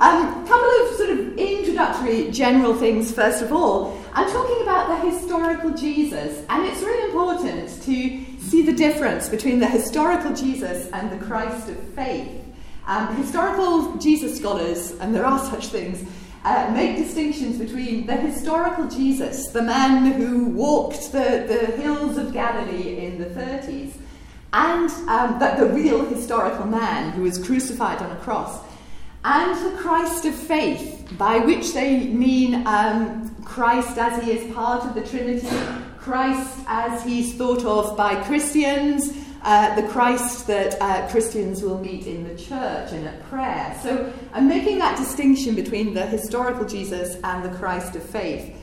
Um, 0.00 0.46
couple 0.46 0.70
of 0.70 0.96
sort 0.96 1.10
of 1.10 1.36
introductory 1.36 2.30
general 2.30 2.72
things, 2.72 3.10
first 3.10 3.42
of 3.42 3.52
all. 3.52 4.00
I'm 4.12 4.30
talking 4.30 4.62
about 4.62 4.88
the 4.88 5.10
historical 5.10 5.70
Jesus, 5.70 6.44
and 6.48 6.64
it's 6.66 6.80
really 6.82 7.10
important 7.10 7.68
to 7.82 8.40
see 8.40 8.62
the 8.62 8.72
difference 8.72 9.28
between 9.28 9.58
the 9.58 9.66
historical 9.66 10.32
Jesus 10.34 10.88
and 10.92 11.10
the 11.10 11.24
Christ 11.26 11.68
of 11.68 11.76
faith. 11.94 12.30
Um, 12.86 13.16
historical 13.16 13.96
Jesus 13.96 14.38
scholars, 14.38 14.92
and 15.00 15.12
there 15.12 15.26
are 15.26 15.40
such 15.50 15.66
things, 15.66 16.08
uh, 16.44 16.70
make 16.72 16.96
distinctions 16.96 17.58
between 17.58 18.06
the 18.06 18.16
historical 18.16 18.86
Jesus, 18.88 19.48
the 19.48 19.62
man 19.62 20.12
who 20.12 20.44
walked 20.44 21.10
the, 21.10 21.44
the 21.48 21.72
hills 21.82 22.18
of 22.18 22.32
Galilee 22.32 23.04
in 23.04 23.18
the 23.18 23.26
30s, 23.26 23.94
and 24.52 24.90
um, 25.08 25.40
the, 25.40 25.56
the 25.58 25.66
real 25.72 26.04
historical 26.04 26.66
man 26.66 27.10
who 27.12 27.22
was 27.22 27.44
crucified 27.44 28.00
on 28.00 28.12
a 28.12 28.16
cross, 28.20 28.64
and 29.24 29.72
the 29.72 29.78
Christ 29.78 30.24
of 30.24 30.34
faith, 30.34 31.06
by 31.18 31.38
which 31.38 31.72
they 31.72 32.06
mean 32.06 32.66
um, 32.66 33.34
Christ 33.44 33.98
as 33.98 34.22
he 34.22 34.32
is 34.32 34.54
part 34.54 34.84
of 34.84 34.94
the 34.94 35.02
Trinity, 35.02 35.48
Christ 35.98 36.60
as 36.66 37.04
he's 37.04 37.34
thought 37.34 37.64
of 37.64 37.96
by 37.96 38.22
Christians, 38.24 39.12
uh, 39.42 39.74
the 39.80 39.86
Christ 39.88 40.46
that 40.46 40.80
uh, 40.80 41.08
Christians 41.08 41.62
will 41.62 41.78
meet 41.78 42.06
in 42.06 42.26
the 42.26 42.36
church 42.36 42.92
and 42.92 43.06
at 43.06 43.22
prayer. 43.24 43.76
So 43.82 44.12
I'm 44.32 44.48
making 44.48 44.78
that 44.78 44.96
distinction 44.96 45.54
between 45.54 45.94
the 45.94 46.06
historical 46.06 46.64
Jesus 46.64 47.16
and 47.24 47.44
the 47.44 47.56
Christ 47.56 47.96
of 47.96 48.02
faith. 48.02 48.54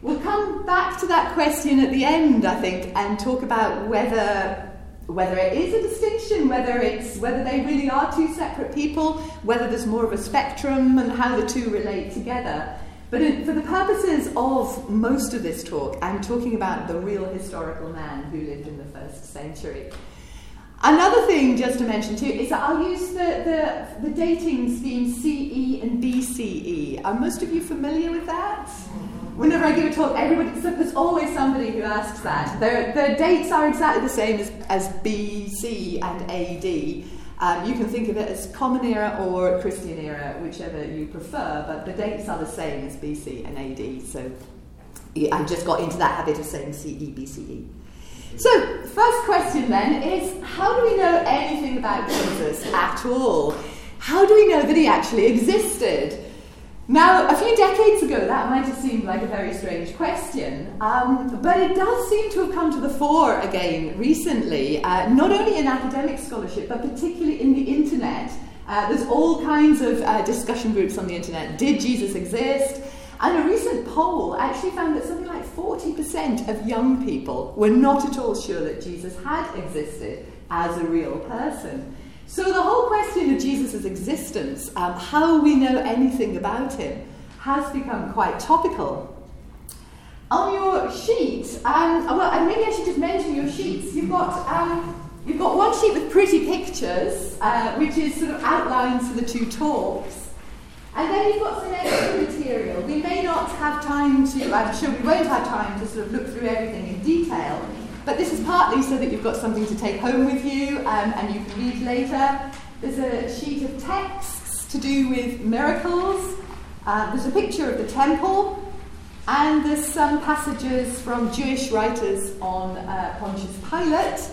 We'll 0.00 0.20
come 0.20 0.66
back 0.66 0.98
to 1.00 1.06
that 1.06 1.34
question 1.34 1.80
at 1.80 1.90
the 1.90 2.04
end, 2.04 2.44
I 2.44 2.60
think, 2.60 2.94
and 2.96 3.18
talk 3.18 3.42
about 3.42 3.86
whether 3.88 4.71
whether 5.14 5.36
it 5.36 5.52
is 5.52 5.74
a 5.74 5.82
distinction, 5.82 6.48
whether 6.48 6.78
it's 6.78 7.18
whether 7.18 7.44
they 7.44 7.60
really 7.60 7.90
are 7.90 8.14
two 8.14 8.32
separate 8.34 8.74
people, 8.74 9.18
whether 9.42 9.68
there's 9.68 9.86
more 9.86 10.04
of 10.04 10.12
a 10.12 10.18
spectrum, 10.18 10.98
and 10.98 11.12
how 11.12 11.38
the 11.38 11.46
two 11.46 11.70
relate 11.70 12.12
together. 12.12 12.78
But 13.10 13.20
in, 13.20 13.44
for 13.44 13.52
the 13.52 13.60
purposes 13.60 14.32
of 14.36 14.88
most 14.88 15.34
of 15.34 15.42
this 15.42 15.62
talk, 15.62 15.98
I'm 16.00 16.22
talking 16.22 16.54
about 16.54 16.88
the 16.88 16.98
real 16.98 17.26
historical 17.26 17.90
man 17.90 18.24
who 18.24 18.40
lived 18.40 18.66
in 18.66 18.78
the 18.78 18.84
first 18.86 19.32
century. 19.32 19.90
Another 20.84 21.24
thing 21.26 21.56
just 21.56 21.78
to 21.78 21.84
mention 21.84 22.16
too 22.16 22.26
is 22.26 22.48
that 22.48 22.60
I'll 22.62 22.82
use 22.82 23.08
the, 23.08 23.14
the, 23.14 24.08
the 24.08 24.10
dating 24.14 24.76
scheme 24.76 25.12
CE 25.12 25.82
and 25.82 26.02
BCE. 26.02 27.04
Are 27.04 27.14
most 27.14 27.42
of 27.42 27.52
you 27.52 27.60
familiar 27.60 28.10
with 28.10 28.26
that? 28.26 28.66
Mm-hmm. 28.66 29.21
Whenever 29.36 29.64
I 29.64 29.74
give 29.74 29.90
a 29.90 29.94
talk, 29.94 30.18
everybody, 30.18 30.60
so 30.60 30.74
there's 30.74 30.94
always 30.94 31.32
somebody 31.34 31.70
who 31.70 31.82
asks 31.82 32.20
that. 32.20 32.60
The, 32.60 32.92
the 33.00 33.16
dates 33.16 33.50
are 33.50 33.66
exactly 33.66 34.02
the 34.02 34.12
same 34.12 34.38
as, 34.38 34.50
as 34.68 34.88
BC 35.02 36.02
and 36.02 36.30
AD. 36.30 37.08
Um, 37.38 37.68
you 37.68 37.74
can 37.74 37.88
think 37.88 38.08
of 38.08 38.16
it 38.18 38.28
as 38.28 38.46
Common 38.54 38.84
Era 38.84 39.16
or 39.20 39.60
Christian 39.60 39.98
Era, 39.98 40.36
whichever 40.40 40.84
you 40.84 41.06
prefer, 41.06 41.64
but 41.66 41.86
the 41.86 41.92
dates 41.92 42.28
are 42.28 42.38
the 42.38 42.46
same 42.46 42.86
as 42.86 42.96
BC 42.96 43.46
and 43.46 43.58
AD. 43.58 44.06
So 44.06 44.30
I 45.32 45.44
just 45.44 45.64
got 45.64 45.80
into 45.80 45.96
that 45.96 46.14
habit 46.14 46.38
of 46.38 46.44
saying 46.44 46.72
CE, 46.74 46.86
BCE. 46.86 47.66
So, 48.36 48.86
first 48.86 49.18
question 49.24 49.68
then 49.68 50.02
is 50.02 50.42
how 50.42 50.78
do 50.78 50.90
we 50.90 50.96
know 50.96 51.22
anything 51.26 51.78
about 51.78 52.08
Jesus 52.08 52.64
at 52.72 53.04
all? 53.04 53.54
How 53.98 54.26
do 54.26 54.34
we 54.34 54.48
know 54.48 54.62
that 54.62 54.76
he 54.76 54.86
actually 54.86 55.26
existed? 55.26 56.31
Now, 56.88 57.28
a 57.28 57.36
few 57.36 57.56
decades 57.56 58.02
ago, 58.02 58.26
that 58.26 58.50
might 58.50 58.64
have 58.64 58.76
seemed 58.76 59.04
like 59.04 59.22
a 59.22 59.26
very 59.26 59.54
strange 59.54 59.94
question, 59.96 60.76
um, 60.80 61.40
but 61.40 61.56
it 61.58 61.76
does 61.76 62.08
seem 62.10 62.28
to 62.32 62.40
have 62.40 62.52
come 62.52 62.72
to 62.72 62.80
the 62.80 62.88
fore 62.88 63.38
again 63.38 63.96
recently, 63.96 64.82
uh, 64.82 65.08
not 65.10 65.30
only 65.30 65.58
in 65.58 65.68
academic 65.68 66.18
scholarship, 66.18 66.68
but 66.68 66.82
particularly 66.82 67.40
in 67.40 67.54
the 67.54 67.62
internet. 67.62 68.32
Uh, 68.66 68.88
there's 68.88 69.06
all 69.06 69.44
kinds 69.44 69.80
of 69.80 70.02
uh, 70.02 70.22
discussion 70.22 70.72
groups 70.72 70.98
on 70.98 71.06
the 71.06 71.14
internet. 71.14 71.56
Did 71.56 71.80
Jesus 71.80 72.16
exist? 72.16 72.82
And 73.20 73.38
a 73.38 73.48
recent 73.48 73.86
poll 73.86 74.36
actually 74.36 74.72
found 74.72 74.96
that 74.96 75.04
something 75.04 75.28
like 75.28 75.46
40% 75.54 76.48
of 76.48 76.66
young 76.66 77.06
people 77.06 77.54
were 77.56 77.70
not 77.70 78.04
at 78.04 78.18
all 78.18 78.34
sure 78.34 78.60
that 78.60 78.82
Jesus 78.82 79.16
had 79.22 79.54
existed 79.56 80.26
as 80.50 80.76
a 80.78 80.84
real 80.84 81.20
person. 81.20 81.96
So 82.32 82.44
the 82.44 82.62
whole 82.62 82.86
question 82.86 83.34
of 83.34 83.42
Jesus' 83.42 83.84
existence, 83.84 84.74
um, 84.74 84.94
how 84.94 85.42
we 85.42 85.54
know 85.54 85.76
anything 85.80 86.38
about 86.38 86.72
him, 86.72 87.06
has 87.40 87.70
become 87.74 88.10
quite 88.14 88.40
topical. 88.40 89.14
On 90.30 90.54
your 90.54 90.90
sheet, 90.90 91.60
um, 91.66 92.06
well, 92.06 92.32
and 92.32 92.46
maybe 92.46 92.64
I 92.64 92.70
should 92.70 92.86
just 92.86 92.96
mention 92.96 93.34
your 93.34 93.50
sheets. 93.50 93.94
You've 93.94 94.08
got 94.08 94.48
um, 94.48 95.12
you've 95.26 95.38
got 95.38 95.58
one 95.58 95.78
sheet 95.78 95.92
with 95.92 96.10
pretty 96.10 96.46
pictures, 96.46 97.36
uh, 97.42 97.74
which 97.74 97.98
is 97.98 98.14
sort 98.14 98.30
of 98.30 98.42
outlines 98.42 99.06
for 99.08 99.20
the 99.20 99.26
two 99.26 99.44
talks. 99.50 100.30
And 100.96 101.12
then 101.12 101.34
you've 101.34 101.42
got 101.42 101.62
some 101.62 101.74
extra 101.74 102.16
material. 102.18 102.80
We 102.84 103.02
may 103.02 103.22
not 103.22 103.50
have 103.56 103.84
time 103.84 104.26
to, 104.26 104.54
I'm 104.54 104.74
sure 104.74 104.90
we 104.90 105.06
won't 105.06 105.26
have 105.26 105.46
time 105.48 105.78
to 105.80 105.86
sort 105.86 106.06
of 106.06 106.12
look 106.12 106.28
through 106.28 106.48
everything 106.48 106.94
in 106.94 107.02
detail, 107.02 107.60
but 108.04 108.18
this 108.18 108.32
is 108.32 108.44
partly 108.44 108.82
so 108.82 108.98
that 108.98 109.10
you've 109.12 109.22
got 109.22 109.36
something 109.36 109.66
to 109.66 109.76
take 109.76 110.00
home 110.00 110.24
with 110.24 110.44
you 110.44 110.78
um, 110.78 111.12
and 111.16 111.34
you 111.34 111.44
can 111.44 111.70
read 111.70 111.82
later. 111.82 112.52
There's 112.80 112.98
a 112.98 113.40
sheet 113.40 113.62
of 113.62 113.82
texts 113.82 114.66
to 114.72 114.78
do 114.78 115.08
with 115.08 115.40
miracles. 115.40 116.40
Uh, 116.86 117.14
there's 117.14 117.26
a 117.26 117.30
picture 117.30 117.70
of 117.70 117.78
the 117.78 117.86
temple, 117.86 118.58
and 119.28 119.64
there's 119.64 119.84
some 119.84 120.20
passages 120.22 121.00
from 121.00 121.32
Jewish 121.32 121.70
writers 121.70 122.36
on 122.40 122.76
uh, 122.76 123.16
Pontius 123.20 123.56
Pilate. 123.70 124.30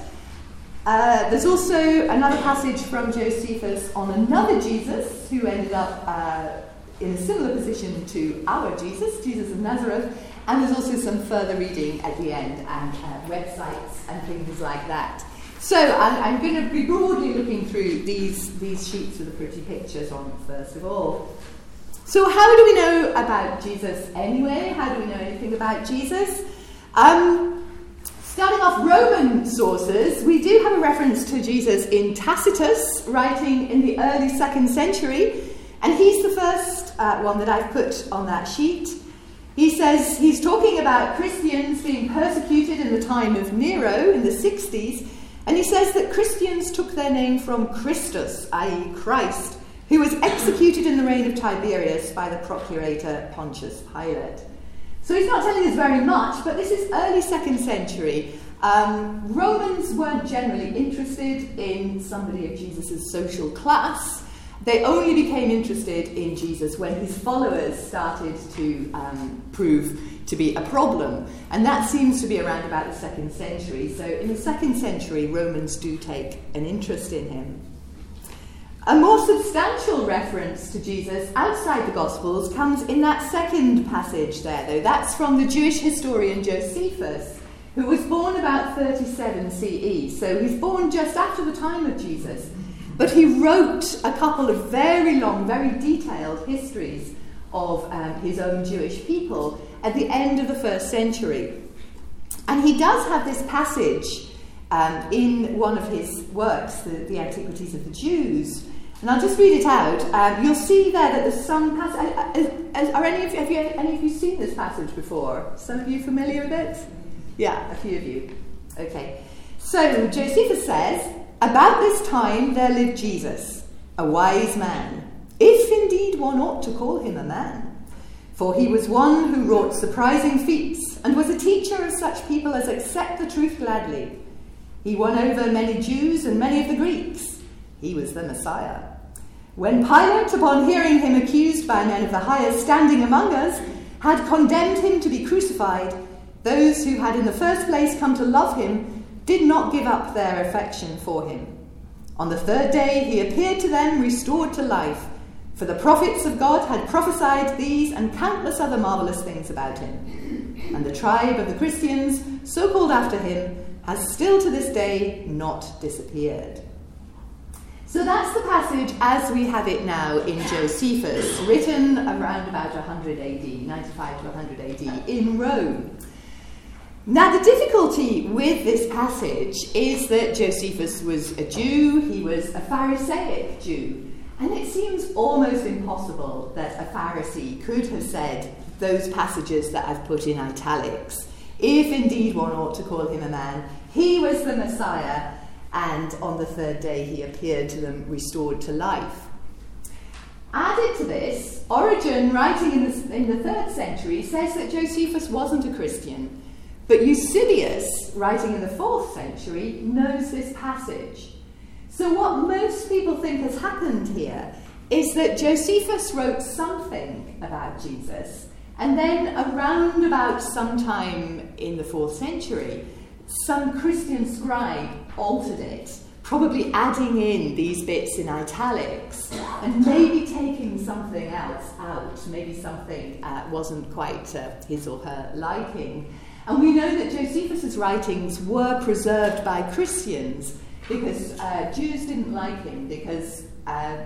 Uh, 0.85 1.29
there's 1.29 1.45
also 1.45 2.07
another 2.09 2.41
passage 2.41 2.81
from 2.81 3.11
Josephus 3.11 3.93
on 3.95 4.09
another 4.11 4.59
Jesus 4.59 5.29
who 5.29 5.45
ended 5.45 5.73
up 5.73 6.03
uh, 6.07 6.61
in 6.99 7.13
a 7.13 7.17
similar 7.17 7.53
position 7.53 8.05
to 8.07 8.43
our 8.47 8.75
Jesus, 8.77 9.23
Jesus 9.23 9.51
of 9.51 9.59
Nazareth. 9.59 10.17
And 10.49 10.63
there's 10.63 10.75
also 10.75 10.97
some 10.97 11.21
further 11.25 11.55
reading 11.55 12.01
at 12.01 12.17
the 12.17 12.33
end 12.33 12.65
and 12.67 12.95
uh, 12.95 13.21
websites 13.27 14.09
and 14.09 14.19
things 14.23 14.59
like 14.59 14.87
that. 14.87 15.23
So 15.59 15.77
I'm, 15.77 16.23
I'm, 16.23 16.41
going 16.41 16.55
to 16.55 16.73
be 16.73 16.87
broadly 16.87 17.35
looking 17.35 17.67
through 17.67 17.99
these, 18.01 18.57
these 18.59 18.87
sheets 18.87 19.19
with 19.19 19.29
the 19.29 19.37
pretty 19.37 19.61
pictures 19.61 20.11
on 20.11 20.35
first 20.47 20.75
of 20.75 20.85
all. 20.85 21.37
So 22.05 22.27
how 22.27 22.57
do 22.57 22.63
we 22.63 22.73
know 22.73 23.11
about 23.11 23.61
Jesus 23.61 24.09
anyway? 24.15 24.73
How 24.75 24.91
do 24.91 24.99
we 24.99 25.05
know 25.05 25.19
anything 25.19 25.53
about 25.53 25.85
Jesus? 25.85 26.41
Um, 26.95 27.57
Starting 28.23 28.61
off 28.61 28.79
Roman 28.87 29.45
sources, 29.45 30.23
we 30.23 30.41
do 30.41 30.61
have 30.63 30.77
a 30.77 30.79
reference 30.79 31.29
to 31.29 31.43
Jesus 31.43 31.87
in 31.87 32.13
Tacitus, 32.13 33.03
writing 33.05 33.69
in 33.69 33.81
the 33.81 33.99
early 33.99 34.29
second 34.29 34.69
century, 34.69 35.43
and 35.81 35.93
he's 35.93 36.23
the 36.23 36.39
first 36.39 36.93
uh, 36.97 37.21
one 37.21 37.37
that 37.39 37.49
I've 37.49 37.69
put 37.71 38.07
on 38.11 38.25
that 38.27 38.45
sheet. 38.45 38.89
He 39.55 39.75
says 39.77 40.17
he's 40.17 40.41
talking 40.41 40.79
about 40.79 41.17
Christians 41.17 41.81
being 41.81 42.09
persecuted 42.09 42.79
in 42.79 42.93
the 42.93 43.01
time 43.01 43.35
of 43.35 43.53
Nero 43.53 44.11
in 44.11 44.23
the 44.23 44.29
60s, 44.29 45.07
and 45.45 45.57
he 45.57 45.63
says 45.63 45.93
that 45.93 46.13
Christians 46.13 46.71
took 46.71 46.91
their 46.91 47.09
name 47.09 47.39
from 47.39 47.73
Christus, 47.73 48.47
i.e., 48.53 48.93
Christ, 48.95 49.57
who 49.89 49.99
was 49.99 50.13
executed 50.15 50.85
in 50.85 50.97
the 50.97 51.03
reign 51.03 51.25
of 51.25 51.35
Tiberius 51.35 52.11
by 52.11 52.29
the 52.29 52.37
procurator 52.45 53.31
Pontius 53.33 53.81
Pilate. 53.93 54.41
So 55.01 55.15
he's 55.15 55.25
not 55.25 55.43
telling 55.43 55.67
us 55.67 55.75
very 55.75 56.05
much, 56.05 56.43
but 56.43 56.55
this 56.55 56.69
is 56.69 56.91
early 56.93 57.21
second 57.21 57.59
century. 57.59 58.33
Um, 58.61 59.33
Romans 59.33 59.93
weren't 59.93 60.27
generally 60.27 60.69
interested 60.69 61.57
in 61.57 61.99
somebody 61.99 62.51
of 62.51 62.59
Jesus' 62.59 63.11
social 63.11 63.49
class. 63.51 64.23
They 64.65 64.83
only 64.83 65.13
became 65.13 65.51
interested 65.51 66.09
in 66.09 66.35
Jesus 66.35 66.77
when 66.77 66.99
his 66.99 67.17
followers 67.17 67.77
started 67.77 68.35
to 68.55 68.91
um, 68.93 69.41
prove 69.53 69.99
to 70.27 70.35
be 70.35 70.53
a 70.55 70.61
problem. 70.61 71.25
And 71.51 71.65
that 71.65 71.89
seems 71.89 72.21
to 72.21 72.27
be 72.27 72.39
around 72.39 72.65
about 72.65 72.85
the 72.87 72.93
second 72.93 73.31
century. 73.31 73.89
So, 73.89 74.05
in 74.05 74.27
the 74.27 74.35
second 74.35 74.77
century, 74.77 75.27
Romans 75.27 75.77
do 75.77 75.97
take 75.97 76.39
an 76.53 76.65
interest 76.65 77.13
in 77.13 77.29
him. 77.29 77.61
A 78.87 78.95
more 78.95 79.25
substantial 79.25 80.05
reference 80.05 80.71
to 80.71 80.83
Jesus 80.83 81.31
outside 81.35 81.87
the 81.87 81.91
Gospels 81.91 82.53
comes 82.53 82.81
in 82.83 83.01
that 83.01 83.29
second 83.29 83.85
passage 83.85 84.41
there, 84.41 84.65
though. 84.65 84.79
That's 84.79 85.15
from 85.15 85.37
the 85.37 85.47
Jewish 85.47 85.79
historian 85.79 86.43
Josephus, 86.43 87.39
who 87.75 87.85
was 87.85 88.01
born 88.05 88.35
about 88.37 88.75
37 88.75 89.51
CE. 89.51 90.19
So 90.19 90.39
he's 90.41 90.59
born 90.59 90.89
just 90.89 91.15
after 91.15 91.45
the 91.45 91.55
time 91.55 91.85
of 91.85 92.01
Jesus. 92.01 92.49
But 92.99 93.11
he 93.11 93.23
wrote 93.23 93.95
a 94.03 94.11
couple 94.11 94.49
of 94.49 94.65
very 94.65 95.21
long, 95.21 95.47
very 95.47 95.71
detailed 95.79 96.45
histories 96.45 97.15
of 97.53 97.89
um, 97.93 98.15
his 98.15 98.39
own 98.39 98.65
Jewish 98.65 99.05
people 99.05 99.65
at 99.83 99.93
the 99.93 100.09
end 100.09 100.41
of 100.41 100.49
the 100.49 100.55
first 100.55 100.91
century. 100.91 101.63
And 102.49 102.61
he 102.61 102.77
does 102.77 103.07
have 103.07 103.23
this 103.23 103.41
passage 103.43 104.27
um, 104.71 105.13
in 105.13 105.57
one 105.57 105.77
of 105.77 105.87
his 105.87 106.23
works, 106.33 106.81
the, 106.81 106.89
the, 106.89 107.19
Antiquities 107.19 107.73
of 107.73 107.85
the 107.85 107.91
Jews. 107.91 108.65
And 108.99 109.09
I'll 109.09 109.21
just 109.21 109.39
read 109.39 109.61
it 109.61 109.65
out. 109.65 110.01
Um, 110.13 110.43
you'll 110.43 110.53
see 110.53 110.91
there 110.91 111.09
that 111.13 111.23
there's 111.23 111.45
some 111.45 111.77
passage. 111.77 112.51
Are 112.93 113.05
any 113.05 113.25
of 113.25 113.31
you, 113.31 113.39
have 113.39 113.49
you 113.49 113.59
any 113.59 113.95
of 113.95 114.03
you 114.03 114.09
seen 114.09 114.41
this 114.41 114.53
passage 114.55 114.93
before? 114.93 115.53
Some 115.55 115.79
of 115.79 115.87
you 115.87 116.03
familiar 116.03 116.43
with 116.43 116.51
it? 116.51 116.77
Yeah, 117.37 117.71
a 117.71 117.75
few 117.75 117.95
of 117.95 118.03
you. 118.03 118.35
Okay. 118.77 119.23
So 119.57 120.05
Josephus 120.09 120.65
says, 120.65 121.15
about 121.41 121.79
this 121.79 122.07
time 122.07 122.53
there 122.53 122.69
lived 122.69 122.97
Jesus, 122.97 123.65
a 123.97 124.05
wise 124.05 124.57
man, 124.57 125.09
if 125.39 125.71
indeed 125.71 126.19
one 126.19 126.39
ought 126.39 126.63
to 126.63 126.73
call 126.73 126.99
him 126.99 127.17
a 127.17 127.23
man. 127.23 127.85
For 128.33 128.55
he 128.55 128.67
was 128.67 128.87
one 128.87 129.33
who 129.33 129.43
wrought 129.43 129.73
surprising 129.73 130.39
feats, 130.39 130.99
and 131.03 131.15
was 131.15 131.29
a 131.29 131.39
teacher 131.39 131.83
of 131.83 131.91
such 131.91 132.27
people 132.27 132.53
as 132.53 132.67
accept 132.67 133.19
the 133.19 133.29
truth 133.29 133.57
gladly. 133.57 134.19
He 134.83 134.95
won 134.95 135.17
over 135.17 135.51
many 135.51 135.81
Jews 135.81 136.25
and 136.25 136.39
many 136.39 136.61
of 136.61 136.69
the 136.69 136.75
Greeks. 136.75 137.39
He 137.81 137.93
was 137.93 138.13
the 138.13 138.23
Messiah. 138.23 138.81
When 139.55 139.85
Pilate, 139.85 140.33
upon 140.33 140.69
hearing 140.69 140.99
him 140.99 141.21
accused 141.21 141.67
by 141.67 141.85
men 141.85 142.03
of 142.05 142.11
the 142.11 142.19
highest 142.19 142.61
standing 142.61 143.03
among 143.03 143.33
us, 143.33 143.61
had 143.99 144.25
condemned 144.27 144.77
him 144.77 145.01
to 145.01 145.09
be 145.09 145.25
crucified, 145.25 145.93
those 146.43 146.85
who 146.85 146.95
had 146.95 147.17
in 147.17 147.25
the 147.25 147.33
first 147.33 147.67
place 147.67 147.99
come 147.99 148.15
to 148.15 148.23
love 148.23 148.55
him 148.57 148.98
did 149.29 149.43
not 149.43 149.71
give 149.71 149.85
up 149.85 150.15
their 150.15 150.41
affection 150.41 150.97
for 150.97 151.29
him. 151.29 151.55
On 152.17 152.29
the 152.29 152.39
third 152.39 152.71
day 152.71 153.03
he 153.03 153.21
appeared 153.21 153.59
to 153.59 153.67
them 153.67 154.01
restored 154.01 154.51
to 154.53 154.63
life, 154.63 155.05
for 155.53 155.65
the 155.65 155.75
prophets 155.75 156.25
of 156.25 156.39
God 156.39 156.67
had 156.67 156.89
prophesied 156.89 157.55
these 157.55 157.91
and 157.91 158.11
countless 158.13 158.59
other 158.59 158.75
marvellous 158.77 159.21
things 159.23 159.51
about 159.51 159.77
him. 159.77 160.59
And 160.73 160.83
the 160.83 160.95
tribe 160.95 161.37
of 161.39 161.47
the 161.47 161.53
Christians, 161.53 162.23
so 162.43 162.73
called 162.73 162.89
after 162.89 163.19
him, 163.19 163.55
has 163.83 164.11
still 164.11 164.41
to 164.41 164.49
this 164.49 164.73
day 164.73 165.23
not 165.27 165.79
disappeared. 165.79 166.63
So 167.85 168.03
that's 168.03 168.33
the 168.33 168.47
passage 168.49 168.95
as 168.99 169.31
we 169.31 169.45
have 169.45 169.67
it 169.67 169.85
now 169.85 170.17
in 170.17 170.39
Josephus, 170.47 171.39
written 171.41 171.99
around 171.99 172.49
about 172.49 172.73
100 172.73 173.19
AD, 173.19 173.43
95 173.43 174.21
to 174.21 174.27
100 174.29 174.59
AD, 174.59 175.07
in 175.07 175.37
Rome. 175.37 175.95
Now, 177.09 177.35
the 177.35 177.43
difficulty 177.43 178.27
with 178.27 178.63
this 178.63 178.87
passage 178.93 179.55
is 179.73 180.09
that 180.09 180.35
Josephus 180.35 181.01
was 181.01 181.35
a 181.39 181.49
Jew, 181.49 182.01
he 182.01 182.21
was 182.21 182.53
a 182.53 182.59
Pharisaic 182.59 183.59
Jew, 183.59 184.11
and 184.39 184.51
it 184.51 184.71
seems 184.71 185.11
almost 185.15 185.65
impossible 185.65 186.51
that 186.53 186.79
a 186.79 186.85
Pharisee 186.95 187.63
could 187.63 187.87
have 187.87 188.03
said 188.03 188.53
those 188.77 189.09
passages 189.09 189.71
that 189.71 189.87
I've 189.87 190.05
put 190.05 190.27
in 190.27 190.37
italics, 190.37 191.27
if 191.57 191.87
indeed 191.87 192.35
one 192.35 192.51
ought 192.51 192.75
to 192.75 192.83
call 192.83 193.07
him 193.07 193.23
a 193.23 193.29
man. 193.29 193.67
He 193.91 194.19
was 194.19 194.43
the 194.43 194.55
Messiah 194.55 195.33
and 195.73 196.13
on 196.21 196.37
the 196.37 196.45
third 196.45 196.79
day 196.79 197.05
he 197.05 197.23
appeared 197.23 197.69
to 197.69 197.81
them 197.81 198.05
restored 198.07 198.61
to 198.61 198.71
life. 198.71 199.25
Added 200.53 200.95
to 200.97 201.05
this, 201.05 201.65
Origen, 201.71 202.33
writing 202.33 202.71
in 202.71 202.83
the, 202.83 203.15
in 203.15 203.27
the 203.35 203.43
third 203.43 203.71
century, 203.71 204.21
says 204.21 204.53
that 204.53 204.69
Josephus 204.69 205.27
wasn't 205.27 205.65
a 205.65 205.75
Christian, 205.75 206.38
but 206.89 207.05
Eusebius, 207.05 208.11
writing 208.15 208.55
in 208.55 208.61
the 208.61 208.67
fourth 208.67 209.13
century, 209.13 209.79
knows 209.83 210.31
this 210.31 210.51
passage. 210.57 211.35
So, 211.87 212.11
what 212.15 212.47
most 212.47 212.89
people 212.89 213.15
think 213.17 213.41
has 213.41 213.61
happened 213.61 214.07
here 214.17 214.51
is 214.89 215.13
that 215.13 215.37
Josephus 215.37 216.11
wrote 216.13 216.41
something 216.41 217.37
about 217.43 217.79
Jesus, 217.79 218.47
and 218.79 218.97
then 218.97 219.37
around 219.37 220.03
about 220.03 220.41
sometime 220.41 221.53
in 221.57 221.77
the 221.77 221.83
fourth 221.83 222.15
century, 222.15 222.87
some 223.45 223.79
Christian 223.79 224.25
scribe 224.27 224.89
altered 225.15 225.59
it, 225.59 225.95
probably 226.23 226.73
adding 226.73 227.21
in 227.21 227.55
these 227.55 227.85
bits 227.85 228.17
in 228.17 228.27
italics 228.27 229.31
and 229.61 229.85
maybe 229.85 230.25
taking 230.25 230.83
something 230.83 231.27
else 231.27 231.71
out, 231.79 232.27
maybe 232.29 232.59
something 232.59 233.23
uh, 233.23 233.47
wasn't 233.51 233.91
quite 233.93 234.35
uh, 234.35 234.49
his 234.67 234.87
or 234.87 234.97
her 234.99 235.31
liking. 235.35 236.11
And 236.49 236.59
we 236.59 236.71
know 236.71 236.97
that 236.97 237.11
Josephus's 237.11 237.77
writings 237.77 238.41
were 238.41 238.81
preserved 238.83 239.45
by 239.45 239.61
Christians 239.71 240.57
because 240.87 241.39
uh, 241.39 241.71
Jews 241.75 242.07
didn't 242.07 242.33
like 242.33 242.63
him 242.63 242.87
because 242.87 243.43
uh, 243.67 243.97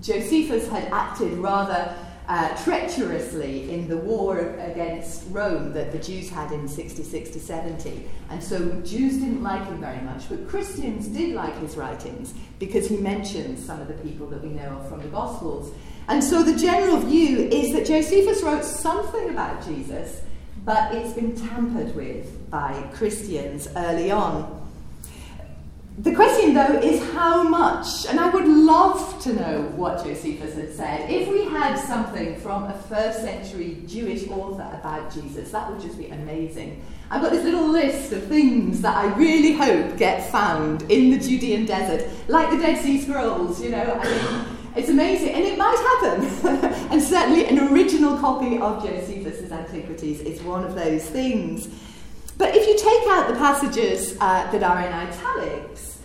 Josephus 0.00 0.66
had 0.66 0.84
acted 0.84 1.34
rather 1.34 1.94
uh, 2.26 2.56
treacherously 2.64 3.70
in 3.70 3.86
the 3.86 3.98
war 3.98 4.38
against 4.60 5.24
Rome 5.28 5.74
that 5.74 5.92
the 5.92 5.98
Jews 5.98 6.30
had 6.30 6.52
in 6.52 6.66
66 6.66 7.28
to 7.28 7.38
70. 7.38 8.08
And 8.30 8.42
so 8.42 8.80
Jews 8.80 9.18
didn't 9.18 9.42
like 9.42 9.66
him 9.66 9.78
very 9.78 10.00
much, 10.00 10.30
but 10.30 10.48
Christians 10.48 11.06
did 11.08 11.34
like 11.34 11.54
his 11.58 11.76
writings 11.76 12.32
because 12.58 12.88
he 12.88 12.96
mentions 12.96 13.62
some 13.62 13.78
of 13.78 13.88
the 13.88 13.94
people 13.94 14.26
that 14.28 14.42
we 14.42 14.48
know 14.48 14.82
from 14.88 15.02
the 15.02 15.08
Gospels. 15.08 15.70
And 16.08 16.24
so 16.24 16.42
the 16.42 16.56
general 16.58 16.96
view 16.96 17.40
is 17.40 17.74
that 17.74 17.84
Josephus 17.84 18.42
wrote 18.42 18.64
something 18.64 19.28
about 19.28 19.62
Jesus, 19.66 20.22
but 20.64 20.94
it's 20.94 21.12
been 21.12 21.34
tampered 21.34 21.94
with 21.94 22.50
by 22.50 22.88
Christians 22.94 23.68
early 23.76 24.10
on. 24.10 24.62
The 25.98 26.12
question, 26.12 26.54
though, 26.54 26.80
is 26.80 27.00
how 27.12 27.44
much, 27.44 28.06
and 28.06 28.18
I 28.18 28.28
would 28.28 28.48
love 28.48 29.22
to 29.22 29.32
know 29.32 29.62
what 29.76 30.04
Josephus 30.04 30.56
had 30.56 30.74
said. 30.74 31.08
If 31.08 31.28
we 31.28 31.44
had 31.44 31.76
something 31.76 32.34
from 32.40 32.64
a 32.64 32.72
first 32.88 33.20
century 33.20 33.78
Jewish 33.86 34.26
author 34.26 34.68
about 34.80 35.14
Jesus, 35.14 35.52
that 35.52 35.70
would 35.70 35.80
just 35.80 35.96
be 35.96 36.08
amazing. 36.08 36.82
I've 37.10 37.22
got 37.22 37.30
this 37.30 37.44
little 37.44 37.68
list 37.68 38.12
of 38.12 38.24
things 38.24 38.80
that 38.80 38.96
I 38.96 39.14
really 39.16 39.52
hope 39.52 39.96
get 39.96 40.28
found 40.32 40.82
in 40.90 41.10
the 41.10 41.18
Judean 41.18 41.64
desert, 41.64 42.10
like 42.26 42.50
the 42.50 42.56
Dead 42.56 42.82
Sea 42.82 43.00
Scrolls, 43.00 43.62
you 43.62 43.70
know. 43.70 44.00
I 44.02 44.04
mean, 44.04 44.56
it's 44.76 44.88
amazing, 44.88 45.30
and 45.30 45.44
it 45.44 45.56
might 45.56 46.00
happen. 46.02 46.90
and 46.90 47.02
certainly, 47.02 47.46
an 47.46 47.72
original 47.72 48.18
copy 48.18 48.58
of 48.58 48.84
Josephus's 48.84 49.52
Antiquities 49.52 50.20
is 50.20 50.42
one 50.42 50.64
of 50.64 50.74
those 50.74 51.04
things. 51.04 51.68
But 52.36 52.56
if 52.56 52.66
you 52.66 52.76
take 52.76 53.08
out 53.08 53.28
the 53.28 53.34
passages 53.34 54.16
uh, 54.20 54.50
that 54.50 54.62
are 54.62 54.80
in 54.80 54.92
italics, 54.92 56.00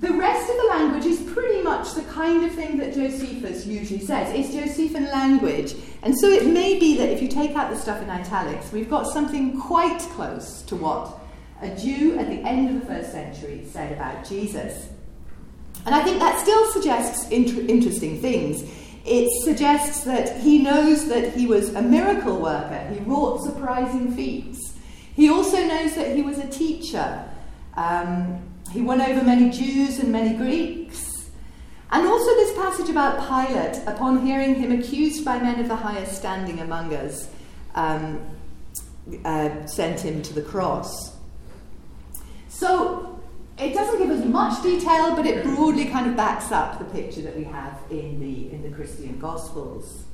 the 0.00 0.12
rest 0.12 0.50
of 0.50 0.56
the 0.56 0.66
language 0.68 1.06
is 1.06 1.20
pretty 1.32 1.62
much 1.62 1.94
the 1.94 2.02
kind 2.02 2.44
of 2.44 2.52
thing 2.52 2.76
that 2.76 2.92
Josephus 2.94 3.64
usually 3.64 4.00
says. 4.00 4.34
It's 4.34 4.52
Josephine 4.52 5.06
language. 5.06 5.74
And 6.02 6.16
so 6.18 6.28
it 6.28 6.46
may 6.46 6.78
be 6.78 6.98
that 6.98 7.08
if 7.08 7.22
you 7.22 7.28
take 7.28 7.56
out 7.56 7.70
the 7.70 7.76
stuff 7.78 8.02
in 8.02 8.10
italics, 8.10 8.70
we've 8.70 8.90
got 8.90 9.06
something 9.06 9.58
quite 9.58 10.00
close 10.12 10.60
to 10.62 10.76
what 10.76 11.18
a 11.62 11.74
Jew 11.74 12.18
at 12.18 12.28
the 12.28 12.46
end 12.46 12.68
of 12.68 12.80
the 12.80 12.86
first 12.86 13.12
century 13.12 13.64
said 13.70 13.92
about 13.92 14.28
Jesus. 14.28 14.88
And 15.86 15.94
I 15.94 16.02
think 16.02 16.18
that 16.18 16.38
still 16.40 16.70
suggests 16.72 17.28
inter- 17.30 17.64
interesting 17.68 18.20
things. 18.20 18.62
It 19.04 19.28
suggests 19.44 20.04
that 20.04 20.40
he 20.40 20.58
knows 20.58 21.08
that 21.08 21.34
he 21.34 21.46
was 21.46 21.74
a 21.74 21.82
miracle 21.82 22.38
worker, 22.38 22.86
he 22.92 23.00
wrought 23.00 23.42
surprising 23.42 24.14
feats. 24.14 24.74
He 25.14 25.30
also 25.30 25.64
knows 25.66 25.94
that 25.94 26.14
he 26.14 26.22
was 26.22 26.38
a 26.38 26.46
teacher. 26.46 27.24
Um, 27.74 28.42
he 28.70 28.82
won 28.82 29.00
over 29.00 29.24
many 29.24 29.50
Jews 29.50 29.98
and 29.98 30.12
many 30.12 30.36
Greeks. 30.36 31.30
And 31.90 32.06
also 32.06 32.26
this 32.34 32.54
passage 32.54 32.90
about 32.90 33.26
Pilate, 33.26 33.82
upon 33.86 34.26
hearing 34.26 34.56
him 34.56 34.72
accused 34.72 35.24
by 35.24 35.38
men 35.38 35.58
of 35.58 35.68
the 35.68 35.76
highest 35.76 36.14
standing 36.14 36.60
among 36.60 36.94
us, 36.94 37.28
um, 37.74 38.20
uh, 39.24 39.64
sent 39.66 40.00
him 40.00 40.22
to 40.22 40.34
the 40.34 40.42
cross. 40.42 41.16
So 42.48 43.17
it 43.58 43.74
doesn't 43.74 43.98
give 43.98 44.10
us 44.10 44.24
much 44.24 44.62
detail, 44.62 45.16
but 45.16 45.26
it 45.26 45.42
broadly 45.44 45.86
kind 45.86 46.06
of 46.06 46.16
backs 46.16 46.52
up 46.52 46.78
the 46.78 46.84
picture 46.86 47.22
that 47.22 47.36
we 47.36 47.44
have 47.44 47.78
in 47.90 48.20
the, 48.20 48.52
in 48.52 48.62
the 48.62 48.70
Christian 48.70 49.18
Gospels. 49.18 50.04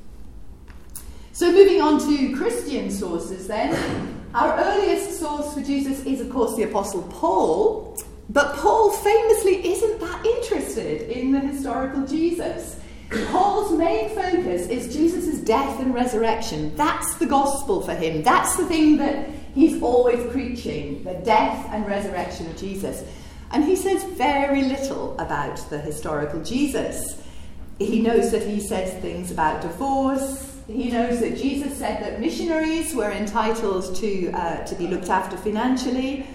So, 1.31 1.51
moving 1.51 1.81
on 1.81 1.99
to 1.99 2.35
Christian 2.35 2.89
sources, 2.89 3.47
then, 3.47 4.25
our 4.33 4.57
earliest 4.57 5.19
source 5.19 5.53
for 5.53 5.61
Jesus 5.61 6.05
is, 6.05 6.21
of 6.21 6.29
course, 6.29 6.55
the 6.55 6.63
Apostle 6.63 7.03
Paul. 7.03 7.97
But 8.29 8.55
Paul 8.55 8.91
famously 8.91 9.67
isn't 9.71 9.99
that 9.99 10.25
interested 10.25 11.09
in 11.09 11.31
the 11.31 11.39
historical 11.39 12.05
Jesus. 12.07 12.79
Paul's 13.27 13.77
main 13.77 14.09
focus 14.09 14.67
is 14.67 14.95
Jesus' 14.95 15.39
death 15.39 15.79
and 15.79 15.93
resurrection. 15.93 16.75
That's 16.75 17.15
the 17.15 17.27
gospel 17.27 17.81
for 17.81 17.93
him. 17.93 18.23
That's 18.23 18.55
the 18.57 18.65
thing 18.65 18.97
that 18.97 19.29
he's 19.53 19.81
always 19.81 20.25
preaching 20.31 21.03
the 21.03 21.13
death 21.13 21.67
and 21.71 21.85
resurrection 21.85 22.47
of 22.47 22.57
Jesus. 22.57 23.03
And 23.55 23.63
he 23.63 23.77
says 23.77 24.03
very 24.03 24.63
little 24.63 25.17
about 25.17 25.55
the 25.69 25.77
historical 25.79 26.41
Jesus. 26.43 27.23
He 27.79 28.01
knows 28.01 28.29
that 28.31 28.43
he 28.43 28.59
says 28.59 29.01
things 29.01 29.31
about 29.31 29.61
divorce, 29.61 30.59
he 30.67 30.91
knows 30.91 31.21
that 31.21 31.37
Jesus 31.37 31.77
said 31.77 32.03
that 32.03 32.19
missionaries 32.19 32.93
were 32.93 33.11
entitled 33.11 33.95
to, 33.95 34.31
uh, 34.31 34.65
to 34.65 34.75
be 34.75 34.87
looked 34.87 35.07
after 35.07 35.37
financially. 35.37 36.27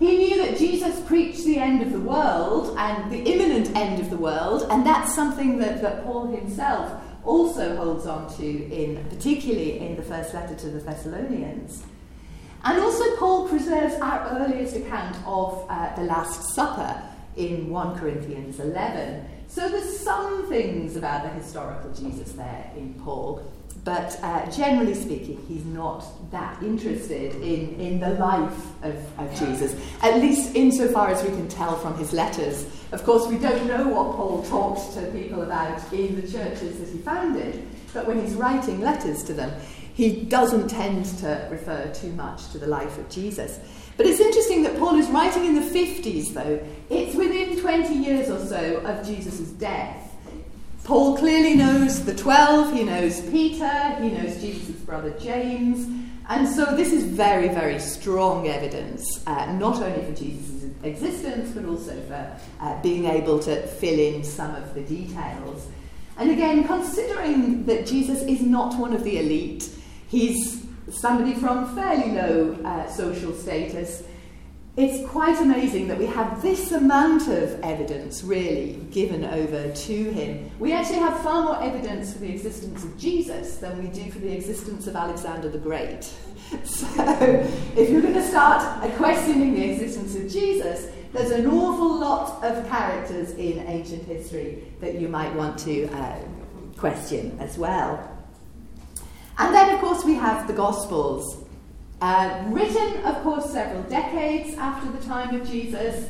He 0.00 0.16
knew 0.18 0.36
that 0.44 0.58
Jesus 0.58 0.98
preached 1.06 1.44
the 1.44 1.58
end 1.58 1.80
of 1.80 1.92
the 1.92 2.00
world 2.00 2.74
and 2.76 3.12
the 3.12 3.22
imminent 3.22 3.76
end 3.76 4.00
of 4.00 4.10
the 4.10 4.16
world, 4.16 4.66
and 4.68 4.84
that's 4.84 5.14
something 5.14 5.58
that, 5.58 5.80
that 5.80 6.04
Paul 6.04 6.26
himself 6.26 7.00
also 7.24 7.76
holds 7.76 8.04
on 8.04 8.36
to, 8.38 8.44
in, 8.44 9.04
particularly 9.10 9.78
in 9.78 9.94
the 9.94 10.02
first 10.02 10.34
letter 10.34 10.56
to 10.56 10.70
the 10.70 10.80
Thessalonians. 10.80 11.84
And 12.64 12.80
also, 12.80 13.16
Paul 13.16 13.48
preserves 13.48 13.94
our 13.96 14.26
earliest 14.38 14.74
account 14.74 15.16
of 15.26 15.66
uh, 15.68 15.94
the 15.96 16.04
Last 16.04 16.54
Supper 16.54 17.02
in 17.36 17.68
1 17.68 17.98
Corinthians 17.98 18.58
11. 18.58 19.26
So 19.48 19.68
there's 19.68 19.98
some 20.00 20.48
things 20.48 20.96
about 20.96 21.24
the 21.24 21.28
historical 21.28 21.92
Jesus 21.92 22.32
there 22.32 22.70
in 22.74 22.94
Paul, 23.04 23.52
but 23.84 24.18
uh, 24.22 24.50
generally 24.50 24.94
speaking, 24.94 25.44
he's 25.46 25.64
not 25.66 26.06
that 26.30 26.62
interested 26.62 27.34
in, 27.36 27.78
in 27.78 28.00
the 28.00 28.10
life 28.14 28.58
of, 28.82 29.20
of 29.20 29.38
Jesus, 29.38 29.78
at 30.00 30.18
least 30.20 30.56
insofar 30.56 31.10
as 31.10 31.22
we 31.22 31.28
can 31.28 31.48
tell 31.48 31.76
from 31.76 31.96
his 31.98 32.14
letters. 32.14 32.66
Of 32.92 33.04
course, 33.04 33.28
we 33.28 33.36
don't 33.36 33.66
know 33.66 33.88
what 33.88 34.16
Paul 34.16 34.42
talked 34.44 34.94
to 34.94 35.02
people 35.12 35.42
about 35.42 35.92
in 35.92 36.18
the 36.18 36.22
churches 36.26 36.78
that 36.78 36.88
he 36.88 36.98
founded, 36.98 37.66
but 37.92 38.06
when 38.06 38.20
he's 38.20 38.34
writing 38.34 38.80
letters 38.80 39.22
to 39.24 39.34
them, 39.34 39.52
he 39.94 40.24
doesn't 40.24 40.68
tend 40.68 41.04
to 41.18 41.48
refer 41.50 41.90
too 41.94 42.12
much 42.12 42.50
to 42.50 42.58
the 42.58 42.66
life 42.66 42.98
of 42.98 43.08
Jesus. 43.08 43.58
But 43.96 44.06
it's 44.06 44.20
interesting 44.20 44.64
that 44.64 44.76
Paul 44.78 44.96
is 44.96 45.08
writing 45.08 45.44
in 45.44 45.54
the 45.54 45.60
50s, 45.60 46.34
though. 46.34 46.60
It's 46.90 47.14
within 47.14 47.60
20 47.60 47.94
years 47.94 48.28
or 48.28 48.44
so 48.44 48.78
of 48.78 49.06
Jesus' 49.06 49.50
death. 49.50 50.12
Paul 50.82 51.16
clearly 51.16 51.54
knows 51.54 52.04
the 52.04 52.14
12, 52.14 52.74
he 52.74 52.84
knows 52.84 53.20
Peter, 53.30 53.96
he 54.00 54.10
knows 54.10 54.40
Jesus' 54.40 54.76
brother 54.80 55.10
James, 55.18 55.86
and 56.28 56.48
so 56.48 56.74
this 56.76 56.92
is 56.92 57.04
very, 57.04 57.48
very 57.48 57.78
strong 57.78 58.48
evidence, 58.48 59.22
uh, 59.26 59.52
not 59.52 59.80
only 59.82 60.04
for 60.04 60.12
Jesus' 60.12 60.70
existence, 60.82 61.52
but 61.52 61.64
also 61.66 61.98
for 62.02 62.36
uh, 62.60 62.82
being 62.82 63.04
able 63.04 63.38
to 63.40 63.66
fill 63.66 63.98
in 63.98 64.24
some 64.24 64.54
of 64.54 64.74
the 64.74 64.80
details. 64.82 65.68
And 66.16 66.30
again, 66.30 66.66
considering 66.66 67.64
that 67.66 67.86
Jesus 67.86 68.22
is 68.22 68.42
not 68.42 68.78
one 68.78 68.94
of 68.94 69.04
the 69.04 69.18
elite, 69.18 69.68
he's 70.14 70.64
somebody 70.90 71.34
from 71.34 71.74
fairly 71.74 72.12
low 72.12 72.56
uh, 72.64 72.88
social 72.88 73.34
status, 73.34 74.04
it's 74.76 75.08
quite 75.08 75.40
amazing 75.40 75.88
that 75.88 75.98
we 75.98 76.06
have 76.06 76.40
this 76.42 76.72
amount 76.72 77.28
of 77.28 77.60
evidence 77.62 78.24
really 78.24 78.74
given 78.90 79.24
over 79.24 79.72
to 79.72 80.10
him. 80.10 80.50
We 80.58 80.72
actually 80.72 80.98
have 80.98 81.20
far 81.20 81.44
more 81.44 81.62
evidence 81.62 82.12
for 82.12 82.20
the 82.20 82.30
existence 82.32 82.84
of 82.84 82.96
Jesus 82.98 83.56
than 83.58 83.82
we 83.82 83.88
do 83.88 84.10
for 84.10 84.18
the 84.20 84.32
existence 84.32 84.86
of 84.86 84.96
Alexander 84.96 85.48
the 85.48 85.58
Great. 85.58 86.12
So, 86.64 86.86
if 87.74 87.90
you're 87.90 88.02
going 88.02 88.14
to 88.14 88.28
start 88.28 88.62
questioning 88.92 89.54
the 89.54 89.72
existence 89.72 90.14
of 90.14 90.30
Jesus, 90.30 90.88
there's 91.12 91.30
an 91.30 91.46
awful 91.46 91.98
lot 91.98 92.44
of 92.44 92.68
characters 92.68 93.30
in 93.32 93.58
ancient 93.66 94.04
history 94.04 94.62
that 94.80 94.94
you 95.00 95.08
might 95.08 95.34
want 95.34 95.58
to 95.60 95.86
uh, 95.86 96.18
question 96.76 97.36
as 97.40 97.56
well. 97.58 98.13
And 99.38 99.54
then, 99.54 99.74
of 99.74 99.80
course, 99.80 100.04
we 100.04 100.14
have 100.14 100.46
the 100.46 100.52
Gospels. 100.52 101.44
Uh, 102.00 102.44
written, 102.48 103.02
of 103.04 103.22
course, 103.22 103.50
several 103.50 103.82
decades 103.84 104.56
after 104.58 104.90
the 104.90 105.04
time 105.04 105.34
of 105.40 105.48
Jesus, 105.48 106.08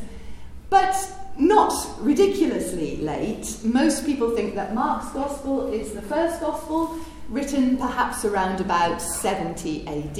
but 0.69 0.95
not 1.38 1.73
ridiculously 2.00 2.97
late. 2.97 3.59
Most 3.62 4.04
people 4.04 4.31
think 4.31 4.54
that 4.54 4.75
Mark's 4.75 5.11
Gospel 5.12 5.73
is 5.73 5.93
the 5.93 6.02
first 6.02 6.40
Gospel, 6.40 6.99
written 7.28 7.76
perhaps 7.76 8.25
around 8.25 8.61
about 8.61 9.00
70 9.00 9.87
AD, 9.87 10.19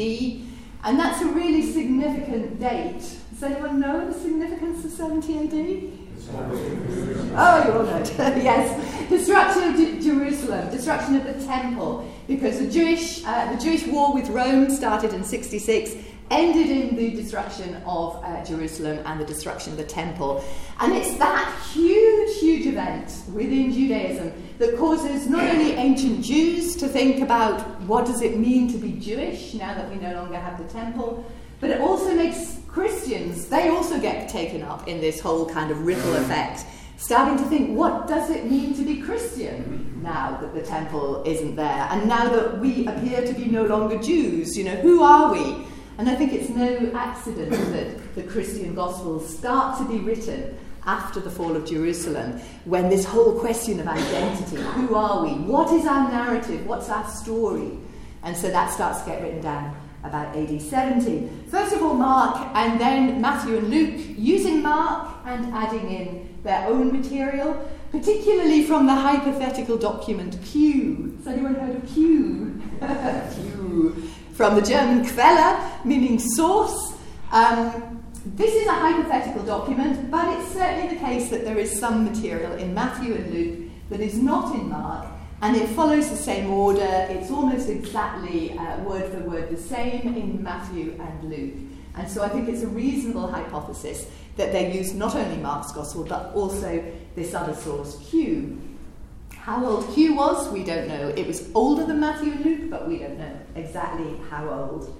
and 0.84 0.99
that's 0.99 1.20
a 1.23 1.26
really 1.26 1.73
significant 1.73 2.61
date. 2.61 3.02
Does 3.32 3.42
anyone 3.42 3.80
know 3.80 4.06
the 4.06 4.18
significance 4.18 4.84
of 4.84 4.90
70 4.92 5.38
AD? 5.38 6.03
Oh, 6.32 7.64
you 7.66 7.72
all 7.72 7.84
know. 7.84 7.96
It. 7.96 8.16
yes, 8.18 9.08
destruction 9.08 9.62
of 9.64 9.76
J- 9.76 10.00
Jerusalem, 10.00 10.70
destruction 10.70 11.16
of 11.16 11.24
the 11.24 11.44
temple, 11.46 12.10
because 12.26 12.58
the 12.58 12.70
Jewish 12.70 13.24
uh, 13.24 13.52
the 13.52 13.62
Jewish 13.62 13.86
war 13.86 14.14
with 14.14 14.28
Rome 14.30 14.70
started 14.70 15.12
in 15.12 15.24
66, 15.24 15.96
ended 16.30 16.70
in 16.70 16.96
the 16.96 17.10
destruction 17.10 17.74
of 17.86 18.22
uh, 18.24 18.44
Jerusalem 18.44 19.00
and 19.04 19.20
the 19.20 19.24
destruction 19.24 19.72
of 19.72 19.78
the 19.78 19.84
temple, 19.84 20.44
and 20.80 20.92
it's 20.92 21.16
that 21.18 21.70
huge, 21.72 22.38
huge 22.38 22.66
event 22.66 23.12
within 23.32 23.72
Judaism 23.72 24.32
that 24.58 24.78
causes 24.78 25.28
not 25.28 25.42
only 25.42 25.72
ancient 25.72 26.24
Jews 26.24 26.76
to 26.76 26.88
think 26.88 27.20
about 27.20 27.80
what 27.82 28.06
does 28.06 28.22
it 28.22 28.38
mean 28.38 28.70
to 28.72 28.78
be 28.78 28.92
Jewish 28.92 29.54
now 29.54 29.74
that 29.74 29.90
we 29.90 29.96
no 29.96 30.14
longer 30.14 30.38
have 30.38 30.56
the 30.58 30.72
temple, 30.72 31.24
but 31.60 31.70
it 31.70 31.80
also 31.80 32.14
makes 32.14 32.58
Christians, 32.74 33.46
they 33.46 33.68
also 33.68 34.00
get 34.00 34.28
taken 34.28 34.62
up 34.62 34.88
in 34.88 35.00
this 35.00 35.20
whole 35.20 35.48
kind 35.48 35.70
of 35.70 35.86
ripple 35.86 36.10
mm. 36.10 36.20
effect, 36.22 36.66
starting 36.96 37.38
to 37.38 37.44
think, 37.44 37.70
what 37.78 38.08
does 38.08 38.30
it 38.30 38.50
mean 38.50 38.74
to 38.74 38.82
be 38.82 39.00
Christian 39.00 40.00
now 40.02 40.36
that 40.40 40.52
the 40.52 40.60
temple 40.62 41.22
isn't 41.24 41.54
there? 41.54 41.86
And 41.92 42.08
now 42.08 42.28
that 42.30 42.58
we 42.58 42.84
appear 42.88 43.24
to 43.24 43.32
be 43.32 43.44
no 43.44 43.64
longer 43.64 43.96
Jews, 43.98 44.58
you 44.58 44.64
know, 44.64 44.74
who 44.74 45.04
are 45.04 45.32
we? 45.32 45.64
And 45.98 46.10
I 46.10 46.16
think 46.16 46.32
it's 46.32 46.50
no 46.50 46.90
accident 46.96 47.50
that 47.50 48.14
the 48.16 48.24
Christian 48.24 48.74
Gospels 48.74 49.38
start 49.38 49.78
to 49.78 49.84
be 49.88 49.98
written 50.00 50.58
after 50.84 51.20
the 51.20 51.30
fall 51.30 51.54
of 51.54 51.64
Jerusalem, 51.64 52.40
when 52.64 52.90
this 52.90 53.04
whole 53.04 53.38
question 53.38 53.78
of 53.78 53.86
identity 53.86 54.56
who 54.56 54.96
are 54.96 55.24
we? 55.24 55.30
What 55.30 55.72
is 55.72 55.86
our 55.86 56.10
narrative? 56.10 56.66
What's 56.66 56.90
our 56.90 57.08
story? 57.08 57.78
And 58.24 58.36
so 58.36 58.50
that 58.50 58.72
starts 58.72 59.02
to 59.02 59.10
get 59.10 59.22
written 59.22 59.40
down 59.42 59.76
about 60.04 60.37
AD 60.37 60.61
70. 60.61 61.28
First 61.49 61.75
of 61.75 61.82
all, 61.82 61.94
Mark, 61.94 62.37
and 62.54 62.78
then 62.80 63.20
Matthew 63.20 63.56
and 63.56 63.68
Luke, 63.68 64.00
using 64.16 64.62
Mark 64.62 65.16
and 65.25 65.52
adding 65.54 65.90
in 65.90 66.38
their 66.44 66.68
own 66.68 66.92
material, 66.92 67.68
particularly 67.90 68.64
from 68.64 68.87
the 68.87 68.94
hypothetical 68.94 69.78
document 69.78 70.38
Q. 70.44 71.16
Has 71.18 71.26
anyone 71.26 71.54
heard 71.54 71.76
of 71.76 71.94
Q? 71.94 72.62
Q. 73.34 74.11
From 74.34 74.56
the 74.56 74.62
German 74.62 75.06
Quelle, 75.06 75.80
meaning 75.84 76.18
source. 76.18 76.94
Um, 77.32 78.02
this 78.26 78.54
is 78.54 78.66
a 78.66 78.73
hypothetical 78.73 79.42
document, 79.42 80.11
but 80.11 80.38
it's 80.38 80.52
certainly 80.52 80.94
the 80.94 81.00
case 81.00 81.30
that 81.30 81.44
there 81.44 81.58
is 81.58 81.78
some 81.78 82.04
material 82.04 82.52
in 82.54 82.75
Matthew 82.75 83.14
and 83.14 83.32
Luke 83.32 83.70
that 83.90 84.00
is 84.00 84.16
not 84.16 84.54
in 84.54 84.68
Mark, 84.68 85.06
and 85.44 85.56
it 85.56 85.68
follows 85.68 86.08
the 86.08 86.16
same 86.16 86.50
order. 86.50 87.06
It's 87.10 87.30
almost 87.30 87.68
exactly 87.68 88.56
uh, 88.56 88.80
word 88.80 89.12
for 89.12 89.18
word 89.20 89.50
the 89.50 89.60
same 89.60 90.14
in 90.16 90.42
Matthew 90.42 90.98
and 90.98 91.30
Luke. 91.30 91.52
And 91.96 92.10
so 92.10 92.22
I 92.22 92.30
think 92.30 92.48
it's 92.48 92.62
a 92.62 92.66
reasonable 92.66 93.30
hypothesis 93.30 94.10
that 94.38 94.52
they 94.52 94.72
used 94.72 94.96
not 94.96 95.14
only 95.14 95.36
Mark's 95.36 95.70
Gospel 95.70 96.04
but 96.04 96.34
also 96.34 96.82
this 97.14 97.34
other 97.34 97.54
source, 97.54 97.98
Q. 98.08 98.58
How 99.34 99.66
old 99.66 99.92
Q 99.92 100.14
was, 100.14 100.50
we 100.50 100.64
don't 100.64 100.88
know. 100.88 101.08
It 101.08 101.26
was 101.26 101.50
older 101.54 101.84
than 101.84 102.00
Matthew 102.00 102.32
and 102.32 102.42
Luke, 102.42 102.70
but 102.70 102.88
we 102.88 103.00
don't 103.00 103.18
know 103.18 103.38
exactly 103.54 104.18
how 104.30 104.48
old. 104.48 104.98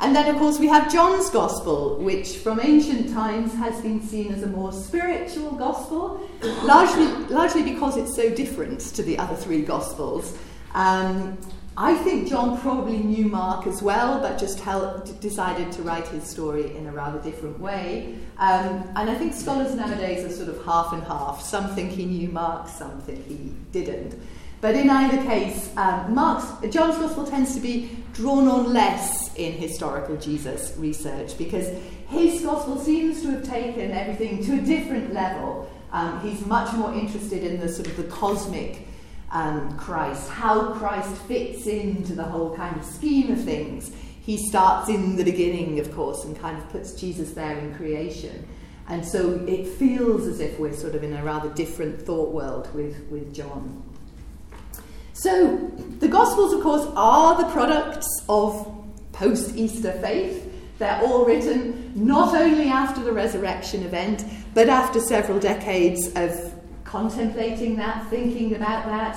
And 0.00 0.16
then, 0.16 0.34
of 0.34 0.40
course, 0.40 0.58
we 0.58 0.66
have 0.68 0.90
John's 0.90 1.28
Gospel, 1.28 1.98
which 1.98 2.38
from 2.38 2.58
ancient 2.58 3.12
times 3.12 3.52
has 3.54 3.82
been 3.82 4.02
seen 4.02 4.32
as 4.32 4.42
a 4.42 4.46
more 4.46 4.72
spiritual 4.72 5.52
gospel, 5.52 6.26
largely, 6.62 7.06
largely 7.26 7.62
because 7.62 7.98
it's 7.98 8.16
so 8.16 8.34
different 8.34 8.80
to 8.80 9.02
the 9.02 9.18
other 9.18 9.36
three 9.36 9.60
Gospels. 9.60 10.38
Um, 10.72 11.36
I 11.76 11.94
think 11.94 12.28
John 12.28 12.58
probably 12.60 12.98
knew 12.98 13.26
Mark 13.26 13.66
as 13.66 13.82
well, 13.82 14.20
but 14.20 14.38
just 14.38 14.60
held, 14.60 15.20
decided 15.20 15.70
to 15.72 15.82
write 15.82 16.06
his 16.08 16.24
story 16.24 16.74
in 16.76 16.86
a 16.86 16.92
rather 16.92 17.20
different 17.20 17.60
way. 17.60 18.16
Um, 18.38 18.90
and 18.96 19.10
I 19.10 19.14
think 19.14 19.34
scholars 19.34 19.74
nowadays 19.74 20.24
are 20.24 20.34
sort 20.34 20.48
of 20.48 20.64
half 20.64 20.92
and 20.92 21.02
half. 21.02 21.42
Some 21.42 21.74
think 21.74 21.90
he 21.90 22.06
knew 22.06 22.28
Mark, 22.28 22.68
some 22.68 23.00
think 23.02 23.26
he 23.26 23.52
didn't. 23.72 24.20
But 24.60 24.74
in 24.74 24.90
either 24.90 25.22
case, 25.24 25.70
um, 25.76 26.14
Mark's, 26.14 26.46
John's 26.68 26.98
Gospel 26.98 27.26
tends 27.26 27.54
to 27.54 27.60
be 27.60 27.96
drawn 28.12 28.46
on 28.46 28.72
less 28.72 29.34
in 29.36 29.52
historical 29.52 30.16
Jesus 30.16 30.74
research 30.76 31.38
because 31.38 31.68
his 32.08 32.42
Gospel 32.42 32.78
seems 32.78 33.22
to 33.22 33.30
have 33.30 33.44
taken 33.44 33.90
everything 33.90 34.44
to 34.44 34.58
a 34.58 34.60
different 34.60 35.14
level. 35.14 35.70
Um, 35.92 36.20
he's 36.20 36.44
much 36.44 36.74
more 36.74 36.92
interested 36.92 37.42
in 37.42 37.58
the 37.58 37.68
sort 37.68 37.88
of 37.88 37.96
the 37.96 38.04
cosmic 38.04 38.86
um, 39.30 39.76
Christ, 39.78 40.28
how 40.28 40.74
Christ 40.74 41.16
fits 41.22 41.66
into 41.66 42.14
the 42.14 42.24
whole 42.24 42.54
kind 42.54 42.76
of 42.76 42.84
scheme 42.84 43.32
of 43.32 43.42
things. 43.42 43.92
He 44.20 44.36
starts 44.36 44.88
in 44.88 45.16
the 45.16 45.24
beginning, 45.24 45.80
of 45.80 45.94
course, 45.94 46.24
and 46.24 46.38
kind 46.38 46.58
of 46.58 46.68
puts 46.68 46.92
Jesus 46.92 47.30
there 47.32 47.58
in 47.58 47.74
creation. 47.74 48.46
And 48.88 49.06
so 49.06 49.44
it 49.46 49.66
feels 49.66 50.26
as 50.26 50.40
if 50.40 50.58
we're 50.58 50.74
sort 50.74 50.94
of 50.94 51.04
in 51.04 51.14
a 51.14 51.22
rather 51.22 51.48
different 51.54 52.02
thought 52.02 52.32
world 52.32 52.72
with, 52.74 53.08
with 53.08 53.32
John. 53.32 53.89
So, 55.20 55.70
the 55.98 56.08
Gospels, 56.08 56.54
of 56.54 56.62
course, 56.62 56.90
are 56.96 57.36
the 57.36 57.46
products 57.50 58.06
of 58.26 58.66
post 59.12 59.54
Easter 59.54 59.92
faith. 60.00 60.50
They're 60.78 60.98
all 61.02 61.26
written 61.26 61.92
not 61.94 62.34
only 62.34 62.68
after 62.68 63.02
the 63.02 63.12
resurrection 63.12 63.82
event, 63.82 64.24
but 64.54 64.70
after 64.70 64.98
several 64.98 65.38
decades 65.38 66.10
of 66.16 66.54
contemplating 66.84 67.76
that, 67.76 68.08
thinking 68.08 68.54
about 68.54 68.86
that, 68.86 69.14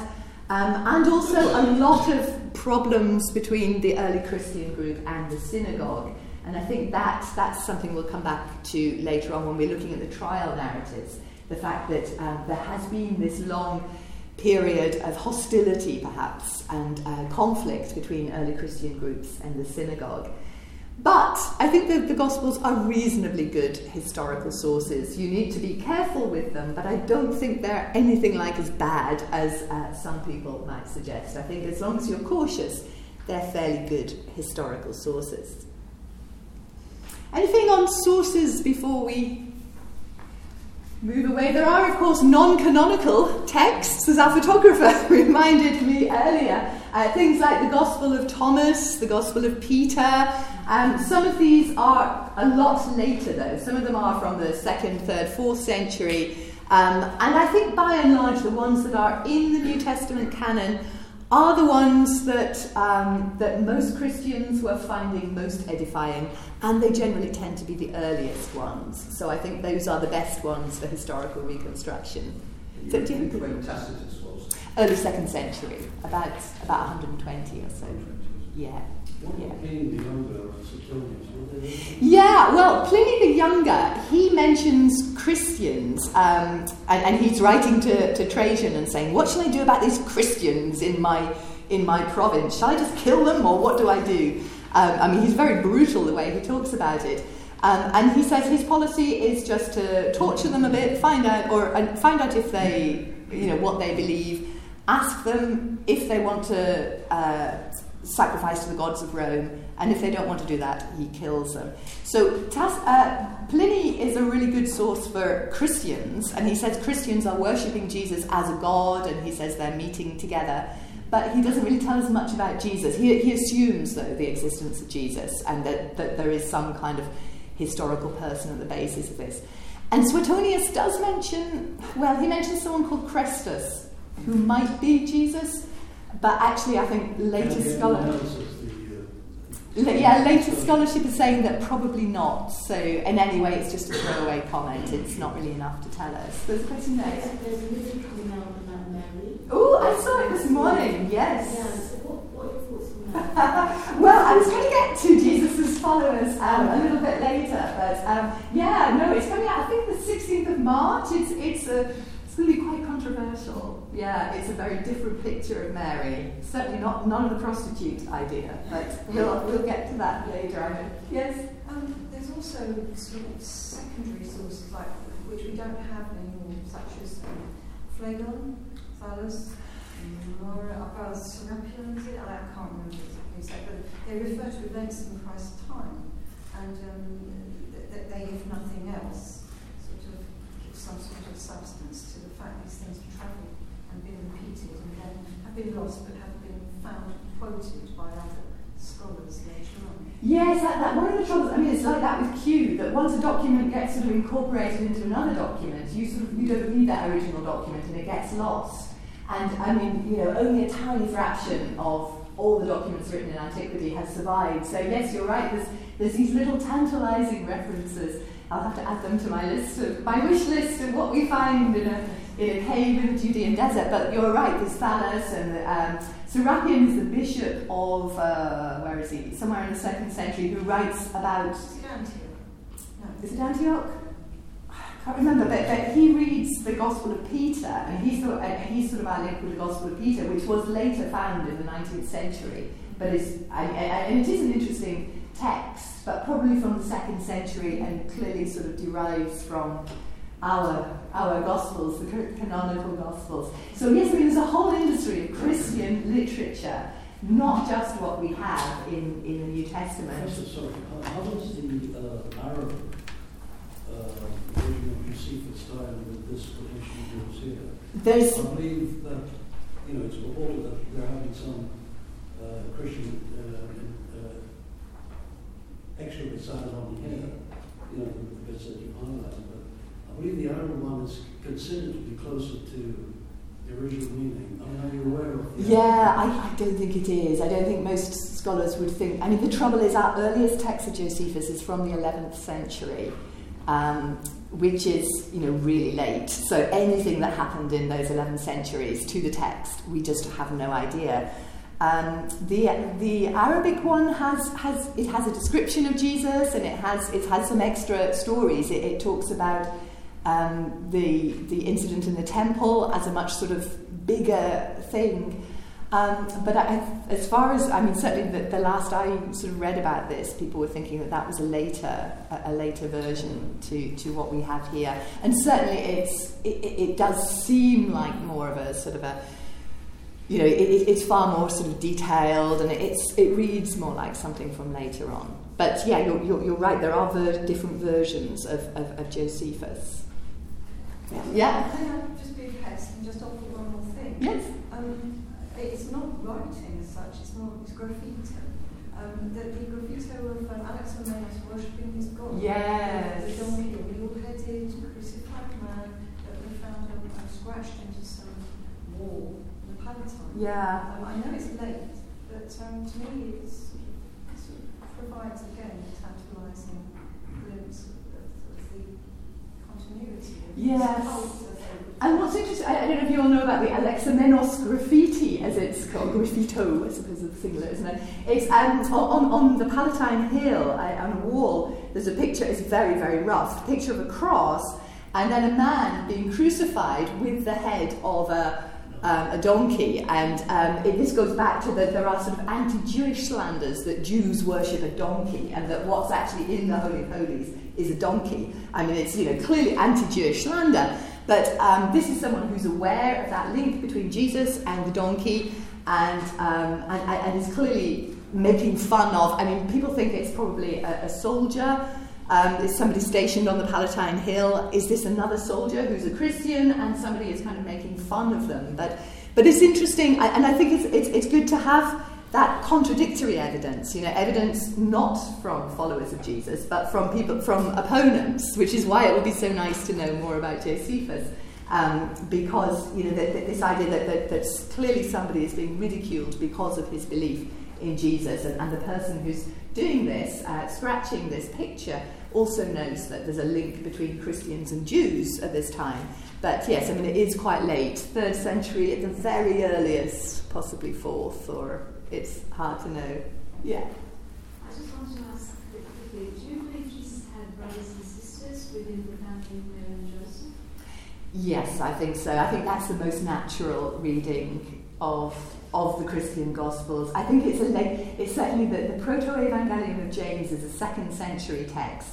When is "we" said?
39.05-39.52, 175.45-175.51, 221.11-221.27, 258.21-258.33, 299.87-300.01, 324.33-324.41, 356.41-356.57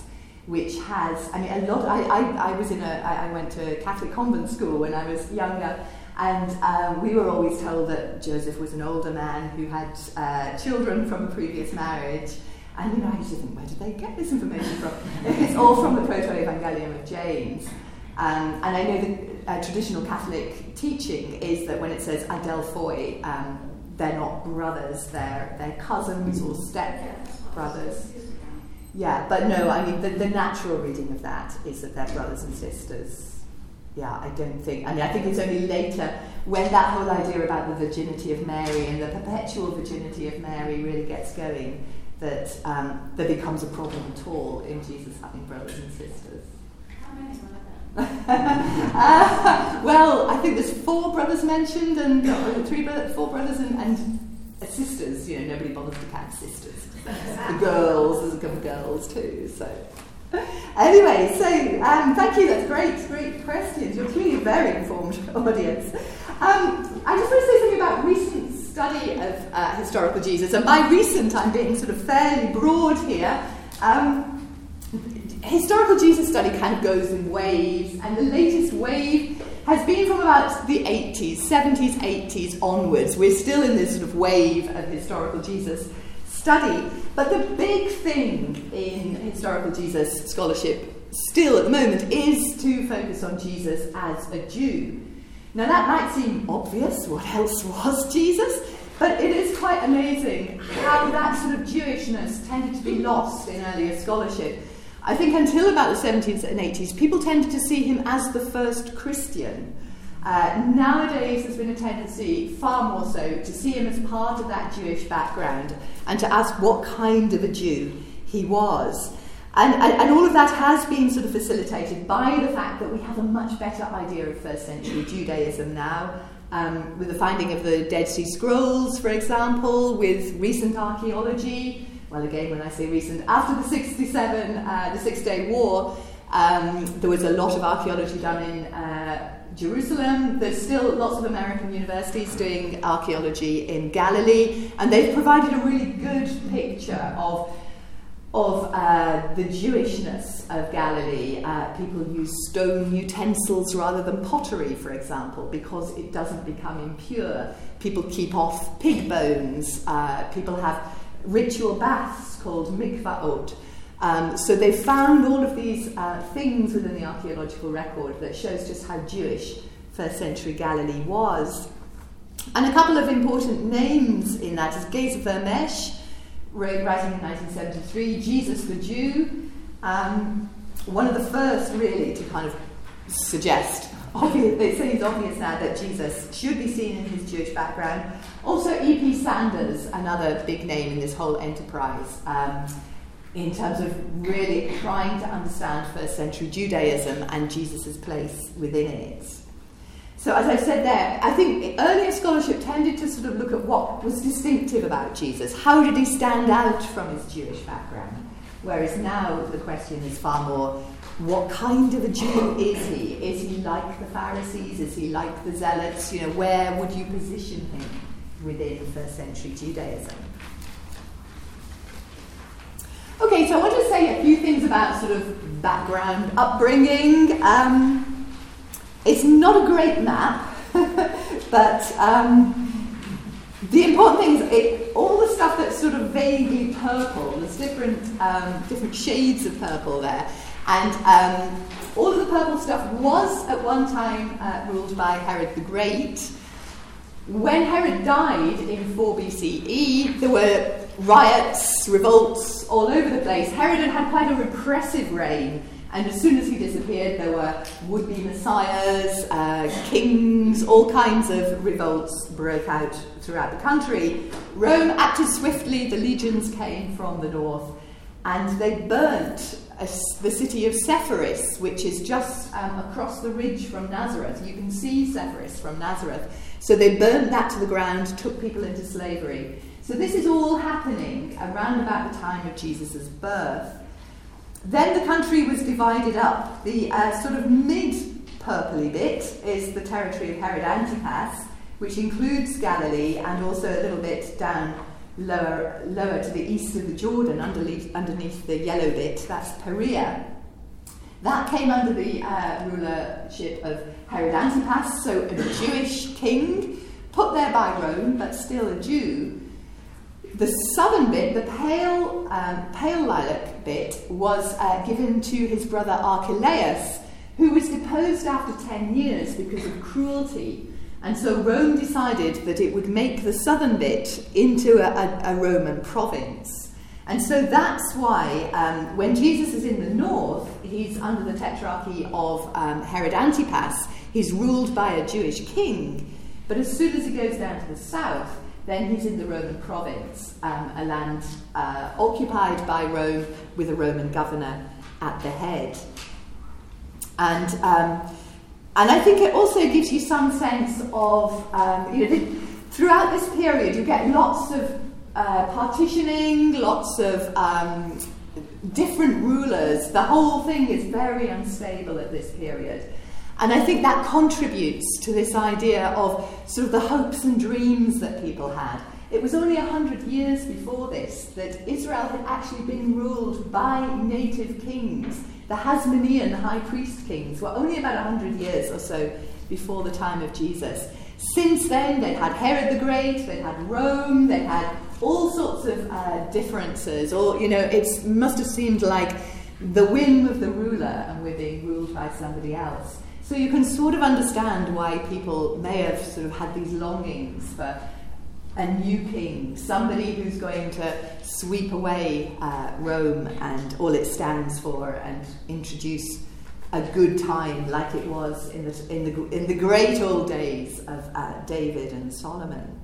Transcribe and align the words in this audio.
which 0.47 0.79
has, 0.81 1.31
I 1.33 1.39
mean, 1.39 1.53
a 1.53 1.73
lot, 1.73 1.87
I, 1.87 2.03
I, 2.03 2.51
I 2.51 2.59
was 2.59 2.73
in 2.73 2.81
a, 2.81 3.03
I, 3.05 3.29
I 3.29 3.33
went 3.33 3.53
to 3.53 3.79
a 3.79 3.83
Catholic 3.83 4.13
convent 4.13 4.51
school 4.51 4.79
when 4.79 4.95
I 4.95 5.09
was 5.09 5.31
younger, 5.33 5.87
and 6.19 6.51
um, 6.63 7.03
we 7.03 7.15
were 7.15 7.29
always 7.29 7.61
told 7.61 7.89
that 7.89 8.23
Joseph 8.23 8.59
was 8.61 8.73
an 8.73 8.83
older 8.83 9.11
man 9.11 9.49
who 9.51 9.67
had 9.67 9.99
uh, 10.17 10.57
children 10.59 11.09
from 11.09 11.29
a 11.29 11.31
previous 11.31 11.73
marriage. 11.73 12.33
And 12.77 12.93
you 12.97 13.03
know, 13.03 13.11
I 13.13 13.19
used 13.19 13.31
to 13.31 13.37
think, 13.37 13.57
where 13.57 13.67
did 13.67 13.79
they 13.79 13.93
get 13.93 14.17
this 14.17 14.33
information 14.33 14.77
from? 14.77 14.93
it's 15.25 15.57
all 15.57 15.77
from 15.77 15.97
the 15.97 16.03
Proto-Evangelium 16.03 17.01
of 17.01 17.09
James. 17.09 17.69
Um, 18.17 18.55
and 18.63 18.77
I 18.77 18.83
know 18.83 19.01
the 19.01 19.51
uh, 19.51 19.63
traditional 19.63 20.05
Catholic 20.05 20.77
teaching 20.77 21.35
is 21.43 21.67
that 21.67 21.81
when 21.81 21.91
it 21.91 22.03
says 22.03 22.27
Adelphoi, 22.27 23.25
um, 23.25 23.71
they're 23.97 24.19
not 24.19 24.45
brothers, 24.45 25.07
they're, 25.09 25.55
they're 25.59 25.77
cousins 25.79 26.43
or 26.43 26.55
step 26.55 27.29
brothers. 27.55 28.13
Yeah, 28.95 29.27
but 29.29 29.47
no, 29.47 29.71
I 29.71 29.85
mean, 29.87 30.01
the, 30.01 30.11
the 30.11 30.29
natural 30.29 30.79
reading 30.79 31.11
of 31.13 31.23
that 31.23 31.57
is 31.65 31.81
that 31.83 31.95
they're 31.95 32.09
brothers 32.09 32.43
and 32.43 32.55
sisters 32.55 33.30
yeah, 34.01 34.19
I 34.19 34.31
don't 34.31 34.61
think. 34.65 34.87
I 34.87 34.95
mean, 34.95 35.03
I 35.03 35.13
think 35.13 35.27
it's 35.27 35.39
only 35.39 35.67
later 35.67 36.09
when 36.47 36.71
that 36.73 36.95
whole 36.95 37.11
idea 37.11 37.45
about 37.45 37.69
the 37.69 37.87
virginity 37.87 38.33
of 38.33 38.47
Mary 38.47 38.87
and 38.87 39.01
the 39.01 39.09
perpetual 39.09 39.73
virginity 39.73 40.27
of 40.29 40.41
Mary 40.41 40.83
really 40.83 41.05
gets 41.05 41.33
going 41.35 41.85
that 42.19 42.57
um, 42.65 43.13
there 43.17 43.29
becomes 43.29 43.63
a 43.63 43.67
problem 43.67 44.03
at 44.15 44.27
all 44.27 44.61
in 44.61 44.83
Jesus 44.85 45.15
having 45.21 45.45
brothers 45.45 45.79
and 45.79 45.93
sisters. 45.93 46.45
How 47.03 47.15
many 47.15 47.39
uh, 47.97 49.83
well, 49.85 50.31
I 50.31 50.37
think 50.39 50.57
there's 50.57 50.73
four 50.73 51.13
brothers 51.13 51.45
mentioned, 51.45 51.99
and 51.99 52.29
uh, 52.29 52.63
three 52.65 52.83
brothers, 52.83 53.15
four 53.15 53.29
brothers, 53.29 53.59
and, 53.59 53.79
and 53.81 54.19
sisters. 54.67 55.29
You 55.29 55.41
know, 55.41 55.55
nobody 55.55 55.75
bothers 55.75 55.99
to 55.99 56.07
count 56.07 56.33
sisters. 56.33 56.87
the 57.05 57.59
girls, 57.59 58.21
there's 58.23 58.35
a 58.35 58.39
couple 58.39 58.59
of 58.59 58.63
girls 58.63 59.13
too. 59.13 59.51
So 59.55 59.69
anyway, 60.77 61.35
so 61.37 61.83
um, 61.83 62.15
thank 62.15 62.37
you. 62.37 62.47
That's 62.47 62.67
great, 62.69 63.09
great 63.09 63.45
questions. 63.45 63.97
You're 63.97 64.09
clearly 64.09 64.37
a 64.37 64.39
very 64.39 64.77
informed 64.77 65.19
audience. 65.35 65.93
Um, 66.41 67.03
I 67.05 67.17
just 67.17 67.31
want 67.31 67.41
to 67.41 67.47
say 67.47 67.61
something 67.61 67.81
about 67.81 68.05
recent 68.05 68.55
study 68.55 69.13
of 69.15 69.53
uh, 69.53 69.75
historical 69.77 70.21
Jesus, 70.21 70.53
and 70.53 70.65
by 70.65 70.89
recent, 70.89 71.35
I'm 71.35 71.53
being 71.53 71.77
sort 71.77 71.91
of 71.91 72.01
fairly 72.03 72.53
broad 72.53 72.97
here. 73.09 73.43
Um, 73.83 74.37
historical 75.43 75.99
Jesus 75.99 76.29
study 76.29 76.57
kind 76.59 76.77
of 76.77 76.83
goes 76.83 77.11
in 77.11 77.31
waves, 77.31 77.99
and 78.05 78.17
the 78.17 78.23
latest 78.23 78.73
wave 78.73 79.45
has 79.67 79.85
been 79.85 80.07
from 80.07 80.21
about 80.21 80.67
the 80.67 80.85
80s, 80.85 81.39
70s, 81.39 81.95
80s 81.95 82.63
onwards. 82.63 83.17
We're 83.17 83.35
still 83.35 83.63
in 83.63 83.77
this 83.77 83.97
sort 83.97 84.05
of 84.05 84.15
wave 84.15 84.69
of 84.77 84.87
historical 84.87 85.43
Jesus 85.43 85.89
study. 86.41 86.89
But 87.15 87.31
the 87.31 87.55
big 87.57 87.89
thing 87.89 88.71
in 88.73 89.17
historical 89.17 89.71
Jesus 89.73 90.31
scholarship 90.31 90.95
still 91.29 91.59
at 91.59 91.65
the 91.65 91.71
moment 91.71 92.11
is 92.11 92.61
to 92.63 92.89
focus 92.89 93.23
on 93.23 93.39
Jesus 93.39 93.93
as 93.95 94.31
a 94.31 94.49
Jew. 94.49 95.07
Now, 95.53 95.67
that 95.67 95.89
might 95.89 96.13
seem 96.15 96.49
obvious. 96.49 97.07
What 97.09 97.27
else 97.35 97.65
was 97.65 98.13
Jesus? 98.13 98.75
But 98.99 99.21
it 99.21 99.35
is 99.35 99.59
quite 99.59 99.83
amazing 99.83 100.61
how 100.83 101.11
that 101.11 101.37
sort 101.43 101.55
of 101.57 101.67
Jewishness 101.67 102.47
tended 102.49 102.75
to 102.75 102.85
be 102.85 102.99
lost 103.01 103.49
in 103.49 103.65
earlier 103.67 103.99
scholarship. 103.99 104.59
I 105.03 105.17
think 105.17 105.35
until 105.35 105.71
about 105.71 105.95
the 105.95 106.09
70s 106.09 106.45
and 106.45 106.61
80s, 106.61 106.97
people 106.97 107.19
tended 107.19 107.51
to 107.51 107.61
see 107.61 107.83
him 107.83 108.03
as 108.05 108.33
the 108.33 108.41
first 108.41 108.95
Christian. 108.95 109.75
Uh, 110.23 110.71
nowadays, 110.75 111.45
there's 111.45 111.57
been 111.57 111.71
a 111.71 111.75
tendency, 111.75 112.49
far 112.49 112.91
more 112.91 113.11
so, 113.11 113.39
to 113.39 113.53
see 113.53 113.71
him 113.73 113.87
as 113.87 113.99
part 114.11 114.39
of 114.39 114.49
that 114.49 114.75
Jewish 114.75 115.05
background 115.05 115.75
and 116.07 116.21
to 116.21 116.31
ask 116.31 116.61
what 116.61 116.85
kind 116.85 117.33
of 117.33 117.43
a 117.43 117.49
Jew 117.49 117.93
he 118.27 118.45
was. 118.45 119.17
And, 119.55 119.75
and, 119.75 120.01
and, 120.01 120.11
all 120.11 120.25
of 120.25 120.33
that 120.35 120.51
has 120.55 120.85
been 120.87 121.11
sort 121.11 121.25
of 121.25 121.33
facilitated 121.33 122.07
by 122.07 122.39
the 122.41 122.49
fact 122.49 122.81
that 122.81 122.93
we 122.93 123.01
have 123.01 123.19
a 123.19 123.23
much 123.23 123.59
better 123.59 123.83
idea 123.83 124.29
of 124.29 124.39
first 124.39 124.67
century 124.67 125.05
Judaism 125.05 125.75
now, 125.75 126.21
um, 126.53 126.99
with 126.99 127.09
the 127.09 127.15
finding 127.15 127.53
of 127.53 127.65
the 127.65 127.85
Dead 127.85 128.07
Sea 128.07 128.25
Scrolls, 128.31 129.01
for 129.01 129.09
example, 129.09 129.97
with 129.97 130.35
recent 130.39 130.77
archaeology. 130.77 131.89
Well, 132.11 132.23
again, 132.23 132.51
when 132.51 132.63
I 132.63 132.69
say 132.69 132.87
recent, 132.87 133.25
after 133.27 133.61
the 133.61 133.69
67, 133.69 134.59
uh, 134.59 134.91
the 134.93 134.99
Six 135.01 135.23
Day 135.23 135.51
War, 135.51 135.97
um, 136.31 136.87
there 137.01 137.11
was 137.11 137.25
a 137.25 137.31
lot 137.31 137.57
of 137.57 137.63
archaeology 137.63 138.19
done 138.19 138.43
in. 138.43 138.67
Uh, 138.67 139.40
Jerusalem. 139.61 140.39
There's 140.39 140.61
still 140.61 140.91
lots 140.95 141.19
of 141.19 141.27
American 141.27 141.75
universities 141.75 142.35
doing 142.35 142.83
archaeology 142.83 143.69
in 143.69 143.91
Galilee, 143.91 144.73
and 144.79 144.91
they've 144.91 145.13
provided 145.13 145.53
a 145.53 145.59
really 145.59 145.93
good 145.93 146.29
picture 146.51 147.15
of 147.19 147.55
of 148.33 148.71
uh, 148.73 149.35
the 149.35 149.43
Jewishness 149.45 150.43
of 150.51 150.71
Galilee. 150.71 151.43
Uh, 151.45 151.65
people 151.75 152.07
use 152.15 152.31
stone 152.49 152.95
utensils 152.95 153.75
rather 153.75 154.05
than 154.05 154.25
pottery, 154.25 154.75
for 154.77 154.93
example, 154.93 155.47
because 155.47 155.91
it 155.99 156.13
doesn't 156.13 156.47
become 156.47 156.79
impure. 156.79 157.53
People 157.81 158.05
keep 158.05 158.35
off 158.35 158.79
pig 158.79 159.09
bones. 159.09 159.83
Uh, 159.87 160.23
people 160.33 160.55
have 160.57 160.81
ritual 161.25 161.75
baths 161.75 162.37
called 162.37 162.79
mikvaot. 162.79 163.53
Um, 164.01 164.37
so 164.37 164.57
they 164.57 164.73
found 164.73 165.27
all 165.27 165.43
of 165.43 165.55
these 165.57 165.95
uh, 165.97 166.23
things 166.33 166.73
within 166.75 166.95
the 166.95 167.05
archaeological 167.05 167.71
record 167.71 168.19
that 168.21 168.35
shows 168.35 168.67
just 168.67 168.87
how 168.87 168.99
Jewish 169.07 169.59
first 169.93 170.19
century 170.19 170.55
Galilee 170.55 171.01
was. 171.01 171.69
And 172.55 172.67
a 172.67 172.73
couple 172.73 172.97
of 172.97 173.09
important 173.09 173.65
names 173.65 174.41
in 174.41 174.57
that 174.57 174.75
is 174.77 174.85
Geza 174.87 175.19
Vermes, 175.19 176.01
writing 176.53 177.13
in 177.13 177.21
1973, 177.21 178.21
Jesus 178.21 178.65
the 178.65 178.77
Jew, 178.77 179.51
um, 179.83 180.49
one 180.87 181.07
of 181.07 181.15
the 181.15 181.25
first 181.25 181.73
really 181.75 182.15
to 182.15 182.25
kind 182.25 182.47
of 182.47 182.57
suggest, 183.09 183.93
obvious, 184.15 184.61
it 184.61 184.79
seems 184.79 185.03
obvious 185.03 185.37
now 185.37 185.59
that 185.59 185.79
Jesus 185.79 186.35
should 186.37 186.59
be 186.59 186.73
seen 186.73 186.99
in 186.99 187.05
his 187.05 187.31
Jewish 187.31 187.51
background. 187.51 188.11
Also, 188.45 188.71
E.P. 188.83 189.15
Sanders, 189.15 189.87
another 189.87 190.43
big 190.47 190.65
name 190.65 190.93
in 190.93 191.01
this 191.01 191.15
whole 191.15 191.37
enterprise. 191.37 192.23
Um, 192.27 192.67
in 193.35 193.55
terms 193.55 193.81
of 193.81 194.27
really 194.27 194.77
trying 194.81 195.21
to 195.21 195.27
understand 195.27 195.87
first 195.95 196.17
century 196.17 196.49
Judaism 196.49 197.23
and 197.31 197.51
Jesus' 197.51 197.97
place 197.97 198.51
within 198.59 198.91
it. 198.91 199.25
So, 200.17 200.35
as 200.35 200.47
I 200.47 200.57
said 200.57 200.85
there, 200.85 201.19
I 201.23 201.33
think 201.33 201.81
earlier 201.81 202.13
scholarship 202.13 202.63
tended 202.63 202.99
to 202.99 203.09
sort 203.09 203.33
of 203.33 203.39
look 203.39 203.53
at 203.53 203.65
what 203.65 204.05
was 204.05 204.21
distinctive 204.21 204.85
about 204.85 205.15
Jesus. 205.15 205.57
How 205.63 205.83
did 205.83 205.97
he 205.97 206.05
stand 206.05 206.51
out 206.51 206.83
from 206.83 207.17
his 207.17 207.33
Jewish 207.33 207.59
background? 207.61 208.17
Whereas 208.63 208.99
now 208.99 209.41
the 209.47 209.59
question 209.59 209.97
is 210.03 210.19
far 210.19 210.47
more 210.47 210.83
what 211.21 211.51
kind 211.51 211.93
of 211.93 212.05
a 212.05 212.09
Jew 212.09 212.57
is 212.59 212.87
he? 212.89 213.13
Is 213.15 213.43
he 213.43 213.59
like 213.59 213.99
the 213.99 214.07
Pharisees? 214.07 214.81
Is 214.81 214.97
he 214.97 215.11
like 215.11 215.45
the 215.45 215.55
Zealots? 215.55 216.13
You 216.13 216.23
know, 216.23 216.31
where 216.31 216.75
would 216.77 216.93
you 216.93 217.05
position 217.05 217.61
him 217.61 217.91
within 218.43 218.85
first 218.93 219.17
century 219.17 219.53
Judaism? 219.55 220.17
Okay, 223.21 223.47
so 223.49 223.59
I 223.59 223.63
want 223.63 223.75
to 223.75 223.87
say 223.91 224.19
a 224.19 224.23
few 224.23 224.39
things 224.39 224.65
about 224.65 224.99
sort 224.99 225.13
of 225.13 225.61
background, 225.61 226.33
upbringing. 226.39 227.43
Um, 227.43 228.27
it's 229.05 229.25
not 229.25 229.63
a 229.63 229.67
great 229.67 230.01
map, 230.01 230.57
but 231.51 231.95
um, 231.99 232.57
the 233.71 233.85
important 233.85 234.25
thing 234.25 234.37
is 234.37 234.53
it, 234.53 234.97
all 234.97 235.21
the 235.21 235.29
stuff 235.29 235.59
that's 235.59 235.79
sort 235.79 235.93
of 235.93 236.09
vaguely 236.13 236.75
purple. 236.77 237.33
There's 237.33 237.59
different 237.59 237.99
um, 238.23 238.63
different 238.71 238.95
shades 238.95 239.45
of 239.45 239.61
purple 239.61 240.01
there, 240.01 240.27
and 240.67 240.95
um, 241.05 241.67
all 241.97 242.11
of 242.11 242.21
the 242.21 242.27
purple 242.27 242.57
stuff 242.57 242.91
was 242.95 243.47
at 243.51 243.63
one 243.63 243.85
time 243.93 244.39
uh, 244.41 244.67
ruled 244.73 244.97
by 244.97 245.19
Herod 245.19 245.55
the 245.55 245.61
Great. 245.61 246.33
When 247.31 247.63
Herod 247.63 248.05
died 248.05 248.59
in 248.59 248.93
4 248.97 249.17
BCE, 249.17 250.19
there 250.19 250.31
were 250.31 250.89
riots, 250.99 251.89
revolts 251.89 252.67
all 252.67 252.89
over 252.89 253.09
the 253.09 253.23
place. 253.23 253.49
Herod 253.53 253.79
had 253.89 254.11
quite 254.11 254.33
a 254.33 254.35
repressive 254.35 255.13
reign, 255.13 255.63
and 255.93 256.09
as 256.09 256.21
soon 256.21 256.39
as 256.39 256.49
he 256.49 256.59
disappeared, 256.59 257.21
there 257.21 257.31
were 257.31 257.65
would 257.87 258.09
be 258.09 258.21
messiahs, 258.23 259.29
uh, 259.31 259.71
kings, 259.85 260.65
all 260.65 260.91
kinds 260.91 261.31
of 261.31 261.65
revolts 261.65 262.27
broke 262.31 262.67
out 262.69 262.97
throughout 263.21 263.53
the 263.53 263.59
country. 263.59 264.29
Rome 264.57 264.91
acted 264.91 265.29
swiftly, 265.29 265.89
the 265.89 265.99
legions 265.99 266.53
came 266.57 266.97
from 266.97 267.21
the 267.21 267.29
north, 267.29 267.71
and 268.25 268.59
they 268.59 268.75
burnt 268.89 269.57
a, 269.79 269.89
the 270.21 270.31
city 270.31 270.67
of 270.67 270.75
Sepphoris, 270.75 271.61
which 271.61 271.85
is 271.85 272.07
just 272.07 272.53
um, 272.55 272.79
across 272.81 273.21
the 273.21 273.31
ridge 273.31 273.67
from 273.67 273.89
Nazareth. 273.89 274.47
You 274.47 274.55
can 274.55 274.71
see 274.71 275.13
Sepphoris 275.13 275.61
from 275.61 275.79
Nazareth. 275.79 276.29
So 276.61 276.77
they 276.77 276.97
burnt 276.97 277.31
that 277.31 277.51
to 277.53 277.59
the 277.59 277.67
ground, 277.67 278.07
took 278.19 278.41
people 278.41 278.65
into 278.65 278.85
slavery. 278.85 279.61
So 279.83 279.95
this 279.95 280.15
is 280.15 280.27
all 280.27 280.57
happening 280.57 281.37
around 281.41 281.81
about 281.81 282.13
the 282.13 282.19
time 282.19 282.47
of 282.47 282.55
Jesus' 282.55 283.09
birth. 283.09 283.75
Then 284.67 284.99
the 284.99 285.07
country 285.07 285.45
was 285.45 285.63
divided 285.63 286.17
up. 286.17 286.63
The 286.65 286.93
uh, 286.93 287.19
sort 287.23 287.35
of 287.35 287.51
mid 287.51 287.95
purpley 288.41 288.93
bit 288.93 289.23
is 289.45 289.73
the 289.73 289.81
territory 289.81 290.33
of 290.33 290.37
Herod 290.39 290.63
Antipas, 290.63 291.47
which 291.79 291.97
includes 291.97 292.59
Galilee 292.59 293.17
and 293.17 293.43
also 293.43 293.69
a 293.69 293.81
little 293.81 293.99
bit 293.99 294.39
down 294.39 294.75
lower, 295.17 295.83
lower 295.87 296.23
to 296.23 296.31
the 296.31 296.43
east 296.43 296.77
of 296.77 296.87
the 296.87 296.95
Jordan, 296.95 297.41
underneath, 297.41 297.95
underneath 297.95 298.47
the 298.47 298.59
yellow 298.59 298.91
bit. 298.91 299.25
That's 299.27 299.53
Perea. 299.63 300.27
That 301.23 301.51
came 301.51 301.71
under 301.71 301.93
the 301.93 302.23
uh, 302.23 302.69
rulership 302.69 303.65
of 303.65 303.83
Herod 304.11 304.35
Antipas, 304.35 305.05
so 305.05 305.23
a 305.23 305.35
Jewish 305.65 306.17
king, 306.17 306.81
put 307.13 307.33
there 307.33 307.53
by 307.53 307.81
Rome, 307.81 308.19
but 308.19 308.35
still 308.35 308.69
a 308.69 308.83
Jew. 308.83 309.41
The 310.35 310.49
southern 310.75 311.13
bit, 311.13 311.35
the 311.35 311.49
pale, 311.59 312.27
um, 312.29 312.73
pale 312.73 313.05
lilac 313.07 313.65
bit, 313.65 314.03
was 314.11 314.57
uh, 314.59 314.85
given 314.85 315.21
to 315.21 315.37
his 315.37 315.65
brother 315.65 315.93
Archelaus, 315.93 316.99
who 317.37 317.51
was 317.51 317.69
deposed 317.69 318.27
after 318.27 318.69
10 318.69 318.97
years 318.97 319.37
because 319.37 319.65
of 319.65 319.81
cruelty. 319.81 320.67
And 321.05 321.17
so 321.17 321.41
Rome 321.43 321.79
decided 321.79 322.35
that 322.47 322.59
it 322.59 322.75
would 322.75 322.89
make 322.89 323.23
the 323.23 323.33
southern 323.33 323.77
bit 323.77 324.29
into 324.35 324.79
a, 324.79 324.91
a, 324.91 325.35
a 325.35 325.37
Roman 325.37 325.83
province. 325.83 326.73
And 327.07 327.21
so 327.21 327.43
that's 327.43 327.95
why 327.95 328.51
um, 328.55 328.97
when 328.97 329.15
Jesus 329.15 329.55
is 329.55 329.65
in 329.65 329.81
the 329.81 329.91
north, 329.91 330.49
he's 330.63 331.01
under 331.01 331.25
the 331.25 331.37
tetrarchy 331.37 332.09
of 332.13 332.49
um, 332.57 332.83
Herod 332.83 333.15
Antipas. 333.15 333.89
He's 334.13 334.33
ruled 334.33 334.75
by 334.75 334.95
a 334.95 335.09
Jewish 335.09 335.47
king. 335.47 336.17
But 336.49 336.57
as 336.57 336.77
soon 336.77 336.97
as 336.97 337.07
he 337.07 337.13
goes 337.13 337.37
down 337.37 337.61
to 337.61 337.67
the 337.67 337.79
south, 337.79 338.41
then 338.67 338.95
he's 338.95 339.07
in 339.07 339.19
the 339.19 339.25
Roman 339.25 339.61
province, 339.63 340.35
um, 340.43 340.73
a 340.77 340.85
land 340.85 341.25
uh, 341.55 341.91
occupied 341.99 342.67
by 342.67 342.85
Rome 342.85 343.27
with 343.57 343.71
a 343.71 343.75
Roman 343.75 344.13
governor 344.13 344.69
at 345.01 345.21
the 345.23 345.31
head. 345.31 345.79
And, 347.19 347.53
um, 347.63 348.17
and 348.77 348.91
I 348.91 349.01
think 349.01 349.21
it 349.21 349.35
also 349.35 349.61
gives 349.61 349.93
you 349.93 350.01
some 350.01 350.33
sense 350.33 350.83
of, 350.93 351.55
um, 351.55 351.95
you 351.95 352.09
know, 352.09 352.41
throughout 352.71 353.11
this 353.13 353.29
period, 353.35 353.77
you 353.77 353.85
get 353.85 354.09
lots 354.09 354.53
of 354.53 354.81
uh, 355.15 355.47
partitioning, 355.47 356.53
lots 356.55 356.99
of 356.99 357.37
um, 357.37 357.99
different 358.73 359.23
rulers. 359.23 359.91
The 359.91 360.03
whole 360.03 360.45
thing 360.45 360.69
is 360.69 360.85
very 360.85 361.29
unstable 361.29 361.99
at 361.99 362.11
this 362.11 362.31
period. 362.33 362.93
And 363.41 363.55
I 363.55 363.61
think 363.65 363.81
that 363.83 364.05
contributes 364.07 364.99
to 365.01 365.13
this 365.13 365.35
idea 365.35 365.89
of 365.91 366.29
sort 366.47 366.67
of 366.67 366.73
the 366.73 366.81
hopes 366.81 367.25
and 367.25 367.41
dreams 367.41 367.99
that 368.01 368.23
people 368.23 368.51
had. 368.51 368.79
It 369.11 369.23
was 369.23 369.35
only 369.35 369.57
a 369.57 369.65
hundred 369.65 370.03
years 370.03 370.45
before 370.45 370.89
this 370.89 371.25
that 371.37 371.67
Israel 371.67 372.07
had 372.07 372.21
actually 372.27 372.65
been 372.65 372.95
ruled 372.95 373.51
by 373.51 373.87
native 373.97 374.61
kings. 374.63 375.25
The 375.49 375.55
Hasmonean 375.55 376.33
high 376.33 376.61
priest 376.61 377.09
kings 377.09 377.41
were 377.41 377.49
only 377.49 377.79
about 377.79 377.97
a 377.97 378.03
hundred 378.03 378.35
years 378.39 378.71
or 378.71 378.79
so 378.79 379.11
before 379.49 379.83
the 379.85 379.91
time 379.91 380.23
of 380.23 380.35
Jesus. 380.35 380.89
Since 381.35 381.69
then, 381.69 382.01
they'd 382.01 382.15
had 382.15 382.35
Herod 382.35 382.75
the 382.75 382.85
Great, 382.85 383.27
they'd 383.27 383.43
had 383.43 383.59
Rome, 383.69 384.29
they 384.29 384.41
had 384.41 384.77
all 385.01 385.31
sorts 385.31 385.67
of 385.67 385.91
uh, 385.91 386.31
differences, 386.31 387.13
or, 387.13 387.41
you 387.41 387.49
know, 387.49 387.59
it 387.59 388.05
must 388.05 388.39
have 388.39 388.47
seemed 388.47 388.83
like 388.83 389.17
the 389.61 389.87
whim 389.87 390.29
of 390.29 390.41
the 390.41 390.51
ruler 390.51 390.87
and 391.09 391.23
we're 391.23 391.37
being 391.37 391.67
ruled 391.67 391.95
by 391.95 392.11
somebody 392.11 392.55
else. 392.55 393.01
So 393.31 393.37
you 393.37 393.49
can 393.49 393.65
sort 393.65 393.95
of 393.95 394.03
understand 394.03 394.75
why 394.75 394.99
people 395.09 395.57
may 395.59 395.83
have 395.83 396.01
sort 396.01 396.27
of 396.27 396.37
had 396.37 396.53
these 396.53 396.73
longings 396.73 397.55
for 397.55 397.81
a 398.57 398.67
new 398.67 399.09
king, 399.13 399.57
somebody 399.57 400.15
who's 400.15 400.37
going 400.37 400.73
to 400.73 400.93
sweep 401.23 401.71
away 401.71 402.37
uh, 402.41 402.73
Rome 402.81 403.29
and 403.41 403.77
all 403.79 403.95
it 403.95 404.07
stands 404.07 404.59
for 404.59 404.95
and 405.05 405.25
introduce 405.47 406.25
a 406.73 406.83
good 406.83 407.21
time 407.21 407.69
like 407.71 407.95
it 407.95 408.05
was 408.09 408.51
in 408.51 408.65
the, 408.65 408.93
in 408.93 409.05
the, 409.05 409.37
in 409.37 409.47
the 409.47 409.55
great 409.55 410.03
old 410.03 410.27
days 410.27 410.81
of 410.89 411.09
uh, 411.15 411.41
David 411.45 411.93
and 411.93 412.13
Solomon. 412.13 412.81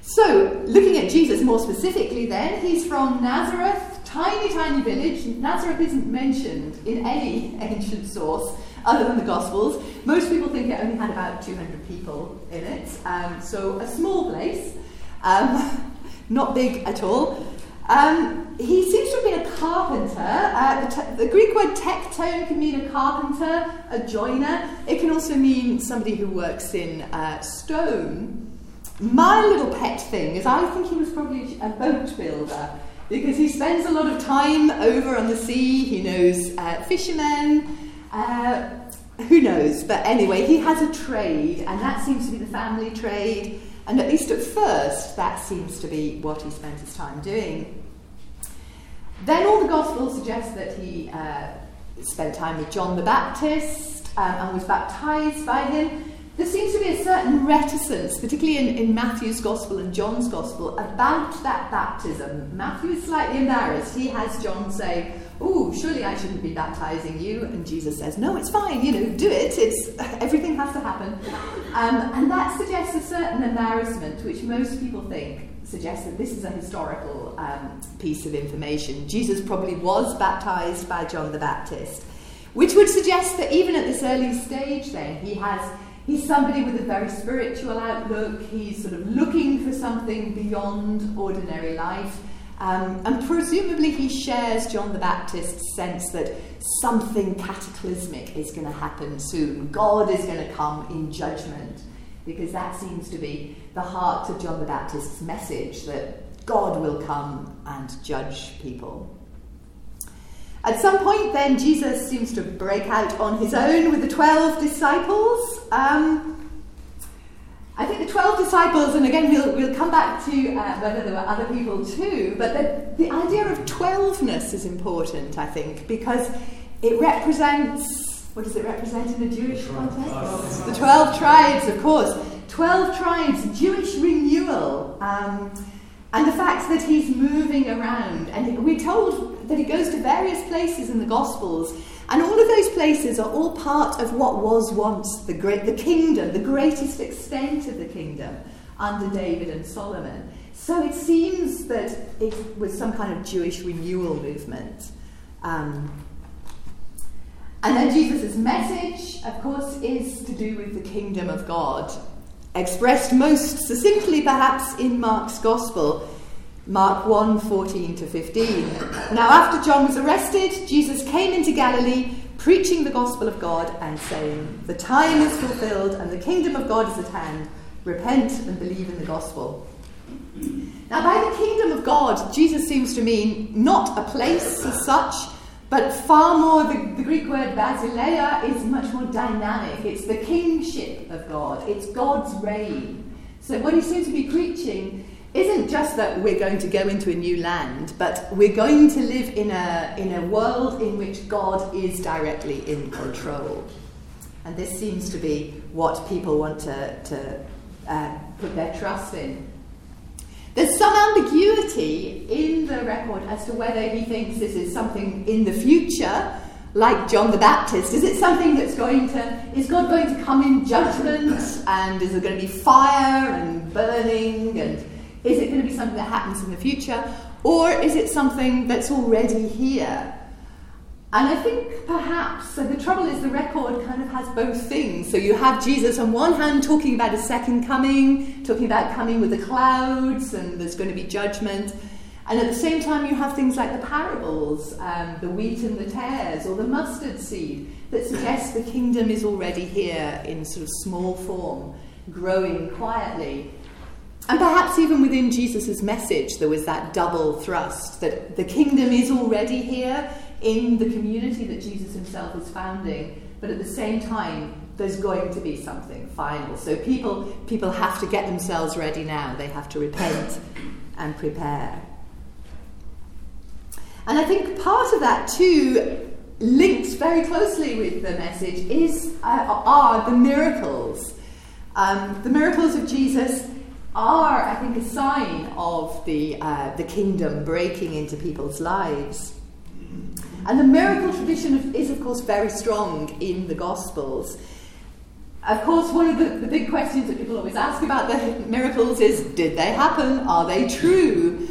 So, 0.00 0.62
looking 0.64 0.96
at 0.96 1.10
Jesus 1.10 1.42
more 1.42 1.58
specifically, 1.58 2.24
then, 2.24 2.64
he's 2.64 2.86
from 2.86 3.22
Nazareth, 3.22 4.01
tiny, 4.12 4.52
tiny 4.52 4.82
village. 4.82 5.24
Nazareth 5.24 5.80
isn't 5.80 6.06
mentioned 6.06 6.78
in 6.86 7.06
any 7.06 7.56
ancient 7.60 8.06
source 8.06 8.52
other 8.84 9.04
than 9.04 9.18
the 9.18 9.24
Gospels. 9.24 9.82
Most 10.04 10.28
people 10.28 10.50
think 10.50 10.70
it 10.70 10.80
only 10.80 10.96
had 10.96 11.10
about 11.10 11.40
200 11.40 11.88
people 11.88 12.38
in 12.50 12.62
it, 12.62 12.88
um, 13.06 13.40
so 13.40 13.78
a 13.78 13.86
small 13.86 14.30
place, 14.30 14.76
um, 15.22 15.94
not 16.28 16.54
big 16.54 16.84
at 16.84 17.02
all. 17.02 17.46
Um, 17.88 18.54
he 18.58 18.90
seems 18.90 19.10
to 19.10 19.16
have 19.16 19.24
been 19.24 19.46
a 19.46 19.56
carpenter. 19.56 20.20
Uh, 20.20 21.16
the, 21.16 21.26
Greek 21.26 21.54
word 21.54 21.74
tecton 21.74 22.46
can 22.46 22.58
mean 22.58 22.82
a 22.82 22.88
carpenter, 22.90 23.72
a 23.90 24.06
joiner. 24.06 24.68
It 24.86 25.00
can 25.00 25.10
also 25.10 25.34
mean 25.34 25.80
somebody 25.80 26.16
who 26.16 26.28
works 26.28 26.74
in 26.74 27.02
uh, 27.02 27.40
stone. 27.40 28.38
My 29.00 29.44
little 29.46 29.74
pet 29.74 30.00
thing 30.00 30.36
is 30.36 30.44
I 30.44 30.68
think 30.70 30.88
he 30.88 30.96
was 30.96 31.10
probably 31.10 31.58
a 31.60 31.70
boat 31.70 32.14
builder 32.16 32.70
because 33.08 33.36
he 33.36 33.48
spends 33.48 33.86
a 33.86 33.90
lot 33.90 34.06
of 34.06 34.22
time 34.22 34.70
over 34.70 35.16
on 35.16 35.28
the 35.28 35.36
sea. 35.36 35.84
He 35.84 36.02
knows 36.02 36.56
uh, 36.56 36.82
fishermen. 36.82 37.92
Uh, 38.10 38.70
who 39.28 39.40
knows? 39.40 39.84
But 39.84 40.04
anyway, 40.06 40.46
he 40.46 40.58
has 40.58 40.82
a 40.82 41.04
trade, 41.04 41.60
and 41.60 41.80
that 41.80 42.04
seems 42.04 42.26
to 42.26 42.32
be 42.32 42.38
the 42.38 42.46
family 42.46 42.90
trade. 42.90 43.60
And 43.86 44.00
at 44.00 44.08
least 44.08 44.30
at 44.30 44.42
first, 44.42 45.16
that 45.16 45.38
seems 45.38 45.80
to 45.80 45.86
be 45.86 46.18
what 46.20 46.42
he 46.42 46.50
spent 46.50 46.78
his 46.80 46.94
time 46.94 47.20
doing. 47.20 47.82
Then 49.24 49.46
all 49.46 49.60
the 49.60 49.68
Gospels 49.68 50.16
suggest 50.16 50.54
that 50.54 50.76
he 50.78 51.10
uh, 51.12 51.48
spent 52.02 52.34
time 52.34 52.58
with 52.58 52.70
John 52.70 52.96
the 52.96 53.02
Baptist 53.02 54.08
um, 54.16 54.34
and 54.34 54.54
was 54.54 54.64
baptized 54.64 55.46
by 55.46 55.62
him. 55.62 56.11
There 56.38 56.46
seems 56.46 56.72
to 56.72 56.78
be 56.78 56.88
a 56.88 57.04
certain 57.04 57.46
reticence, 57.46 58.18
particularly 58.18 58.56
in, 58.56 58.78
in 58.78 58.94
Matthew's 58.94 59.40
Gospel 59.42 59.78
and 59.78 59.92
John's 59.92 60.28
Gospel, 60.28 60.78
about 60.78 61.42
that 61.42 61.70
baptism. 61.70 62.56
Matthew 62.56 62.92
is 62.92 63.04
slightly 63.04 63.38
embarrassed. 63.38 63.94
He 63.94 64.08
has 64.08 64.42
John 64.42 64.72
say, 64.72 65.12
Oh, 65.42 65.74
surely 65.74 66.04
I 66.04 66.16
shouldn't 66.16 66.42
be 66.42 66.54
baptizing 66.54 67.20
you. 67.20 67.42
And 67.42 67.66
Jesus 67.66 67.98
says, 67.98 68.16
No, 68.16 68.36
it's 68.36 68.48
fine, 68.48 68.82
you 68.82 68.92
know, 68.92 69.18
do 69.18 69.30
it. 69.30 69.58
It's, 69.58 69.90
everything 70.22 70.56
has 70.56 70.72
to 70.72 70.80
happen. 70.80 71.12
Um, 71.74 72.12
and 72.14 72.30
that 72.30 72.56
suggests 72.58 72.94
a 72.94 73.02
certain 73.02 73.42
embarrassment, 73.42 74.24
which 74.24 74.42
most 74.42 74.80
people 74.80 75.02
think 75.10 75.50
suggests 75.64 76.06
that 76.06 76.16
this 76.16 76.32
is 76.32 76.44
a 76.44 76.50
historical 76.50 77.34
um, 77.38 77.78
piece 77.98 78.24
of 78.24 78.34
information. 78.34 79.06
Jesus 79.06 79.40
probably 79.42 79.74
was 79.74 80.16
baptized 80.18 80.88
by 80.88 81.04
John 81.04 81.30
the 81.30 81.38
Baptist, 81.38 82.04
which 82.54 82.74
would 82.74 82.88
suggest 82.88 83.36
that 83.36 83.52
even 83.52 83.76
at 83.76 83.84
this 83.84 84.02
early 84.02 84.32
stage, 84.32 84.92
then, 84.92 85.24
he 85.24 85.34
has 85.34 85.60
He's 86.06 86.26
somebody 86.26 86.64
with 86.64 86.80
a 86.80 86.84
very 86.84 87.08
spiritual 87.08 87.78
outlook. 87.78 88.42
He's 88.50 88.82
sort 88.82 88.94
of 88.94 89.08
looking 89.08 89.64
for 89.64 89.72
something 89.72 90.34
beyond 90.34 91.16
ordinary 91.16 91.74
life. 91.74 92.18
Um, 92.58 93.02
and 93.04 93.26
presumably, 93.26 93.90
he 93.90 94.08
shares 94.08 94.66
John 94.66 94.92
the 94.92 94.98
Baptist's 94.98 95.74
sense 95.74 96.10
that 96.10 96.32
something 96.80 97.34
cataclysmic 97.36 98.36
is 98.36 98.52
going 98.52 98.66
to 98.66 98.72
happen 98.72 99.18
soon. 99.18 99.68
God 99.70 100.10
is 100.10 100.24
going 100.24 100.46
to 100.46 100.52
come 100.54 100.86
in 100.90 101.12
judgment, 101.12 101.82
because 102.24 102.52
that 102.52 102.76
seems 102.76 103.08
to 103.10 103.18
be 103.18 103.56
the 103.74 103.80
heart 103.80 104.30
of 104.30 104.40
John 104.40 104.60
the 104.60 104.66
Baptist's 104.66 105.20
message 105.22 105.84
that 105.86 106.44
God 106.46 106.80
will 106.80 107.02
come 107.02 107.60
and 107.66 107.90
judge 108.04 108.60
people. 108.60 109.11
At 110.64 110.80
some 110.80 110.98
point, 110.98 111.32
then, 111.32 111.58
Jesus 111.58 112.08
seems 112.08 112.32
to 112.34 112.42
break 112.42 112.84
out 112.84 113.18
on 113.18 113.38
his 113.38 113.52
own 113.52 113.90
with 113.90 114.00
the 114.00 114.08
12 114.08 114.60
disciples. 114.60 115.60
Um, 115.72 116.50
I 117.76 117.86
think 117.86 118.06
the 118.06 118.12
12 118.12 118.38
disciples, 118.38 118.94
and 118.94 119.04
again, 119.06 119.32
we'll, 119.32 119.56
we'll 119.56 119.74
come 119.74 119.90
back 119.90 120.24
to 120.26 120.54
uh, 120.54 120.80
whether 120.80 121.02
there 121.02 121.14
were 121.14 121.26
other 121.26 121.46
people 121.46 121.84
too, 121.84 122.36
but 122.38 122.52
the, 122.52 123.04
the 123.04 123.10
idea 123.10 123.50
of 123.50 123.58
12ness 123.60 124.52
is 124.52 124.64
important, 124.64 125.36
I 125.36 125.46
think, 125.46 125.88
because 125.88 126.30
it 126.82 127.00
represents 127.00 128.12
what 128.34 128.46
does 128.46 128.56
it 128.56 128.64
represent 128.64 129.14
in 129.14 129.24
a 129.24 129.30
Jewish 129.30 129.66
context? 129.66 130.64
The 130.64 130.74
12 130.74 131.18
tribes, 131.18 131.68
of 131.68 131.82
course. 131.82 132.16
12 132.48 132.96
tribes, 132.96 133.60
Jewish 133.60 133.96
renewal. 133.96 134.96
Um, 135.02 135.52
and 136.12 136.26
the 136.26 136.32
fact 136.32 136.68
that 136.68 136.82
he's 136.82 137.14
moving 137.14 137.70
around. 137.70 138.28
And 138.30 138.64
we're 138.64 138.78
told 138.78 139.48
that 139.48 139.58
he 139.58 139.64
goes 139.64 139.88
to 139.90 140.02
various 140.02 140.46
places 140.48 140.90
in 140.90 140.98
the 140.98 141.06
Gospels, 141.06 141.72
and 142.08 142.22
all 142.22 142.38
of 142.38 142.48
those 142.48 142.68
places 142.70 143.18
are 143.18 143.30
all 143.30 143.56
part 143.56 144.00
of 144.00 144.12
what 144.12 144.42
was 144.42 144.72
once 144.72 145.22
the 145.22 145.34
great 145.34 145.64
the 145.64 145.72
kingdom, 145.72 146.32
the 146.32 146.38
greatest 146.38 147.00
extent 147.00 147.66
of 147.68 147.78
the 147.78 147.86
kingdom 147.86 148.36
under 148.78 149.08
David 149.14 149.48
and 149.48 149.64
Solomon. 149.64 150.30
So 150.52 150.84
it 150.84 150.94
seems 150.94 151.66
that 151.66 151.96
it 152.20 152.58
was 152.58 152.76
some 152.76 152.92
kind 152.92 153.18
of 153.18 153.24
Jewish 153.24 153.60
renewal 153.60 154.14
movement. 154.14 154.90
Um, 155.42 155.90
and 157.64 157.76
then 157.76 157.92
Jesus' 157.92 158.36
message, 158.36 159.24
of 159.24 159.40
course, 159.40 159.80
is 159.82 160.24
to 160.24 160.32
do 160.32 160.56
with 160.56 160.74
the 160.74 160.88
kingdom 160.88 161.30
of 161.30 161.46
God 161.46 161.92
expressed 162.54 163.12
most 163.12 163.66
succinctly 163.66 164.22
perhaps 164.22 164.78
in 164.78 165.00
Mark's 165.00 165.38
Gospel, 165.38 166.08
Mark 166.66 167.06
1 167.06 167.40
14 167.40 167.96
to 167.96 168.06
15. 168.06 168.72
Now, 169.14 169.28
after 169.30 169.64
John 169.64 169.86
was 169.86 169.96
arrested, 169.96 170.68
Jesus 170.68 171.02
came 171.10 171.32
into 171.32 171.52
Galilee, 171.52 172.14
preaching 172.38 172.84
the 172.84 172.90
gospel 172.90 173.26
of 173.26 173.40
God 173.40 173.74
and 173.80 173.98
saying, 173.98 174.62
The 174.66 174.74
time 174.74 175.22
is 175.22 175.36
fulfilled 175.38 175.94
and 175.94 176.10
the 176.10 176.18
kingdom 176.18 176.56
of 176.56 176.68
God 176.68 176.90
is 176.92 177.04
at 177.04 177.10
hand. 177.12 177.48
Repent 177.84 178.32
and 178.46 178.58
believe 178.58 178.88
in 178.88 178.98
the 178.98 179.06
gospel. 179.06 179.66
Now, 180.90 181.02
by 181.02 181.30
the 181.30 181.36
kingdom 181.36 181.72
of 181.76 181.84
God, 181.84 182.32
Jesus 182.32 182.68
seems 182.68 182.94
to 182.94 183.02
mean 183.02 183.52
not 183.54 183.98
a 183.98 184.08
place 184.10 184.64
as 184.64 184.84
such, 184.84 185.14
but 185.72 185.90
far 185.90 186.36
more, 186.36 186.64
the, 186.64 186.96
the, 186.96 187.02
Greek 187.02 187.26
word 187.26 187.56
basileia 187.56 188.44
is 188.44 188.62
much 188.62 188.92
more 188.92 189.06
dynamic. 189.06 189.82
It's 189.86 190.04
the 190.04 190.18
kingship 190.18 191.10
of 191.10 191.26
God, 191.30 191.66
it's 191.66 191.86
God's 191.86 192.34
reign. 192.44 193.10
So, 193.40 193.58
what 193.58 193.72
he 193.72 193.80
seems 193.80 194.04
to 194.04 194.12
be 194.12 194.24
preaching 194.24 195.08
isn't 195.32 195.70
just 195.70 195.96
that 195.96 196.20
we're 196.20 196.38
going 196.38 196.58
to 196.58 196.68
go 196.68 196.80
into 196.80 197.10
a 197.10 197.14
new 197.14 197.38
land, 197.38 197.94
but 197.96 198.28
we're 198.32 198.54
going 198.54 198.90
to 198.90 199.00
live 199.00 199.30
in 199.30 199.50
a, 199.50 199.94
in 199.96 200.12
a 200.12 200.20
world 200.26 200.82
in 200.82 200.98
which 200.98 201.26
God 201.26 201.74
is 201.74 202.00
directly 202.00 202.70
in 202.70 202.90
control. 202.90 203.64
And 204.44 204.54
this 204.54 204.78
seems 204.78 205.08
to 205.08 205.16
be 205.16 205.62
what 205.72 206.06
people 206.06 206.38
want 206.38 206.60
to, 206.60 207.02
to 207.02 207.40
uh, 207.88 208.18
put 208.40 208.54
their 208.54 208.78
trust 208.78 209.14
in. 209.14 209.50
There's 210.54 210.76
some 210.76 210.94
ambiguity 210.94 212.26
in 212.28 212.66
the 212.66 212.82
record 212.84 213.22
as 213.24 213.46
to 213.46 213.52
whether 213.52 213.80
he 213.88 214.02
thinks 214.02 214.38
this 214.38 214.54
is 214.54 214.72
something 214.72 215.26
in 215.26 215.44
the 215.44 215.52
future, 215.52 216.38
like 216.74 217.08
John 217.08 217.30
the 217.30 217.38
Baptist. 217.38 217.94
Is 217.94 218.04
it 218.04 218.18
something 218.18 218.56
that's 218.56 218.74
going 218.74 219.08
to, 219.10 219.50
is 219.54 219.68
God 219.68 219.88
going 219.88 220.14
to 220.14 220.22
come 220.24 220.42
in 220.42 220.66
judgment? 220.66 221.40
And 221.66 222.02
is 222.02 222.12
there 222.12 222.20
going 222.20 222.38
to 222.38 222.40
be 222.40 222.52
fire 222.52 223.30
and 223.30 223.72
burning? 223.72 224.60
And 224.60 224.78
is 225.24 225.38
it 225.38 225.48
going 225.48 225.62
to 225.62 225.68
be 225.68 225.74
something 225.74 225.96
that 225.96 226.08
happens 226.08 226.42
in 226.44 226.50
the 226.50 226.56
future? 226.56 227.02
Or 227.44 227.70
is 227.70 227.94
it 227.94 228.10
something 228.10 228.68
that's 228.68 228.90
already 228.90 229.48
here? 229.48 230.14
And 231.14 231.28
I 231.28 231.36
think 231.36 231.86
perhaps, 231.86 232.48
so 232.54 232.64
the 232.64 232.82
trouble 232.82 233.04
is 233.04 233.20
the 233.20 233.28
record 233.28 233.84
kind 233.84 234.00
of 234.02 234.08
has 234.08 234.26
both 234.30 234.62
things. 234.66 235.10
So 235.10 235.18
you 235.18 235.34
have 235.34 235.62
Jesus 235.62 235.98
on 235.98 236.10
one 236.10 236.32
hand 236.32 236.62
talking 236.62 236.94
about 236.94 237.12
a 237.12 237.18
second 237.18 237.66
coming, 237.66 238.42
talking 238.44 238.64
about 238.64 238.94
coming 238.94 239.20
with 239.20 239.30
the 239.30 239.38
clouds, 239.38 240.32
and 240.32 240.58
there's 240.58 240.74
going 240.74 240.88
to 240.88 240.96
be 240.96 241.04
judgment. 241.04 241.74
And 242.28 242.38
at 242.38 242.46
the 242.46 242.54
same 242.54 242.82
time, 242.82 243.04
you 243.04 243.14
have 243.14 243.34
things 243.36 243.56
like 243.56 243.78
the 243.78 243.86
parables, 243.86 244.78
um, 244.78 245.16
the 245.20 245.28
wheat 245.28 245.58
and 245.58 245.76
the 245.76 245.90
tares, 245.90 246.46
or 246.46 246.56
the 246.56 246.66
mustard 246.66 247.20
seed, 247.20 247.70
that 247.90 248.06
suggest 248.06 248.54
the 248.54 248.62
kingdom 248.62 249.10
is 249.10 249.22
already 249.22 249.66
here 249.66 250.22
in 250.24 250.46
sort 250.46 250.62
of 250.62 250.70
small 250.82 251.14
form, 251.14 251.74
growing 252.10 252.70
quietly. 252.70 253.52
And 254.30 254.38
perhaps 254.38 254.78
even 254.78 255.02
within 255.02 255.30
Jesus' 255.30 255.82
message, 255.82 256.38
there 256.38 256.48
was 256.48 256.64
that 256.64 256.94
double 256.94 257.40
thrust 257.40 258.00
that 258.00 258.36
the 258.36 258.44
kingdom 258.44 258.92
is 258.92 259.10
already 259.10 259.60
here 259.60 260.10
in 260.42 260.78
the 260.78 260.86
community 260.86 261.46
that 261.46 261.60
Jesus 261.60 261.94
himself 261.94 262.34
is 262.36 262.48
founding, 262.48 263.20
but 263.40 263.50
at 263.50 263.58
the 263.58 263.64
same 263.64 264.00
time, 264.00 264.54
there's 264.76 264.96
going 264.96 265.32
to 265.32 265.40
be 265.40 265.56
something 265.56 266.06
final. 266.08 266.56
So 266.56 266.76
people, 266.76 267.24
people 267.46 267.70
have 267.70 268.00
to 268.00 268.06
get 268.06 268.26
themselves 268.26 268.76
ready 268.76 269.04
now. 269.04 269.34
They 269.36 269.48
have 269.48 269.68
to 269.70 269.78
repent 269.78 270.40
and 270.96 271.16
prepare. 271.16 271.80
And 274.06 274.18
I 274.18 274.24
think 274.24 274.60
part 274.60 274.92
of 274.92 275.00
that 275.00 275.28
too, 275.28 276.10
linked 276.38 276.98
very 276.98 277.24
closely 277.24 277.78
with 277.78 278.02
the 278.02 278.12
message, 278.12 278.58
is 278.68 279.14
uh, 279.22 279.46
are 279.48 280.10
the 280.10 280.16
miracles. 280.16 281.14
Um, 281.76 282.20
the 282.22 282.30
miracles 282.30 282.74
of 282.74 282.88
Jesus 282.88 283.48
are, 283.94 284.42
I 284.42 284.56
think, 284.56 284.76
a 284.76 284.82
sign 284.82 285.46
of 285.56 286.04
the 286.04 286.38
uh, 286.40 286.74
the 286.76 286.84
kingdom 286.84 287.44
breaking 287.44 287.94
into 287.94 288.16
people's 288.16 288.60
lives. 288.60 289.34
And 290.46 290.58
the 290.58 290.64
miracle 290.64 291.12
tradition 291.12 291.74
is, 291.74 291.90
of 291.90 292.02
course, 292.02 292.20
very 292.20 292.50
strong 292.50 293.20
in 293.20 293.46
the 293.46 293.54
Gospels. 293.54 294.38
Of 295.46 295.62
course, 295.62 295.92
one 295.92 296.08
of 296.08 296.18
the, 296.18 296.38
the, 296.38 296.46
big 296.46 296.70
questions 296.70 297.08
that 297.08 297.18
people 297.18 297.36
always 297.36 297.56
ask 297.56 297.82
about 297.82 298.08
the 298.08 298.40
miracles 298.46 299.00
is 299.00 299.22
did 299.34 299.56
they 299.56 299.72
happen? 299.72 300.20
Are 300.20 300.46
they 300.46 300.68
true? 300.68 301.48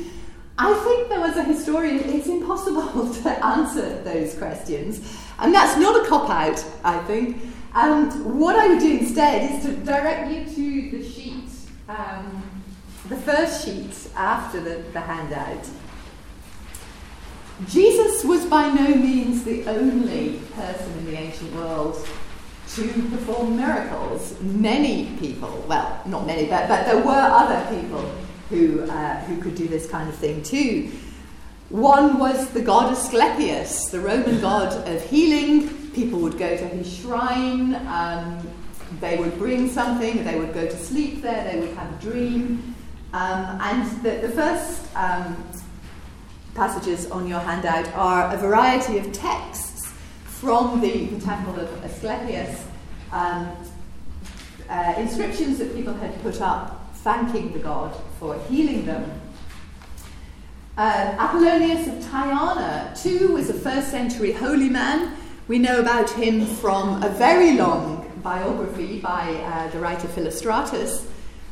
I 0.57 0.73
think 0.85 1.09
though, 1.09 1.23
as 1.23 1.35
a 1.37 1.43
historian, 1.43 1.99
it's 1.99 2.27
impossible 2.27 3.13
to 3.23 3.45
answer 3.45 4.01
those 4.03 4.37
questions. 4.37 5.17
And 5.39 5.53
that's 5.53 5.77
not 5.77 6.05
a 6.05 6.07
cop 6.07 6.29
out, 6.29 6.63
I 6.83 6.99
think. 6.99 7.41
And 7.73 8.39
what 8.39 8.55
I 8.55 8.67
would 8.67 8.79
do 8.79 8.97
instead 8.97 9.51
is 9.51 9.65
to 9.65 9.75
direct 9.77 10.29
you 10.29 10.45
to 10.45 10.97
the 10.97 11.09
sheet, 11.09 11.49
um, 11.89 12.43
the 13.09 13.17
first 13.17 13.65
sheet 13.65 13.93
after 14.15 14.61
the, 14.61 14.83
the 14.91 15.01
handout. 15.01 15.67
Jesus 17.67 18.23
was 18.23 18.45
by 18.45 18.69
no 18.69 18.95
means 18.95 19.43
the 19.43 19.65
only 19.67 20.39
person 20.55 20.91
in 20.99 21.05
the 21.05 21.17
ancient 21.17 21.53
world 21.53 22.07
to 22.75 22.87
perform 23.09 23.57
miracles. 23.57 24.39
Many 24.41 25.15
people, 25.19 25.63
well, 25.67 26.01
not 26.05 26.25
many, 26.25 26.47
but, 26.47 26.67
but 26.67 26.85
there 26.85 26.97
were 26.97 27.11
other 27.11 27.63
people 27.75 28.09
who, 28.49 28.83
uh, 28.83 29.19
who 29.21 29.41
could 29.41 29.55
do 29.55 29.67
this 29.67 29.89
kind 29.89 30.09
of 30.09 30.15
thing 30.15 30.41
too. 30.41 30.91
One 31.69 32.17
was 32.17 32.49
the 32.49 32.61
god 32.61 32.91
Asclepius, 32.91 33.91
the 33.91 33.99
Roman 33.99 34.41
god 34.41 34.87
of 34.87 35.03
healing. 35.09 35.69
People 35.91 36.19
would 36.19 36.37
go 36.37 36.57
to 36.57 36.67
his 36.67 36.91
shrine, 36.91 37.75
um, 37.87 38.45
they 38.99 39.17
would 39.17 39.37
bring 39.37 39.69
something, 39.69 40.23
they 40.23 40.37
would 40.37 40.53
go 40.53 40.65
to 40.65 40.77
sleep 40.77 41.21
there, 41.21 41.51
they 41.51 41.59
would 41.59 41.75
have 41.77 41.93
a 41.93 42.01
dream. 42.01 42.75
Um, 43.13 43.59
and 43.61 44.03
the, 44.03 44.27
the 44.27 44.29
first 44.29 44.95
um, 44.95 45.43
passages 46.55 47.09
on 47.11 47.27
your 47.27 47.39
handout 47.39 47.87
are 47.93 48.33
a 48.33 48.37
variety 48.37 48.97
of 48.97 49.11
texts 49.11 49.93
from 50.25 50.81
the, 50.81 51.05
the 51.05 51.21
temple 51.21 51.59
of 51.59 51.83
Asclepius, 51.83 52.65
um, 53.11 53.51
uh, 54.69 54.93
inscriptions 54.97 55.57
that 55.59 55.75
people 55.75 55.93
had 55.93 56.19
put 56.21 56.41
up 56.41 56.93
thanking 56.95 57.51
the 57.53 57.59
god 57.59 57.95
for 58.19 58.39
healing 58.43 58.85
them. 58.85 59.21
Uh, 60.77 61.15
Apollonius 61.19 61.87
of 61.87 61.93
Tyana, 62.11 63.01
too, 63.01 63.33
was 63.33 63.49
a 63.49 63.53
first 63.53 63.89
century 63.89 64.31
holy 64.31 64.69
man. 64.69 65.15
We 65.47 65.59
know 65.59 65.79
about 65.79 66.09
him 66.09 66.45
from 66.45 67.03
a 67.03 67.09
very 67.09 67.53
long 67.53 68.09
biography 68.23 68.99
by 68.99 69.33
uh, 69.35 69.69
the 69.71 69.79
writer 69.79 70.07
Philostratus 70.07 71.05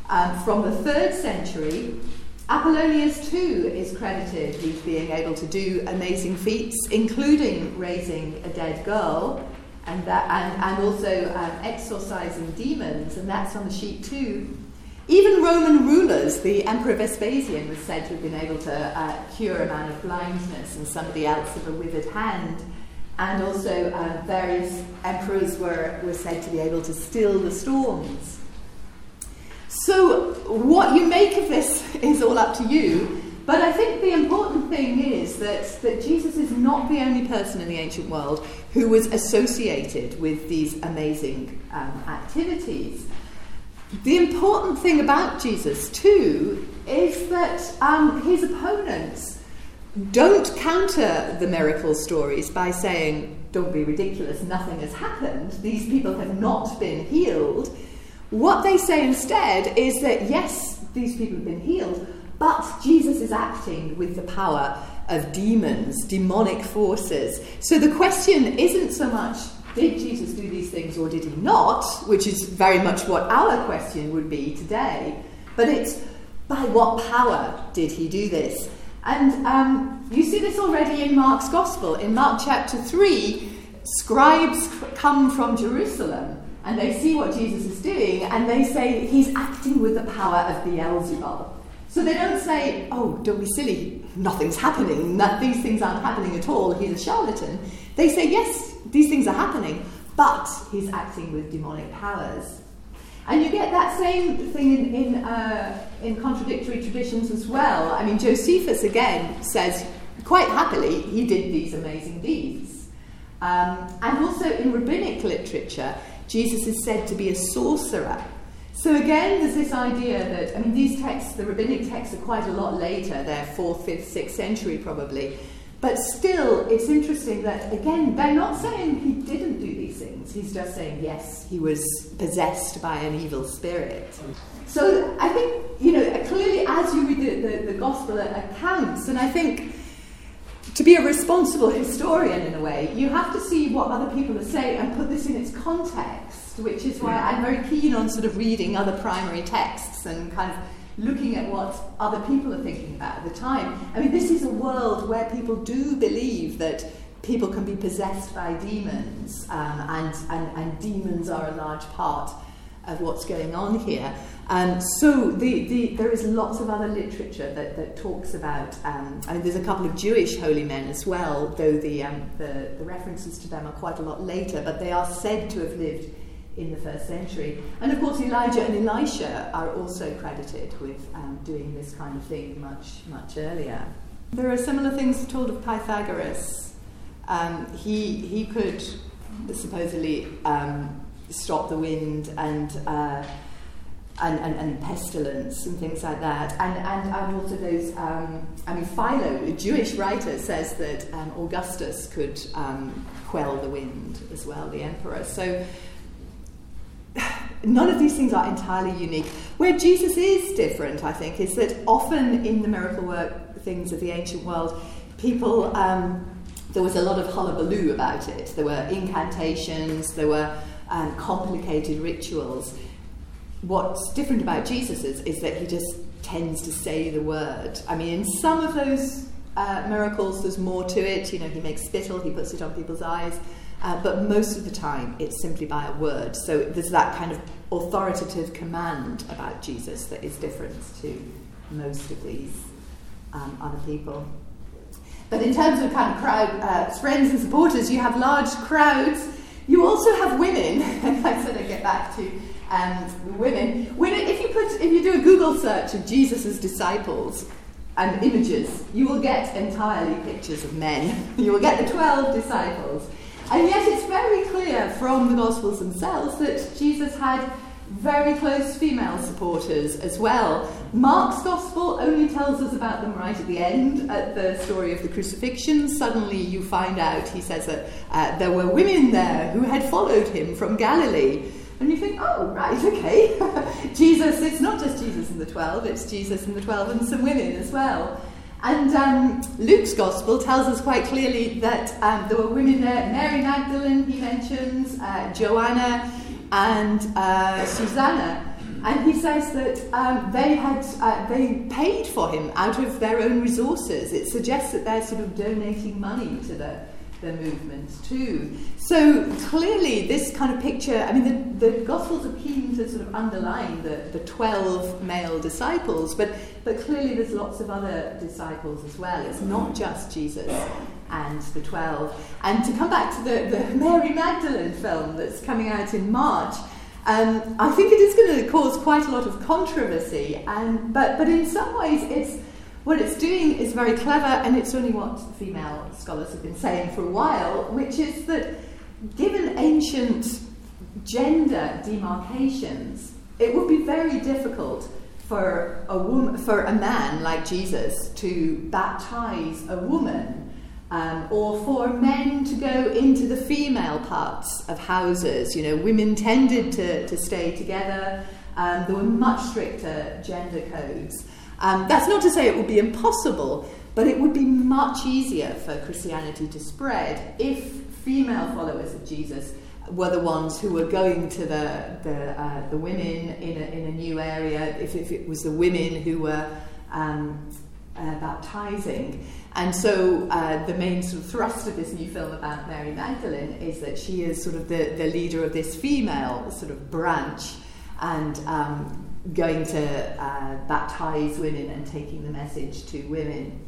um, 0.10 0.40
from 0.40 0.62
the 0.64 0.72
third 0.72 1.14
century. 1.14 2.00
Apollonius, 2.50 3.30
too, 3.30 3.72
is 3.74 3.96
credited 3.96 4.60
with 4.64 4.84
being 4.84 5.12
able 5.12 5.36
to 5.36 5.46
do 5.46 5.84
amazing 5.86 6.36
feats, 6.36 6.88
including 6.88 7.78
raising 7.78 8.42
a 8.44 8.50
dead 8.50 8.84
girl 8.84 9.48
and, 9.86 10.04
that, 10.06 10.30
and, 10.30 10.64
and 10.64 10.84
also 10.84 11.32
um, 11.36 11.52
exorcising 11.64 12.50
demons, 12.52 13.18
and 13.18 13.30
that's 13.30 13.56
on 13.56 13.68
the 13.68 13.74
sheet 13.74 14.04
too. 14.04 14.58
Even 15.08 15.44
Roman 15.44 15.88
rulers, 15.88 16.42
the 16.42 16.64
Emperor 16.66 16.96
Vespasian 16.96 17.70
was 17.70 17.80
said 17.80 18.06
to 18.08 18.14
have 18.14 18.22
been 18.22 18.36
able 18.36 18.58
to 18.60 18.74
uh, 18.76 19.16
cure 19.36 19.64
a 19.64 19.66
man 19.66 19.92
of 19.92 20.02
blindness 20.02 20.76
and 20.76 20.88
somebody 20.88 21.26
else 21.26 21.56
of 21.56 21.68
a 21.68 21.72
withered 21.72 22.06
hand. 22.06 22.64
And 23.18 23.44
also, 23.44 23.92
uh, 23.92 24.22
various 24.26 24.84
emperors 25.04 25.58
were, 25.58 26.00
were 26.04 26.14
said 26.14 26.42
to 26.44 26.50
be 26.50 26.60
able 26.60 26.82
to 26.84 26.94
still 26.94 27.40
the 27.40 27.52
storms. 27.52 28.39
So, 29.70 30.34
what 30.48 30.96
you 30.96 31.06
make 31.06 31.38
of 31.38 31.48
this 31.48 31.96
is 32.02 32.22
all 32.22 32.38
up 32.38 32.58
to 32.58 32.64
you. 32.64 33.24
But 33.46 33.62
I 33.62 33.72
think 33.72 34.02
the 34.02 34.14
important 34.14 34.70
thing 34.70 35.00
is 35.00 35.38
that, 35.40 35.82
that 35.82 36.04
Jesus 36.04 36.38
is 36.38 36.52
not 36.52 36.88
the 36.90 37.00
only 37.00 37.28
person 37.28 37.62
in 37.62 37.68
the 37.68 37.78
ancient 37.78 38.08
world 38.08 38.46
who 38.74 38.90
was 38.90 39.08
associated 39.08 40.20
with 40.20 40.48
these 40.50 40.80
amazing 40.84 41.60
um, 41.72 42.04
activities. 42.08 43.08
The 44.04 44.18
important 44.18 44.78
thing 44.78 45.00
about 45.00 45.42
Jesus, 45.42 45.90
too, 45.90 46.68
is 46.88 47.28
that 47.30 47.74
um, 47.82 48.22
his 48.22 48.44
opponents 48.44 49.42
don't 50.12 50.56
counter 50.58 51.36
the 51.40 51.48
miracle 51.48 51.96
stories 51.96 52.52
by 52.52 52.70
saying, 52.70 53.36
don't 53.52 53.74
be 53.74 53.84
ridiculous, 53.84 54.44
nothing 54.44 54.80
has 54.82 54.94
happened, 54.94 55.52
these 55.64 55.90
people 55.90 56.16
have 56.20 56.40
not 56.40 56.80
been 56.80 57.04
healed. 57.08 57.76
What 58.30 58.64
they 58.64 58.78
say 58.78 59.08
instead 59.08 59.78
is 59.78 60.02
that, 60.02 60.30
yes, 60.30 60.80
these 60.94 61.18
people 61.18 61.36
have 61.36 61.46
been 61.46 61.62
healed, 61.62 62.08
but 62.38 62.64
Jesus 62.84 63.22
is 63.22 63.32
acting 63.32 63.98
with 63.98 64.16
the 64.16 64.22
power 64.22 64.82
of 65.10 65.32
demons, 65.32 66.06
demonic 66.06 66.64
forces. 66.64 67.46
So 67.60 67.80
the 67.80 67.94
question 67.96 68.58
isn't 68.58 68.92
so 68.92 69.10
much 69.10 69.38
did 69.76 70.00
Jesus 70.00 70.34
do 70.34 70.50
these 70.50 70.72
things 70.72 70.98
or 70.98 71.10
did 71.10 71.24
he 71.24 71.36
not? 71.38 71.86
Which 72.08 72.28
is 72.28 72.44
very 72.44 72.80
much 72.80 73.08
what 73.08 73.24
our 73.24 73.64
question 73.66 74.12
would 74.14 74.30
be 74.30 74.56
today. 74.56 75.24
But 75.56 75.70
it's 75.70 76.02
by 76.48 76.64
what 76.66 77.06
power 77.12 77.64
did 77.74 77.92
he 77.92 78.10
do 78.10 78.30
this? 78.30 78.70
And 79.06 79.46
um, 79.46 80.10
you 80.12 80.24
see 80.24 80.40
this 80.40 80.58
already 80.60 81.04
in 81.04 81.16
Mark's 81.16 81.50
Gospel. 81.50 81.96
In 81.96 82.14
Mark 82.14 82.42
chapter 82.44 82.78
3, 82.78 83.52
scribes 83.84 84.68
come 84.96 85.32
from 85.32 85.56
Jerusalem 85.56 86.39
and 86.66 86.78
they 86.78 87.00
see 87.00 87.16
what 87.16 87.34
Jesus 87.34 87.66
is 87.66 87.82
doing 87.82 88.24
and 88.24 88.50
they 88.50 88.64
say 88.64 89.06
he's 89.08 89.34
acting 89.36 89.82
with 89.82 89.96
the 89.96 90.04
power 90.12 90.38
of 90.52 90.66
Beelzebub. 90.66 91.56
So 91.88 92.04
they 92.04 92.14
don't 92.14 92.40
say, 92.40 92.88
oh, 92.92 93.18
don't 93.24 93.40
be 93.40 93.48
silly, 93.48 94.06
nothing's 94.16 94.56
happening, 94.56 95.18
these 95.40 95.62
things 95.64 95.82
aren't 95.82 96.04
happening 96.04 96.38
at 96.38 96.48
all, 96.48 96.74
he's 96.74 96.92
a 96.92 97.04
charlatan. 97.04 97.60
They 97.96 98.10
say, 98.10 98.30
yes, 98.30 98.76
these 98.92 99.10
things 99.10 99.28
are 99.28 99.34
happening, 99.34 99.84
but 100.16 100.48
he's 100.72 100.90
acting 100.94 101.34
with 101.34 101.52
demonic 101.52 101.92
powers. 101.94 102.62
And 103.28 103.44
you 103.44 103.50
get 103.50 103.72
that 103.72 103.98
same 103.98 104.38
thing 104.38 104.78
in, 104.78 104.96
in, 104.96 105.16
uh, 105.24 105.88
in 106.02 106.16
contradictory 106.22 106.82
traditions 106.82 107.32
as 107.32 107.48
well. 107.48 107.92
I 107.92 108.04
mean, 108.04 108.18
Josephus 108.18 108.84
again 108.84 109.42
says 109.44 109.86
quite 110.24 110.48
happily 110.48 111.02
he 111.02 111.28
did 111.28 111.54
these 111.54 111.74
amazing 111.74 112.22
deeds. 112.22 112.88
Um, 113.42 113.88
and 114.02 114.26
also 114.26 114.52
in 114.52 114.74
rabbinic 114.74 115.24
literature, 115.24 115.96
Jesus 116.30 116.68
is 116.68 116.86
said 116.86 117.08
to 117.08 117.16
be 117.16 117.30
a 117.30 117.36
sorcerer. 117.36 118.24
So 118.74 118.96
again, 118.96 119.42
there's 119.42 119.56
this 119.56 119.74
idea 119.74 120.20
that, 120.20 120.56
I 120.56 120.62
mean, 120.62 120.74
these 120.74 121.02
texts, 121.02 121.34
the 121.34 121.46
rabbinic 121.46 121.90
texts, 121.90 122.14
are 122.16 122.20
quite 122.20 122.46
a 122.46 122.52
lot 122.52 122.76
later. 122.76 123.24
They're 123.24 123.46
4th, 123.58 123.84
5th, 123.86 124.06
6th 124.06 124.30
century 124.30 124.78
probably. 124.78 125.38
But 125.82 125.98
still, 125.98 126.68
it's 126.70 126.88
interesting 126.88 127.42
that, 127.44 127.74
again, 127.74 128.16
they're 128.16 128.34
not 128.34 128.62
saying 128.62 129.00
he 129.00 129.14
didn't 129.14 129.60
do 129.60 129.66
these 129.66 129.98
things. 129.98 130.34
He's 130.34 130.54
just 130.54 130.76
saying, 130.76 131.02
yes, 131.02 131.50
he 131.50 131.58
was 131.58 131.84
possessed 132.18 132.82
by 132.82 132.98
an 132.98 133.16
evil 133.16 133.46
spirit. 133.46 134.14
So 134.68 135.18
I 135.20 135.30
think, 135.30 135.66
you 135.80 135.94
know, 135.94 136.24
clearly 136.28 136.66
as 136.68 136.94
you 136.94 137.08
read 137.08 137.20
the, 137.20 137.48
the, 137.48 137.72
the 137.72 137.80
gospel 137.80 138.20
accounts, 138.20 139.08
and 139.08 139.18
I 139.18 139.30
think 139.30 139.74
to 140.80 140.84
be 140.86 140.96
a 140.96 141.02
responsible 141.02 141.70
historian 141.70 142.40
in 142.48 142.54
a 142.54 142.62
way, 142.62 142.90
you 142.96 143.10
have 143.10 143.34
to 143.34 143.42
see 143.42 143.68
what 143.68 143.92
other 143.92 144.10
people 144.16 144.38
are 144.38 144.46
saying 144.46 144.78
and 144.78 144.96
put 144.96 145.10
this 145.10 145.26
in 145.26 145.36
its 145.36 145.52
context, 145.52 146.58
which 146.58 146.86
is 146.86 147.02
why 147.02 147.18
I'm 147.18 147.44
very 147.44 147.68
keen 147.68 147.94
on 147.94 148.10
sort 148.10 148.24
of 148.24 148.38
reading 148.38 148.78
other 148.78 148.98
primary 149.02 149.42
texts 149.42 150.06
and 150.06 150.32
kind 150.32 150.50
of 150.50 150.58
looking 150.98 151.36
at 151.36 151.52
what 151.52 151.76
other 152.00 152.22
people 152.22 152.54
are 152.54 152.64
thinking 152.64 152.96
about 152.96 153.18
at 153.18 153.26
the 153.26 153.38
time. 153.38 153.78
I 153.94 154.00
mean, 154.00 154.12
this 154.12 154.32
is 154.32 154.46
a 154.46 154.50
world 154.50 155.10
where 155.10 155.30
people 155.32 155.58
do 155.58 155.98
believe 155.98 156.60
that 156.60 156.86
people 157.24 157.50
can 157.50 157.66
be 157.66 157.76
possessed 157.76 158.34
by 158.34 158.54
demons, 158.54 159.48
um, 159.50 159.82
and, 159.90 160.16
and, 160.30 160.58
and 160.58 160.80
demons 160.80 161.30
are 161.30 161.50
a 161.50 161.56
large 161.56 161.84
part 161.88 162.32
of 162.88 163.02
what's 163.02 163.26
going 163.26 163.54
on 163.54 163.80
here. 163.80 164.16
Um, 164.50 164.82
so 164.82 165.30
the, 165.30 165.68
the, 165.68 165.96
there 165.96 166.10
is 166.10 166.24
lots 166.24 166.60
of 166.60 166.72
other 166.72 166.88
literature 166.88 167.54
that, 167.54 167.76
that 167.76 167.96
talks 167.96 168.34
about. 168.34 168.76
Um, 168.84 169.22
I 169.28 169.34
mean, 169.34 169.44
there's 169.44 169.56
a 169.56 169.64
couple 169.64 169.86
of 169.86 169.96
Jewish 169.96 170.38
holy 170.38 170.64
men 170.64 170.88
as 170.88 171.06
well, 171.06 171.50
though 171.50 171.78
the, 171.78 172.04
um, 172.04 172.28
the, 172.40 172.72
the 172.80 172.84
references 172.84 173.38
to 173.40 173.48
them 173.48 173.68
are 173.68 173.74
quite 173.74 174.00
a 174.00 174.02
lot 174.02 174.24
later, 174.24 174.64
but 174.64 174.80
they 174.80 174.92
are 174.92 175.06
said 175.06 175.52
to 175.52 175.60
have 175.60 175.74
lived 175.74 176.10
in 176.58 176.72
the 176.72 176.78
first 176.78 177.08
century. 177.08 177.64
And 177.80 177.92
of 177.92 178.00
course, 178.00 178.20
Elijah 178.20 178.66
and 178.66 178.90
Elisha 178.90 179.52
are 179.54 179.72
also 179.76 180.14
credited 180.16 180.80
with 180.82 181.08
um, 181.14 181.40
doing 181.44 181.76
this 181.76 181.94
kind 181.94 182.18
of 182.18 182.24
thing 182.24 182.60
much, 182.60 183.06
much 183.08 183.38
earlier. 183.38 183.86
There 184.32 184.50
are 184.52 184.58
similar 184.58 184.90
things 184.90 185.28
told 185.28 185.52
of 185.52 185.64
Pythagoras. 185.64 186.74
Um, 187.28 187.72
he, 187.78 188.16
he 188.16 188.48
could 188.48 188.84
supposedly 189.54 190.28
um, 190.44 191.06
stop 191.30 191.70
the 191.70 191.78
wind 191.78 192.34
and, 192.36 192.82
uh, 192.88 193.24
and, 194.22 194.40
and, 194.40 194.56
and, 194.60 194.82
pestilence 194.82 195.66
and 195.66 195.78
things 195.80 196.04
like 196.04 196.20
that. 196.20 196.54
And, 196.60 196.78
and, 196.78 197.16
and 197.16 197.36
also 197.36 197.56
those, 197.56 197.96
um, 197.98 198.48
I 198.68 198.74
mean, 198.74 198.86
Philo, 198.86 199.44
a 199.44 199.52
Jewish 199.52 199.94
writer, 199.96 200.38
says 200.38 200.76
that 200.76 201.12
um, 201.14 201.32
Augustus 201.38 202.08
could 202.08 202.40
um, 202.54 203.06
quell 203.28 203.58
the 203.58 203.70
wind 203.70 204.22
as 204.34 204.46
well, 204.46 204.70
the 204.70 204.84
emperor. 204.84 205.24
So 205.24 205.66
none 207.64 207.90
of 207.90 208.00
these 208.00 208.16
things 208.16 208.34
are 208.34 208.48
entirely 208.48 208.98
unique. 209.02 209.28
Where 209.58 209.78
Jesus 209.78 210.18
is 210.18 210.56
different, 210.56 211.04
I 211.04 211.14
think, 211.14 211.40
is 211.40 211.56
that 211.56 211.76
often 211.88 212.46
in 212.46 212.62
the 212.62 212.68
miracle 212.68 213.06
work 213.06 213.62
things 213.62 213.92
of 213.92 214.00
the 214.00 214.12
ancient 214.12 214.44
world, 214.44 214.82
people, 215.18 215.76
um, 215.76 216.26
there 216.72 216.84
was 216.84 216.96
a 216.96 217.02
lot 217.02 217.20
of 217.20 217.28
hullabaloo 217.28 217.94
about 217.94 218.28
it. 218.28 218.54
There 218.56 218.66
were 218.66 218.88
incantations, 218.92 220.14
there 220.14 220.28
were 220.28 220.56
um, 220.90 221.16
complicated 221.16 222.00
rituals. 222.00 222.78
What's 223.62 224.14
different 224.14 224.42
about 224.42 224.66
Jesus 224.66 225.04
is, 225.04 225.22
is 225.22 225.40
that 225.42 225.58
he 225.58 225.68
just 225.68 225.86
tends 226.22 226.62
to 226.64 226.72
say 226.72 227.10
the 227.10 227.22
word. 227.22 227.80
I 227.88 227.96
mean, 227.96 228.20
in 228.20 228.26
some 228.26 228.62
of 228.62 228.74
those 228.74 229.28
uh, 229.58 229.86
miracles, 229.90 230.44
there's 230.44 230.58
more 230.58 230.84
to 230.86 231.00
it. 231.00 231.34
You 231.34 231.40
know, 231.40 231.50
he 231.50 231.60
makes 231.60 231.86
spittle, 231.86 232.20
he 232.20 232.32
puts 232.32 232.54
it 232.54 232.62
on 232.62 232.74
people's 232.74 233.02
eyes. 233.02 233.38
Uh, 233.82 234.02
but 234.04 234.24
most 234.24 234.58
of 234.58 234.66
the 234.66 234.72
time, 234.72 235.16
it's 235.20 235.42
simply 235.42 235.66
by 235.66 235.88
a 235.88 235.94
word. 235.94 236.36
So 236.36 236.60
there's 236.60 236.92
that 236.92 237.16
kind 237.16 237.32
of 237.32 237.42
authoritative 237.72 238.54
command 238.54 239.24
about 239.30 239.62
Jesus 239.62 240.06
that 240.06 240.24
is 240.24 240.36
different 240.38 240.76
to 241.02 241.22
most 241.72 242.12
of 242.12 242.22
these 242.24 242.62
um, 243.34 243.58
other 243.62 243.80
people. 243.86 244.28
But 245.30 245.44
in 245.44 245.54
terms 245.54 245.82
of 245.82 245.94
kind 245.94 246.14
of 246.14 246.22
crowd, 246.22 246.50
uh, 246.62 246.90
friends 247.00 247.30
and 247.30 247.40
supporters, 247.40 247.92
you 247.92 248.00
have 248.00 248.18
large 248.18 248.50
crowds. 248.50 249.28
You 249.68 249.86
also 249.86 250.14
have 250.16 250.40
women. 250.40 250.82
I 251.26 251.44
said 251.44 251.56
I'd 251.56 251.68
get 251.68 251.84
back 251.84 252.16
to 252.70 252.76
um, 252.76 253.38
women. 253.38 253.96
Women, 253.98 254.20
if 254.22 254.42
you 254.42 254.48
put, 254.50 254.82
if 254.82 254.92
you 254.92 255.02
do 255.02 255.20
a 255.20 255.24
Google 255.24 255.58
search 255.58 255.94
of 255.94 256.06
Jesus' 256.06 256.60
disciples 256.60 257.46
and 257.98 258.24
images, 258.24 258.84
you 258.94 259.08
will 259.08 259.22
get 259.22 259.56
entirely 259.56 260.16
pictures 260.24 260.64
of 260.64 260.74
men. 260.74 261.34
you 261.38 261.52
will 261.52 261.60
get 261.60 261.86
the 261.86 261.92
twelve 261.92 262.34
disciples, 262.34 263.10
and 263.52 263.68
yet 263.68 263.88
it's 263.88 264.06
very 264.06 264.46
clear 264.46 264.90
from 264.92 265.30
the 265.30 265.36
Gospels 265.36 265.80
themselves 265.80 266.38
that 266.40 266.78
Jesus 266.78 267.18
had 267.18 267.52
very 267.90 268.38
close 268.38 268.78
female 268.78 269.18
supporters 269.18 270.00
as 270.00 270.20
well. 270.20 270.72
Mark's 270.94 271.42
Gospel 271.44 272.00
only 272.00 272.32
tells 272.32 272.62
us 272.62 272.74
about 272.74 273.02
them 273.02 273.16
right 273.16 273.38
at 273.38 273.48
the 273.48 273.58
end, 273.58 274.12
at 274.12 274.36
the 274.36 274.58
story 274.60 274.94
of 274.94 275.02
the 275.02 275.08
crucifixion. 275.08 275.90
Suddenly 275.90 276.38
you 276.38 276.64
find 276.64 277.00
out, 277.00 277.28
he 277.30 277.42
says 277.42 277.66
that 277.66 277.90
uh, 278.12 278.38
there 278.38 278.52
were 278.52 278.68
women 278.68 279.12
there 279.12 279.52
who 279.52 279.62
had 279.62 279.84
followed 279.90 280.28
him 280.28 280.56
from 280.56 280.78
Galilee. 280.78 281.52
And 281.80 281.90
you 281.90 281.98
think, 281.98 282.20
oh, 282.22 282.48
right, 282.48 282.78
okay. 282.84 283.38
Jesus, 283.96 284.42
it's 284.42 284.60
not 284.60 284.80
just 284.80 285.02
Jesus 285.04 285.30
and 285.30 285.40
the 285.40 285.46
12, 285.46 285.86
it's 285.86 286.10
Jesus 286.10 286.46
and 286.46 286.56
the 286.56 286.62
12 286.62 286.90
and 286.90 287.08
some 287.08 287.22
women 287.22 287.54
as 287.54 287.72
well. 287.72 288.22
And 288.62 288.94
um, 288.94 289.42
Luke's 289.58 289.94
Gospel 289.94 290.38
tells 290.40 290.68
us 290.68 290.82
quite 290.82 291.06
clearly 291.06 291.60
that 291.60 291.94
um, 292.04 292.28
there 292.28 292.38
were 292.38 292.48
women 292.48 292.82
there. 292.82 293.10
Mary 293.10 293.42
Magdalene, 293.42 294.04
he 294.04 294.20
mentions, 294.20 295.00
uh, 295.00 295.32
Joanna, 295.34 296.12
and 296.52 297.08
uh, 297.16 297.66
Susanna. 297.66 298.46
And 298.84 299.06
he 299.06 299.20
says 299.20 299.54
that 299.54 299.94
um, 299.94 300.32
they 300.32 300.56
had 300.56 300.86
uh, 301.02 301.28
they 301.28 301.66
paid 301.70 302.08
for 302.08 302.30
him 302.32 302.52
out 302.56 302.80
of 302.80 303.00
their 303.00 303.20
own 303.20 303.42
resources. 303.42 304.14
It 304.14 304.28
suggests 304.28 304.72
that 304.72 304.86
they're 304.86 305.06
sort 305.06 305.22
of 305.22 305.36
donating 305.36 306.00
money 306.00 306.40
to 306.48 306.56
the, 306.56 306.80
the 307.22 307.34
movements 307.34 308.08
too. 308.08 308.58
So 308.78 309.32
clearly, 309.48 310.08
this 310.08 310.36
kind 310.36 310.54
of 310.54 310.62
picture. 310.62 310.98
I 310.98 311.14
mean, 311.14 311.60
the, 311.60 311.70
the 311.70 311.78
Gospels 311.86 312.26
are 312.26 312.34
keen 312.40 312.76
to 312.78 312.88
sort 312.88 313.02
of 313.02 313.14
underline 313.14 313.84
the, 313.84 313.98
the 314.12 314.20
twelve 314.20 315.04
male 315.04 315.40
disciples, 315.40 316.16
but 316.16 316.34
but 316.64 316.80
clearly 316.82 317.16
there's 317.16 317.32
lots 317.32 317.60
of 317.60 317.70
other 317.70 318.18
disciples 318.20 318.84
as 318.86 318.98
well. 318.98 319.26
It's 319.26 319.42
not 319.42 319.76
just 319.76 320.14
Jesus 320.14 320.52
and 321.12 321.42
the 321.42 321.62
12. 321.62 322.36
And 322.44 322.64
to 322.66 322.72
come 322.74 322.90
back 322.90 323.16
to 323.16 323.24
the, 323.24 323.58
the 323.58 323.76
Mary 323.76 324.10
Magdalene 324.10 324.74
film 324.74 325.18
that's 325.18 325.42
coming 325.42 325.70
out 325.70 325.94
in 325.94 326.12
March, 326.12 326.56
um, 327.06 327.56
I 327.60 327.72
think 327.72 327.92
it 327.92 328.00
is 328.00 328.16
going 328.16 328.44
to 328.44 328.52
cause 328.52 328.78
quite 328.78 329.06
a 329.08 329.12
lot 329.12 329.26
of 329.26 329.44
controversy. 329.46 330.44
And, 330.48 330.94
but, 330.94 331.18
but 331.18 331.28
in 331.28 331.46
some 331.46 331.78
ways, 331.80 332.04
it's, 332.04 332.44
what 332.90 333.00
it's 333.00 333.18
doing 333.20 333.56
is 333.60 333.72
very 333.74 333.96
clever, 333.96 334.26
and 334.26 334.58
it's 334.58 334.74
only 334.74 334.90
what 334.90 335.20
female 335.38 335.88
scholars 335.96 336.32
have 336.32 336.42
been 336.42 336.56
saying 336.56 336.90
for 336.96 337.04
a 337.04 337.12
while, 337.12 337.66
which 337.66 338.00
is 338.00 338.26
that 338.26 338.56
given 339.16 339.56
ancient 339.60 340.40
gender 341.04 341.80
demarcations, 341.86 343.14
it 343.38 343.54
would 343.54 343.68
be 343.68 343.84
very 343.86 344.20
difficult 344.22 344.90
for 345.20 345.86
a 345.88 346.00
woman, 346.00 346.36
for 346.36 346.64
a 346.64 346.74
man 346.74 347.22
like 347.22 347.46
Jesus 347.46 348.10
to 348.16 348.58
baptize 348.72 349.70
a 349.70 349.78
woman 349.78 350.52
um, 350.90 351.28
or 351.30 351.64
for 351.66 351.90
men 351.90 352.44
to 352.46 352.56
go 352.56 352.92
into 352.92 353.28
the 353.28 353.38
female 353.38 354.00
parts 354.00 354.68
of 354.68 354.80
houses. 354.80 355.56
You 355.56 355.62
know, 355.62 355.76
women 355.76 356.16
tended 356.16 356.72
to, 356.72 357.08
to 357.08 357.18
stay 357.18 357.56
together. 357.56 358.26
Um, 358.58 358.86
there 358.88 358.96
were 358.96 359.04
much 359.04 359.42
stricter 359.42 360.20
gender 360.26 360.62
codes. 360.72 361.28
Um, 361.60 361.88
that's 361.88 362.08
not 362.08 362.22
to 362.24 362.30
say 362.30 362.48
it 362.48 362.56
would 362.56 362.68
be 362.68 362.80
impossible, 362.80 363.70
but 363.96 364.08
it 364.08 364.20
would 364.20 364.34
be 364.34 364.46
much 364.46 365.06
easier 365.06 365.54
for 365.66 365.78
Christianity 365.86 366.48
to 366.48 366.60
spread 366.60 367.36
if 367.40 367.64
female 368.04 368.48
followers 368.54 368.94
of 368.94 369.06
Jesus 369.06 369.54
were 369.92 370.10
the 370.10 370.20
ones 370.20 370.60
who 370.60 370.72
were 370.72 370.86
going 370.86 371.30
to 371.30 371.42
the, 371.42 371.98
the, 372.04 372.40
uh, 372.40 372.70
the 372.70 372.78
women 372.78 373.02
in 373.42 373.62
a, 373.62 373.66
in 373.66 373.86
a 373.88 373.92
new 373.92 374.20
area, 374.20 374.78
if, 374.78 374.96
if 374.96 375.12
it 375.12 375.28
was 375.28 375.42
the 375.42 375.52
women 375.52 376.02
who 376.02 376.20
were 376.20 376.50
um, 376.92 377.50
uh, 377.96 378.20
baptizing. 378.20 379.26
And 379.56 379.76
so 379.76 380.28
uh, 380.30 380.66
the 380.66 380.76
main 380.76 381.02
sort 381.04 381.24
of 381.24 381.30
thrust 381.30 381.68
of 381.68 381.76
this 381.76 381.92
new 381.92 382.08
film 382.08 382.32
about 382.32 382.68
Mary 382.68 382.92
Magdalene 382.92 383.54
is 383.54 383.80
that 383.82 383.98
she 383.98 384.24
is 384.24 384.42
sort 384.42 384.56
of 384.56 384.70
the, 384.70 384.94
the 384.96 385.08
leader 385.08 385.44
of 385.44 385.54
this 385.54 385.76
female 385.76 386.50
sort 386.52 386.72
of 386.72 386.92
branch 386.92 387.56
and 388.00 388.38
um, 388.46 389.09
going 389.34 389.66
to 389.66 390.22
uh, 390.22 390.56
baptize 390.68 391.38
women 391.38 391.70
and 391.70 391.86
taking 391.86 392.24
the 392.24 392.30
message 392.30 392.86
to 392.88 393.02
women. 393.04 393.60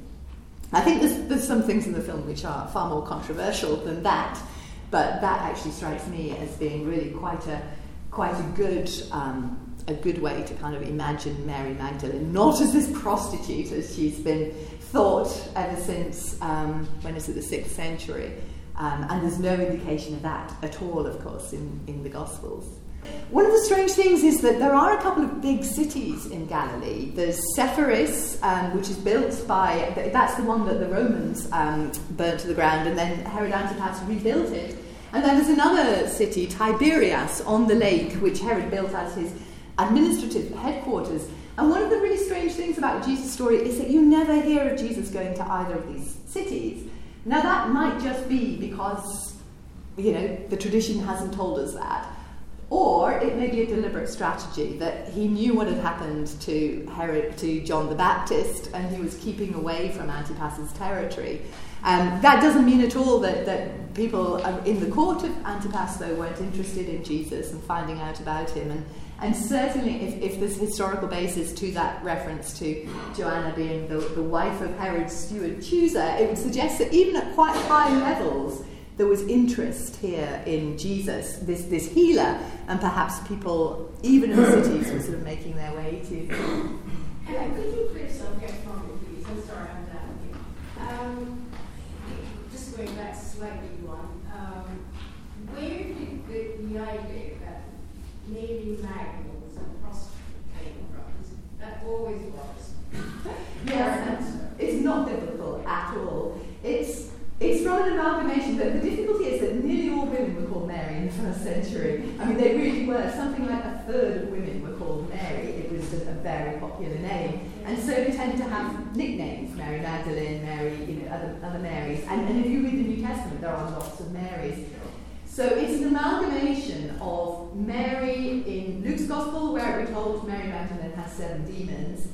I 0.71 0.81
think 0.81 1.01
there's, 1.01 1.27
there's 1.27 1.47
some 1.47 1.63
things 1.63 1.85
in 1.85 1.93
the 1.93 2.01
film 2.01 2.25
which 2.25 2.45
are 2.45 2.67
far 2.69 2.89
more 2.89 3.05
controversial 3.05 3.75
than 3.75 4.03
that, 4.03 4.39
but 4.89 5.19
that 5.21 5.41
actually 5.41 5.71
strikes 5.71 6.07
me 6.07 6.31
as 6.37 6.55
being 6.57 6.87
really 6.87 7.11
quite 7.11 7.45
a 7.47 7.61
quite 8.09 8.37
a 8.37 8.43
good 8.55 8.89
um, 9.11 9.57
a 9.87 9.93
good 9.93 10.21
way 10.21 10.43
to 10.43 10.53
kind 10.55 10.75
of 10.75 10.83
imagine 10.83 11.45
Mary 11.45 11.73
Magdalene, 11.73 12.31
not 12.31 12.61
as 12.61 12.71
this 12.71 12.89
prostitute 13.01 13.71
as 13.71 13.95
she's 13.95 14.19
been 14.19 14.51
thought 14.79 15.49
ever 15.55 15.79
since, 15.79 16.39
um, 16.41 16.85
when 17.01 17.15
is 17.15 17.27
it, 17.29 17.33
the 17.33 17.41
sixth 17.41 17.73
century. 17.75 18.31
Um, 18.75 19.05
and 19.09 19.23
there's 19.23 19.39
no 19.39 19.53
indication 19.53 20.13
of 20.15 20.21
that 20.21 20.53
at 20.63 20.81
all, 20.81 21.05
of 21.05 21.21
course, 21.23 21.53
in, 21.53 21.79
in 21.87 22.03
the 22.03 22.09
Gospels. 22.09 22.79
One 23.29 23.45
of 23.45 23.51
the 23.51 23.61
strange 23.63 23.91
things 23.91 24.23
is 24.23 24.41
that 24.41 24.59
there 24.59 24.75
are 24.75 24.97
a 24.97 25.01
couple 25.01 25.23
of 25.23 25.41
big 25.41 25.63
cities 25.63 26.25
in 26.25 26.47
Galilee. 26.47 27.11
There's 27.15 27.39
Sepphoris, 27.55 28.41
um, 28.43 28.75
which 28.75 28.89
is 28.89 28.97
built 28.97 29.47
by, 29.47 29.93
that's 30.11 30.35
the 30.35 30.43
one 30.43 30.65
that 30.67 30.79
the 30.79 30.87
Romans 30.87 31.47
um, 31.51 31.91
burnt 32.11 32.41
to 32.41 32.47
the 32.47 32.53
ground, 32.53 32.89
and 32.89 32.97
then 32.97 33.19
Herod 33.25 33.53
Antipas 33.53 34.01
rebuilt 34.03 34.51
it. 34.51 34.77
And 35.13 35.23
then 35.23 35.37
there's 35.37 35.49
another 35.49 36.07
city, 36.07 36.47
Tiberias, 36.47 37.41
on 37.41 37.67
the 37.67 37.75
lake, 37.75 38.13
which 38.15 38.39
Herod 38.39 38.69
built 38.69 38.91
as 38.91 39.15
his 39.15 39.33
administrative 39.77 40.51
headquarters. 40.57 41.27
And 41.57 41.69
one 41.69 41.83
of 41.83 41.89
the 41.89 41.97
really 41.97 42.17
strange 42.17 42.53
things 42.53 42.77
about 42.77 43.05
Jesus' 43.05 43.31
story 43.31 43.57
is 43.57 43.77
that 43.77 43.89
you 43.89 44.01
never 44.01 44.41
hear 44.41 44.69
of 44.69 44.79
Jesus 44.79 45.09
going 45.09 45.35
to 45.35 45.51
either 45.51 45.75
of 45.75 45.93
these 45.93 46.17
cities. 46.27 46.89
Now, 47.25 47.41
that 47.41 47.69
might 47.69 48.01
just 48.01 48.27
be 48.27 48.57
because, 48.57 49.35
you 49.97 50.13
know, 50.13 50.37
the 50.49 50.57
tradition 50.57 50.99
hasn't 50.99 51.33
told 51.33 51.59
us 51.59 51.73
that. 51.73 52.07
Or 52.71 53.11
it 53.11 53.35
may 53.35 53.49
be 53.49 53.63
a 53.63 53.67
deliberate 53.67 54.07
strategy 54.07 54.77
that 54.77 55.09
he 55.09 55.27
knew 55.27 55.53
what 55.53 55.67
had 55.67 55.79
happened 55.79 56.27
to 56.41 56.89
Herod, 56.95 57.37
to 57.39 57.61
John 57.65 57.89
the 57.89 57.95
Baptist, 57.95 58.69
and 58.73 58.89
he 58.95 59.01
was 59.01 59.15
keeping 59.17 59.53
away 59.53 59.91
from 59.91 60.09
Antipas's 60.09 60.71
territory. 60.71 61.41
Um, 61.83 62.21
that 62.21 62.41
doesn't 62.41 62.65
mean 62.65 62.79
at 62.79 62.95
all 62.95 63.19
that, 63.19 63.45
that 63.45 63.93
people 63.93 64.37
in 64.63 64.79
the 64.79 64.89
court 64.89 65.21
of 65.23 65.45
Antipas, 65.45 65.97
though, 65.97 66.15
weren't 66.15 66.39
interested 66.39 66.87
in 66.87 67.03
Jesus 67.03 67.51
and 67.51 67.61
finding 67.63 67.99
out 67.99 68.21
about 68.21 68.49
him. 68.49 68.71
And 68.71 68.85
and 69.21 69.35
certainly, 69.35 70.01
if, 70.01 70.31
if 70.31 70.39
there's 70.39 70.57
historical 70.57 71.07
basis 71.07 71.53
to 71.53 71.71
that 71.73 72.03
reference 72.03 72.57
to 72.57 72.89
Joanna 73.15 73.53
being 73.55 73.87
the, 73.87 73.99
the 73.99 74.23
wife 74.23 74.61
of 74.61 74.75
Herod's 74.79 75.15
steward 75.15 75.57
Chuza, 75.57 76.19
it 76.19 76.27
would 76.27 76.39
suggest 76.39 76.79
that 76.79 76.91
even 76.91 77.15
at 77.15 77.35
quite 77.35 77.55
high 77.67 77.95
levels, 77.99 78.63
there 79.01 79.09
was 79.09 79.23
interest 79.23 79.95
here 79.95 80.43
in 80.45 80.77
Jesus, 80.77 81.37
this, 81.37 81.63
this 81.63 81.91
healer, 81.91 82.39
and 82.67 82.79
perhaps 82.79 83.19
people, 83.27 83.91
even 84.03 84.29
in 84.29 84.37
the 84.37 84.45
cities, 84.63 84.93
were 84.93 85.01
sort 85.01 85.15
of 85.15 85.23
making 85.23 85.55
their 85.55 85.73
way 85.73 86.03
to. 86.07 86.27
Helen, 87.25 87.55
could 87.55 87.65
you 87.73 87.89
please 87.91 88.15
subject 88.15 88.63
from 88.63 88.77
me, 88.87 88.93
please? 89.03 89.25
I'm 89.27 89.41
sorry, 89.41 89.69
I'm 89.69 89.85
down 89.85 90.19
here. 90.21 90.87
Um, 90.87 91.49
just 92.51 92.77
going 92.77 92.93
back 92.93 93.15
slightly, 93.15 93.69
one. 93.81 94.21
Um, 94.37 94.85
where 95.49 95.67
did 95.67 96.27
the, 96.27 96.67
the 96.67 96.79
idea 96.79 97.39
that 97.43 97.63
Mary 98.27 98.77
Magdalene 98.83 99.41
was 99.41 99.57
a 99.57 99.65
prostitute 99.81 100.13
came 100.59 100.85
from. 100.93 101.09
That 101.59 101.81
always 101.87 102.21
was. 102.21 102.73
yes, 103.65 104.31
it's 104.59 104.83
not 104.83 105.07
biblical 105.07 105.63
at 105.65 105.97
all. 105.97 106.39
It's 106.63 107.10
it's 107.41 107.63
from 107.63 107.81
an 107.81 107.93
amalgamation, 107.93 108.55
but 108.55 108.73
the 108.73 108.87
difficulty 108.87 109.25
is 109.25 109.41
that 109.41 109.63
nearly 109.63 109.89
all 109.89 110.05
women 110.05 110.35
were 110.35 110.47
called 110.47 110.67
Mary 110.67 110.97
in 110.97 111.07
the 111.07 111.11
first 111.11 111.41
century. 111.41 112.03
I 112.19 112.25
mean, 112.25 112.37
they 112.37 112.55
really 112.55 112.85
were. 112.85 113.11
Something 113.15 113.47
like 113.47 113.65
a 113.65 113.83
third 113.87 114.23
of 114.23 114.29
women 114.29 114.61
were 114.61 114.77
called 114.77 115.09
Mary. 115.09 115.47
It 115.47 115.71
was 115.71 115.91
a, 115.93 116.11
a 116.11 116.13
very 116.21 116.59
popular 116.59 116.99
name. 116.99 117.51
And 117.65 117.79
so 117.79 117.87
they 117.87 118.11
tend 118.11 118.37
to 118.37 118.43
have 118.43 118.95
nicknames, 118.95 119.57
Mary 119.57 119.79
Magdalene, 119.79 120.43
Mary, 120.43 120.75
you 120.85 121.01
know, 121.01 121.11
other, 121.11 121.35
other 121.43 121.59
Marys. 121.59 122.05
And, 122.07 122.29
and 122.29 122.45
if 122.45 122.51
you 122.51 122.63
read 122.63 122.73
the 122.73 122.87
New 122.89 123.01
Testament, 123.01 123.41
there 123.41 123.51
are 123.51 123.71
lots 123.71 123.99
of 123.99 124.11
Marys. 124.11 124.67
So 125.25 125.43
it's 125.43 125.81
an 125.81 125.87
amalgamation 125.87 126.95
of 127.01 127.55
Mary 127.55 128.43
in 128.45 128.83
Luke's 128.83 129.05
Gospel, 129.05 129.53
where 129.53 129.79
we're 129.79 129.91
told 129.91 130.27
Mary 130.27 130.47
Magdalene 130.47 130.91
has 130.91 131.11
seven 131.13 131.43
demons. 131.51 132.07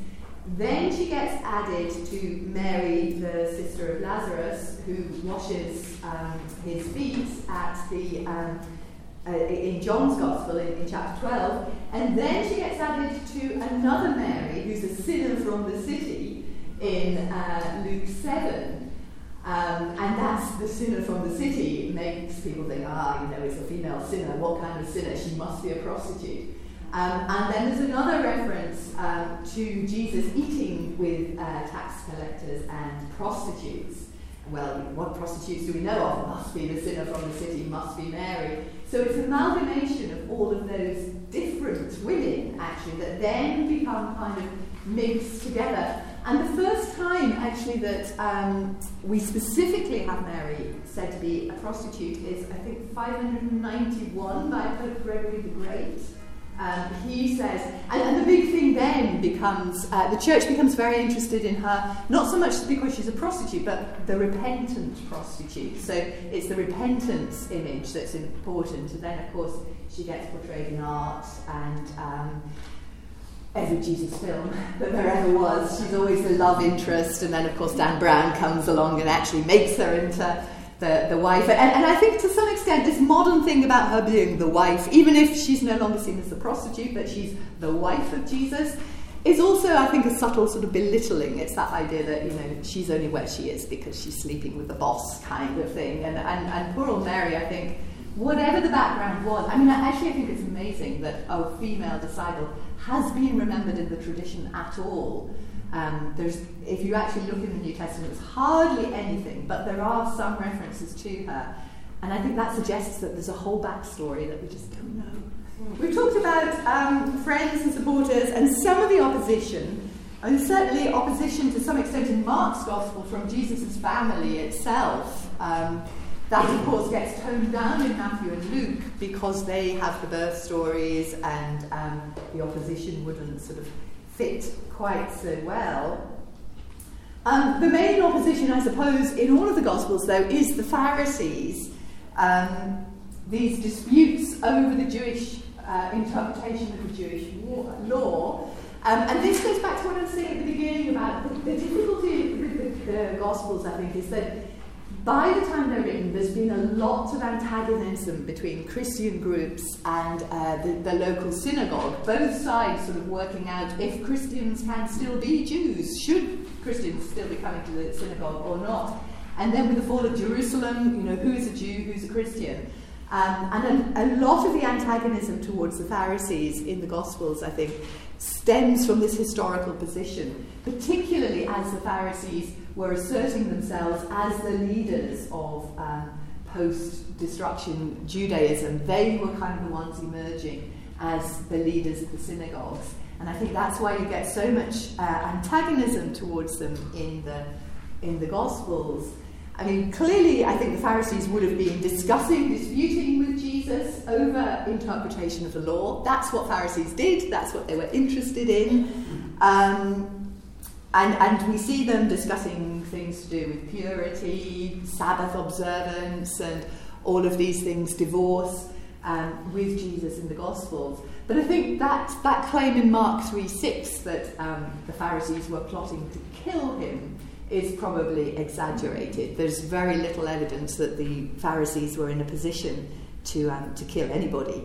Then 0.56 0.95
she 0.95 1.08
gets 1.08 1.43
added 1.43 1.91
to 2.08 2.41
Mary, 2.48 3.14
the 3.14 3.48
sister 3.48 3.98
of 3.98 4.02
Lazarus, 4.02 4.82
who 4.86 5.06
washes 5.28 5.98
um, 6.04 6.39
his 6.64 6.88
feet 6.88 7.28
at 7.50 7.78
the 7.89 8.26
um, 8.26 8.60
uh, 9.28 9.32
in 9.32 9.82
John's 9.82 10.18
Gospel 10.18 10.58
in, 10.58 10.74
in, 10.74 10.88
chapter 10.88 11.28
12. 11.28 11.76
And 11.91 12.18
then 12.18 12.48
she 12.48 12.56
gets 12.56 12.80
added 12.80 13.20
to 13.28 13.54
another 13.56 14.16
Mary, 14.16 14.62
who's 14.62 14.84
a 14.86 14.95
sinner 15.02 15.36
from 15.36 15.70
the 15.70 15.82
city, 15.82 16.45
in 16.80 17.18
uh, 17.18 17.84
Luke 17.86 18.08
7. 18.08 18.91
Um, 19.43 19.89
and 19.98 20.18
that's 20.18 20.56
the 20.56 20.68
sinner 20.68 21.02
from 21.02 21.28
the 21.28 21.36
city. 21.36 21.89
It 21.89 21.95
makes 21.95 22.39
people 22.39 22.66
think, 22.66 22.86
ah, 22.88 23.22
you 23.22 23.28
know, 23.30 23.43
it's 23.43 23.58
a 23.58 23.64
female 23.64 24.06
sinner. 24.06 24.36
What 24.38 24.62
kind 24.62 24.80
of 24.80 24.88
sinner? 24.88 25.18
She 25.18 25.36
must 25.36 25.64
be 25.64 25.72
a 25.72 25.76
prostitute. 25.78 26.56
Um, 26.98 27.30
and 27.30 27.54
then 27.54 27.70
there's 27.70 27.82
another 27.82 28.24
reference 28.24 28.91
um, 28.98 29.45
to 29.54 29.88
Jesus 29.88 30.36
eating 30.36 30.98
with 30.98 31.38
uh, 31.38 31.68
tax 31.68 32.06
collectors 32.06 32.68
and 32.68 33.12
prostitutes. 33.16 34.06
Well, 34.50 34.80
what 34.95 35.16
prostitutes 35.16 35.68
do 35.68 35.74
we 35.74 35.82
know 35.82 36.04
of? 36.04 36.28
Must 36.28 36.56
be 36.56 36.68
the 36.70 36.82
sinner 36.82 37.06
from 37.06 37.32
the 37.32 37.38
city, 37.38 37.66
must 37.66 37.98
be 37.98 38.06
Mary. 38.06 38.66
So 38.89 39.00
it's 39.02 39.14
an 39.14 39.26
amalgamation 39.26 40.12
of 40.12 40.32
all 40.32 40.52
of 40.52 40.68
those 40.68 41.10
different 41.30 42.04
women, 42.04 42.60
actually, 42.60 42.93
that 42.93 43.22
then 43.22 43.78
become 43.78 44.16
kind 44.16 44.36
of 44.36 44.88
mixed 44.88 45.43
together. 45.43 46.02
And 46.26 46.50
the 46.50 46.64
first 46.64 46.95
time, 46.95 47.34
actually, 47.34 47.78
that 47.78 48.20
um, 48.20 48.76
we 49.04 49.20
specifically 49.20 50.00
have 50.00 50.24
Mary 50.24 50.74
said 50.86 51.12
to 51.12 51.20
be 51.20 51.50
a 51.50 51.54
prostitute 51.54 52.26
is, 52.26 52.50
I 52.50 52.56
think, 52.56 52.91
591 52.95 54.50
by 54.50 54.66
Pope 54.78 55.04
Gregory 55.04 55.41
the 55.41 55.50
Great. 55.50 56.00
Um, 56.60 56.91
he 57.08 57.36
says, 57.36 57.62
and, 57.91 58.01
and, 58.01 58.20
the 58.20 58.26
big 58.26 58.51
thing 58.51 58.74
then 58.74 59.22
becomes 59.22 59.88
uh, 59.91 60.08
the 60.08 60.18
church 60.18 60.47
becomes 60.47 60.74
very 60.74 60.99
interested 60.99 61.45
in 61.45 61.53
her, 61.55 61.97
not 62.10 62.32
so 62.32 62.38
much 62.39 62.68
because 62.68 62.95
she's 62.95 63.08
a 63.08 63.12
prostitute, 63.12 63.64
but 63.64 64.08
the 64.08 64.18
repentant 64.18 65.08
prostitute. 65.08 65.78
So 65.78 65.93
it's 65.93 66.47
the 66.47 66.55
repentance 66.55 67.51
image 67.51 67.93
that's 67.93 68.16
important. 68.16 68.91
And 68.91 69.01
then, 69.01 69.20
of 69.24 69.32
course, 69.34 69.53
she 69.95 70.03
gets 70.03 70.32
portrayed 70.32 70.74
in 70.74 70.82
art 70.82 71.28
and 71.47 71.91
um, 71.99 72.41
every 73.53 73.78
Jesus 73.78 74.18
film 74.18 74.51
that 74.80 74.91
there 74.91 75.08
ever 75.08 75.38
was. 75.38 75.80
She's 75.80 75.93
always 75.93 76.24
the 76.24 76.32
love 76.32 76.64
interest, 76.64 77.22
and 77.22 77.32
then, 77.32 77.45
of 77.45 77.55
course, 77.55 77.76
Dan 77.76 77.99
Brown 77.99 78.36
comes 78.38 78.68
along 78.68 78.99
and 78.99 79.08
actually 79.08 79.43
makes 79.43 79.78
her 79.78 79.93
into 79.93 80.43
the, 80.80 81.08
the 81.10 81.18
wife. 81.18 81.44
And, 81.44 81.52
and 81.52 81.86
I 81.86 81.96
think 81.96 82.22
to 82.22 82.30
some 82.30 82.48
extent, 82.50 82.86
this 82.86 83.00
modern 83.00 83.44
thing 83.44 83.64
about 83.64 83.90
her 83.90 84.10
being 84.10 84.38
the 84.38 84.48
wife, 84.48 84.88
even 84.92 85.16
if 85.16 85.36
she's 85.36 85.64
no 85.64 85.78
longer 85.78 86.00
seen 86.00 86.20
as 86.20 86.32
a 86.32 86.36
prostitute, 86.36 86.94
but 86.94 87.10
she's 87.10 87.36
the 87.60 87.72
wife 87.72 88.14
of 88.14 88.30
Jesus, 88.30 88.78
is 89.26 89.40
also, 89.40 89.76
I 89.76 89.88
think, 89.88 90.06
a 90.06 90.16
subtle 90.16 90.48
sort 90.48 90.64
of 90.64 90.72
belittling. 90.72 91.40
It's 91.40 91.56
that 91.56 91.72
idea 91.72 92.04
that, 92.04 92.24
you 92.24 92.32
know, 92.32 92.58
she's 92.64 92.90
only 92.90 93.08
where 93.08 93.28
she 93.28 93.50
is 93.50 93.66
because 93.66 94.00
she's 94.02 94.22
sleeping 94.22 94.56
with 94.56 94.68
the 94.68 94.74
boss 94.76 95.24
kind 95.26 95.60
of 95.60 95.72
thing. 95.74 96.06
And, 96.06 96.18
and, 96.18 96.48
and 96.48 96.76
poor 96.76 96.88
old 96.88 97.06
Mary, 97.06 97.36
I 97.36 97.46
think, 97.46 97.78
whatever 98.16 98.62
the 98.62 98.70
background 98.70 99.26
was, 99.26 99.48
I 99.50 99.58
mean, 99.58 99.68
actually, 99.68 100.10
I 100.10 100.14
think 100.14 100.30
it's 100.30 100.42
amazing 100.42 101.02
that 101.02 101.26
a 101.30 101.58
female 101.58 102.00
disciple 102.00 102.50
has 102.80 103.12
been 103.12 103.38
remembered 103.38 103.78
in 103.78 103.90
the 103.90 103.98
tradition 103.98 104.50
at 104.54 104.78
all. 104.80 105.36
Um, 105.74 106.13
there's, 106.18 106.41
if 106.65 106.84
you 106.84 106.95
actually 106.95 107.24
look 107.24 107.36
in 107.36 107.57
the 107.57 107.65
New 107.65 107.74
Testament, 107.74 108.13
there's 108.13 108.26
hardly 108.26 108.93
anything, 108.93 109.45
but 109.47 109.65
there 109.65 109.82
are 109.82 110.15
some 110.15 110.38
references 110.38 110.93
to 111.03 111.26
her. 111.26 111.55
And 112.01 112.13
I 112.13 112.22
think 112.22 112.36
that 112.36 112.55
suggests 112.55 112.99
that 112.99 113.13
there's 113.13 113.30
a 113.30 113.34
whole 113.34 113.61
backstory 113.61 114.28
that 114.30 114.41
we 114.41 114.47
just 114.47 114.72
don't 114.72 114.97
know. 114.97 115.24
We've 115.80 115.93
talked 115.93 116.15
about 116.15 116.53
um, 116.68 117.18
friends 117.24 117.63
and 117.63 117.74
supporters 117.74 118.30
and 118.30 118.55
some 118.55 118.82
of 118.82 118.89
the 118.89 118.99
opposition, 118.99 119.89
and 120.22 120.39
certainly 120.39 120.89
opposition 120.89 121.51
to 121.53 121.59
some 121.59 121.78
extent 121.78 122.09
in 122.09 122.24
Mark's 122.24 122.63
Gospel 122.63 123.03
from 123.03 123.28
Jesus' 123.28 123.76
family 123.78 124.39
itself. 124.39 125.30
Um, 125.39 125.84
that, 126.30 126.47
of 126.49 126.65
course, 126.65 126.89
gets 126.89 127.22
toned 127.22 127.53
down 127.53 127.82
in 127.84 127.97
Matthew 127.97 128.34
and 128.34 128.45
Luke 128.51 128.84
because 128.99 129.45
they 129.45 129.72
have 129.72 129.99
the 130.01 130.07
birth 130.07 130.38
stories 130.38 131.13
and 131.24 131.65
um, 131.72 132.13
the 132.34 132.41
opposition 132.41 133.05
wouldn't 133.05 133.39
sort 133.39 133.59
of 133.59 133.70
fit 134.18 134.51
quite 134.74 135.11
so 135.11 135.38
well. 135.43 136.11
Um, 137.26 137.61
the 137.61 137.68
main 137.68 138.01
opposition, 138.01 138.51
I 138.51 138.59
suppose, 138.59 139.13
in 139.13 139.38
all 139.38 139.47
of 139.47 139.55
the 139.55 139.61
Gospels, 139.61 140.07
though, 140.07 140.24
is 140.24 140.57
the 140.57 140.63
Pharisees. 140.63 141.72
Um, 142.15 142.86
these 143.30 143.61
disputes 143.61 144.41
over 144.41 144.74
the 144.76 144.89
Jewish 144.89 145.41
uh, 145.65 145.91
interpretation 145.93 146.72
of 146.74 146.88
the 146.88 147.03
Jewish 147.03 147.26
law. 147.43 148.49
Um, 148.84 148.99
and 149.09 149.24
this 149.24 149.43
goes 149.43 149.59
back 149.59 149.82
to 149.82 149.88
what 149.88 149.97
I 149.97 150.03
was 150.03 150.11
saying 150.11 150.39
at 150.39 150.45
the 150.45 150.51
beginning 150.51 150.89
about 150.89 151.28
the, 151.28 151.51
the 151.51 151.57
difficulty 151.57 152.34
with 152.36 152.86
the, 152.86 152.91
the 152.91 153.18
Gospels, 153.20 153.65
I 153.65 153.78
think, 153.78 153.95
is 153.95 154.09
that 154.09 154.38
by 155.08 155.32
the 155.32 155.45
time 155.45 155.70
they're 155.70 155.84
written, 155.84 156.12
there's 156.12 156.32
been 156.32 156.49
a 156.49 156.58
lot 156.58 157.16
of 157.16 157.22
antagonism 157.24 158.26
between 158.26 158.66
Christian 158.66 159.22
groups 159.22 159.80
and 159.86 160.22
uh, 160.24 160.58
the, 160.58 160.74
the, 160.84 160.93
local 160.95 161.32
synagogue, 161.32 162.05
both 162.05 162.36
sides 162.36 162.84
sort 162.88 162.97
of 162.97 163.08
working 163.08 163.47
out 163.47 163.80
if 163.80 164.03
Christians 164.03 164.64
can 164.64 164.86
still 164.89 165.18
be 165.18 165.45
Jews, 165.45 165.97
should 166.01 166.45
Christians 166.62 167.10
still 167.10 167.26
be 167.30 167.38
coming 167.38 167.64
to 167.64 167.72
the 167.72 167.93
synagogue 167.93 168.45
or 168.45 168.58
not. 168.58 169.01
And 169.38 169.53
then 169.53 169.70
with 169.70 169.78
the 169.78 169.84
fall 169.84 170.05
of 170.05 170.18
Jerusalem, 170.18 170.97
you 170.97 171.03
know, 171.03 171.16
who 171.16 171.32
is 171.32 171.47
a 171.47 171.55
Jew, 171.55 171.84
who's 171.84 172.03
a 172.03 172.10
Christian? 172.10 172.70
Um, 173.10 173.49
and 173.53 173.97
a, 173.97 174.03
a 174.03 174.05
lot 174.18 174.45
of 174.45 174.60
the 174.60 174.68
antagonism 174.68 175.41
towards 175.41 175.78
the 175.78 175.86
Pharisees 175.86 176.64
in 176.64 176.82
the 176.82 176.88
Gospels, 176.88 177.43
I 177.43 177.49
think, 177.49 177.72
stems 178.18 178.86
from 178.86 178.99
this 178.99 179.18
historical 179.18 179.72
position, 179.72 180.45
particularly 180.66 181.47
as 181.47 181.72
the 181.72 181.80
Pharisees 181.80 182.51
were 182.78 182.92
asserting 182.92 183.50
themselves 183.50 184.06
as 184.12 184.40
the 184.42 184.52
leaders 184.52 185.28
of 185.32 185.78
um, 185.80 186.18
post 186.46 187.18
destruction 187.18 188.08
Judaism. 188.08 188.86
They 188.86 189.18
were 189.18 189.36
kind 189.38 189.60
of 189.60 189.66
the 189.66 189.74
ones 189.74 190.00
emerging 190.00 190.72
as 191.00 191.42
the 191.48 191.58
leaders 191.58 192.04
of 192.04 192.12
the 192.12 192.20
synagogues. 192.20 192.94
And 193.20 193.28
I 193.28 193.34
think 193.34 193.52
that's 193.52 193.80
why 193.80 193.98
you 193.98 194.06
get 194.06 194.28
so 194.28 194.52
much 194.52 194.90
uh, 195.00 195.02
antagonism 195.02 196.14
towards 196.14 196.60
them 196.60 196.76
in 196.96 197.26
the, 197.26 197.46
in 198.04 198.20
the 198.20 198.28
Gospels. 198.28 199.12
I 199.56 199.66
mean, 199.66 199.92
clearly, 199.92 200.46
I 200.46 200.56
think 200.56 200.76
the 200.76 200.82
Pharisees 200.82 201.28
would 201.30 201.42
have 201.42 201.58
been 201.58 201.82
discussing, 201.82 202.50
disputing 202.50 203.18
with 203.18 203.40
Jesus 203.40 204.08
over 204.08 204.64
interpretation 204.68 205.48
of 205.48 205.54
the 205.54 205.62
law. 205.62 206.04
That's 206.04 206.32
what 206.32 206.48
Pharisees 206.48 206.94
did, 206.94 207.32
that's 207.32 207.56
what 207.56 207.68
they 207.68 207.76
were 207.76 207.90
interested 207.92 208.50
in. 208.50 209.36
Um, 209.42 210.16
and, 210.98 211.14
and 211.14 211.52
we 211.52 211.60
see 211.60 211.84
them 211.84 212.08
discussing 212.08 212.84
things 212.86 213.22
to 213.22 213.30
do 213.30 213.48
with 213.48 213.70
purity, 213.70 214.82
Sabbath 214.84 215.36
observance, 215.36 216.39
and 216.39 216.66
all 217.04 217.24
of 217.24 217.38
these 217.38 217.62
things, 217.62 217.93
divorce, 217.93 218.68
um, 219.04 219.54
with 219.54 219.78
Jesus 219.78 220.18
in 220.18 220.28
the 220.28 220.34
Gospels. 220.34 221.00
But 221.28 221.38
I 221.38 221.43
think 221.43 221.78
that, 221.78 222.12
that 222.24 222.48
claim 222.48 222.78
in 222.78 222.89
Mark 222.89 223.24
3 223.26 223.48
6 223.48 224.00
that 224.00 224.39
um, 224.39 224.72
the 224.88 224.93
Pharisees 224.93 225.48
were 225.50 225.60
plotting 225.60 226.10
to 226.10 226.20
kill 226.43 226.80
him 226.80 227.16
is 227.52 227.80
probably 227.80 228.36
exaggerated. 228.36 229.38
There's 229.38 229.60
very 229.60 229.98
little 229.98 230.28
evidence 230.28 230.78
that 230.78 230.98
the 230.98 231.28
Pharisees 231.38 231.95
were 231.95 232.10
in 232.10 232.22
a 232.22 232.26
position 232.26 232.89
to, 233.26 233.50
um, 233.52 233.76
to 233.76 233.86
kill 233.86 234.12
anybody 234.12 234.64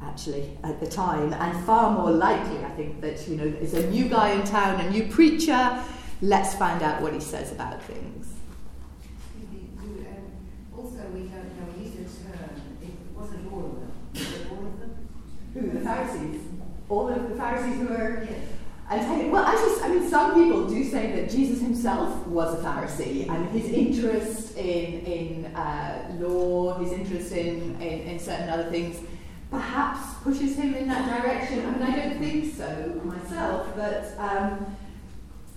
actually 0.00 0.56
at 0.62 0.80
the 0.80 0.86
time, 0.86 1.32
and 1.32 1.64
far 1.64 1.90
more 1.90 2.10
likely, 2.10 2.64
I 2.64 2.70
think, 2.70 3.00
that 3.00 3.26
you 3.28 3.36
know 3.36 3.48
there's 3.48 3.74
a 3.74 3.90
new 3.90 4.08
guy 4.08 4.30
in 4.30 4.44
town, 4.44 4.80
a 4.80 4.90
new 4.90 5.06
preacher. 5.08 5.82
Let's 6.22 6.54
find 6.54 6.82
out 6.82 7.02
what 7.02 7.12
he 7.12 7.20
says 7.20 7.52
about 7.52 7.82
things. 7.82 8.34
Also, 10.76 10.98
we 11.12 11.20
don't 11.20 11.30
know. 11.30 11.66
We 11.76 11.84
used 11.84 11.96
a 11.96 12.04
term. 12.04 12.50
It 12.82 12.90
wasn't 13.14 13.52
all 13.52 13.66
of 13.66 13.74
them. 13.74 13.92
Was 14.14 14.22
it 14.22 14.50
all 14.50 14.66
of 14.66 14.80
them? 14.80 15.08
Who 15.54 15.70
the 15.70 15.80
Pharisees? 15.80 16.40
All 16.88 17.08
of 17.08 17.28
the 17.28 17.36
Pharisees 17.36 17.78
who 17.78 17.86
were. 17.86 18.26
Yes. 18.28 18.48
And 18.90 19.32
well, 19.32 19.44
actually, 19.44 19.82
I 19.82 19.88
mean, 19.88 20.10
some 20.10 20.34
people 20.34 20.68
do 20.68 20.84
say 20.84 21.12
that 21.12 21.30
Jesus 21.30 21.60
himself 21.60 22.26
was 22.26 22.60
a 22.60 22.62
Pharisee, 22.62 23.28
and 23.28 23.48
his 23.48 23.70
interest 23.70 24.56
in 24.56 25.00
in 25.00 25.46
uh, 25.54 26.16
law, 26.20 26.78
his 26.78 26.92
interest 26.92 27.32
in, 27.32 27.80
in, 27.80 28.00
in 28.08 28.18
certain 28.18 28.48
other 28.50 28.70
things 28.70 28.98
perhaps 29.54 30.14
pushes 30.24 30.56
him 30.56 30.74
in 30.74 30.88
that 30.88 31.22
direction. 31.22 31.64
I 31.64 31.70
mean, 31.70 31.82
I 31.82 31.96
don't 31.96 32.18
think 32.18 32.54
so 32.54 33.00
myself, 33.04 33.68
but 33.76 34.14
um, 34.18 34.76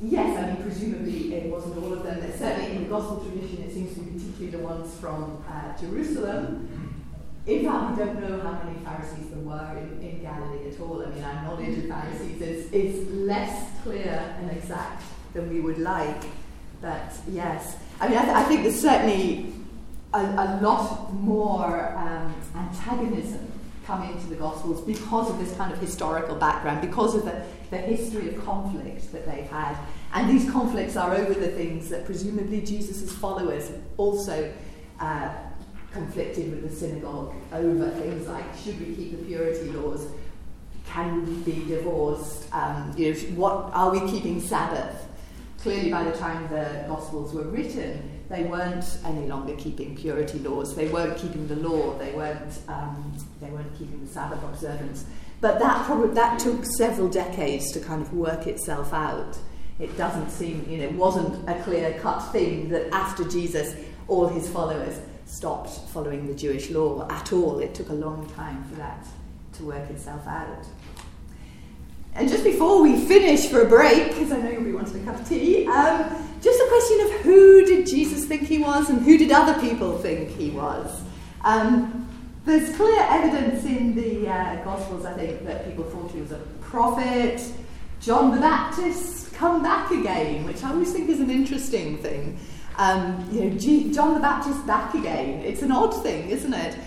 yes, 0.01 0.37
I 0.37 0.53
mean, 0.53 0.61
presumably 0.61 1.33
it 1.33 1.51
wasn't 1.51 1.83
all 1.83 1.93
of 1.93 2.03
them. 2.03 2.19
But 2.19 2.37
certainly 2.37 2.75
in 2.75 2.83
the 2.83 2.89
gospel 2.89 3.25
tradition, 3.25 3.63
it 3.63 3.73
seems 3.73 3.95
to 3.95 4.01
be 4.01 4.11
particularly 4.19 4.57
the 4.57 4.59
ones 4.59 4.93
from 4.99 5.43
uh, 5.49 5.75
Jerusalem. 5.79 6.69
In 7.47 7.65
fact, 7.65 7.97
we 7.97 8.05
don't 8.05 8.19
know 8.19 8.39
how 8.41 8.61
many 8.63 8.77
Pharisees 8.85 9.29
there 9.29 9.39
were 9.39 9.77
in, 9.77 10.01
in 10.01 10.21
Galilee 10.21 10.69
at 10.69 10.79
all. 10.81 11.01
I 11.01 11.09
mean, 11.09 11.23
our 11.23 11.43
knowledge 11.43 11.77
of 11.77 11.87
Pharisees 11.87 12.41
is, 12.41 12.71
is 12.71 13.09
less 13.13 13.71
clear 13.83 14.35
and 14.39 14.51
exact 14.51 15.01
than 15.33 15.49
we 15.49 15.61
would 15.61 15.79
like. 15.79 16.23
But 16.81 17.13
yes, 17.29 17.77
I 17.99 18.09
mean, 18.09 18.17
I, 18.17 18.23
th- 18.25 18.35
I 18.35 18.43
think 18.43 18.63
there's 18.63 18.79
certainly 18.79 19.53
a, 20.13 20.19
a 20.19 20.59
lot 20.61 21.13
more 21.13 21.95
um, 21.97 22.35
antagonism 22.53 23.56
come 23.87 24.03
into 24.03 24.27
the 24.27 24.35
Gospels 24.35 24.81
because 24.81 25.29
of 25.29 25.39
this 25.39 25.55
kind 25.55 25.71
of 25.71 25.79
historical 25.79 26.35
background, 26.35 26.81
because 26.81 27.15
of 27.15 27.23
the, 27.23 27.41
the 27.71 27.77
history 27.77 28.35
of 28.35 28.45
conflict 28.45 29.11
that 29.13 29.25
they've 29.25 29.49
had. 29.49 29.77
And 30.13 30.29
these 30.29 30.51
conflicts 30.51 30.97
are 30.97 31.15
over 31.15 31.33
the 31.33 31.47
things 31.47 31.89
that 31.89 32.05
presumably 32.05 32.61
Jesus' 32.61 33.11
followers 33.13 33.71
also 33.95 34.53
uh, 34.99 35.29
conflicted 35.93 36.51
with 36.51 36.69
the 36.69 36.75
synagogue 36.75 37.33
over 37.53 37.89
things 37.91 38.27
like 38.27 38.45
should 38.57 38.77
we 38.85 38.93
keep 38.93 39.17
the 39.17 39.25
purity 39.25 39.71
laws? 39.71 40.07
Can 40.85 41.25
we 41.25 41.51
be 41.51 41.65
divorced? 41.65 42.53
Um, 42.53 42.93
you 42.97 43.13
know, 43.13 43.19
what 43.35 43.71
are 43.73 43.91
we 43.91 44.11
keeping 44.11 44.41
Sabbath? 44.41 45.06
Clearly 45.67 45.91
by 45.91 46.03
the 46.03 46.17
time 46.17 46.47
the 46.47 46.85
Gospels 46.87 47.33
were 47.33 47.43
written, 47.43 48.21
they 48.29 48.43
weren't 48.43 48.85
any 49.03 49.27
longer 49.27 49.53
keeping 49.57 49.97
purity 49.97 50.39
laws. 50.39 50.73
They 50.73 50.87
weren't 50.87 51.17
keeping 51.17 51.45
the 51.47 51.57
law. 51.57 51.97
They 51.97 52.13
weren't. 52.13 52.59
Um, 52.69 53.17
they 53.41 53.49
weren't 53.49 53.77
keeping 53.77 53.99
the 54.05 54.11
Sabbath 54.11 54.41
observance. 54.43 55.05
But 55.41 55.59
that 55.59 55.85
probably 55.85 56.13
that 56.15 56.39
took 56.39 56.65
several 56.77 57.09
decades 57.09 57.71
to 57.73 57.81
kind 57.81 58.01
of 58.01 58.13
work 58.13 58.47
itself 58.47 58.93
out. 58.93 59.37
It 59.77 59.95
doesn't 59.97 60.29
seem, 60.29 60.65
you 60.69 60.77
know, 60.77 60.85
it 60.85 60.93
wasn't 60.93 61.47
a 61.49 61.61
clear 61.63 61.99
cut 61.99 62.19
thing 62.31 62.69
that 62.69 62.91
after 62.93 63.23
Jesus, 63.25 63.75
all 64.07 64.27
his 64.27 64.49
followers 64.49 64.99
stopped 65.25 65.69
following 65.89 66.27
the 66.27 66.33
Jewish 66.33 66.69
law 66.69 67.07
at 67.09 67.33
all. 67.33 67.59
It 67.59 67.75
took 67.75 67.89
a 67.89 67.93
long 67.93 68.27
time 68.31 68.63
for 68.69 68.75
that 68.75 69.05
to 69.57 69.63
work 69.63 69.89
itself 69.89 70.25
out. 70.27 70.65
And 72.17 72.27
just 72.27 72.43
before 72.43 72.81
we 72.81 72.99
finish 73.05 73.47
for 73.47 73.61
a 73.61 73.69
break, 73.69 74.09
because 74.09 74.31
I 74.31 74.41
know 74.41 74.59
be 74.59 74.71
wanting 74.71 75.03
a 75.03 75.05
cup 75.05 75.19
of 75.21 75.29
tea, 75.29 75.67
um, 75.67 76.27
just 76.41 76.59
a 76.59 76.67
question 76.67 77.01
of 77.01 77.11
who 77.21 77.65
did 77.65 77.85
Jesus 77.85 78.25
think 78.25 78.47
he 78.47 78.57
was 78.57 78.89
and 78.89 79.01
who 79.03 79.17
did 79.19 79.31
other 79.31 79.59
people 79.61 79.97
think 79.99 80.29
he 80.29 80.49
was? 80.49 81.01
Um, 81.43 82.09
there's 82.45 82.75
clear 82.75 82.99
evidence 83.01 83.65
in 83.65 83.93
the 83.93 84.27
uh, 84.27 84.63
Gospels, 84.63 85.05
I 85.05 85.13
think, 85.13 85.45
that 85.45 85.67
people 85.67 85.83
thought 85.83 86.09
he 86.11 86.21
was 86.21 86.31
a 86.31 86.39
prophet. 86.61 87.41
John 87.99 88.33
the 88.33 88.41
Baptist 88.41 89.33
come 89.33 89.61
back 89.61 89.91
again, 89.91 90.43
which 90.45 90.63
I 90.63 90.71
always 90.71 90.91
think 90.91 91.09
is 91.09 91.19
an 91.19 91.29
interesting 91.29 91.97
thing. 91.97 92.39
Um, 92.77 93.27
you 93.31 93.45
know, 93.45 93.57
G- 93.57 93.93
John 93.93 94.15
the 94.15 94.19
Baptist 94.19 94.65
back 94.65 94.95
again. 94.95 95.41
It's 95.41 95.61
an 95.61 95.71
odd 95.71 96.01
thing, 96.01 96.29
isn't 96.29 96.53
it? 96.53 96.77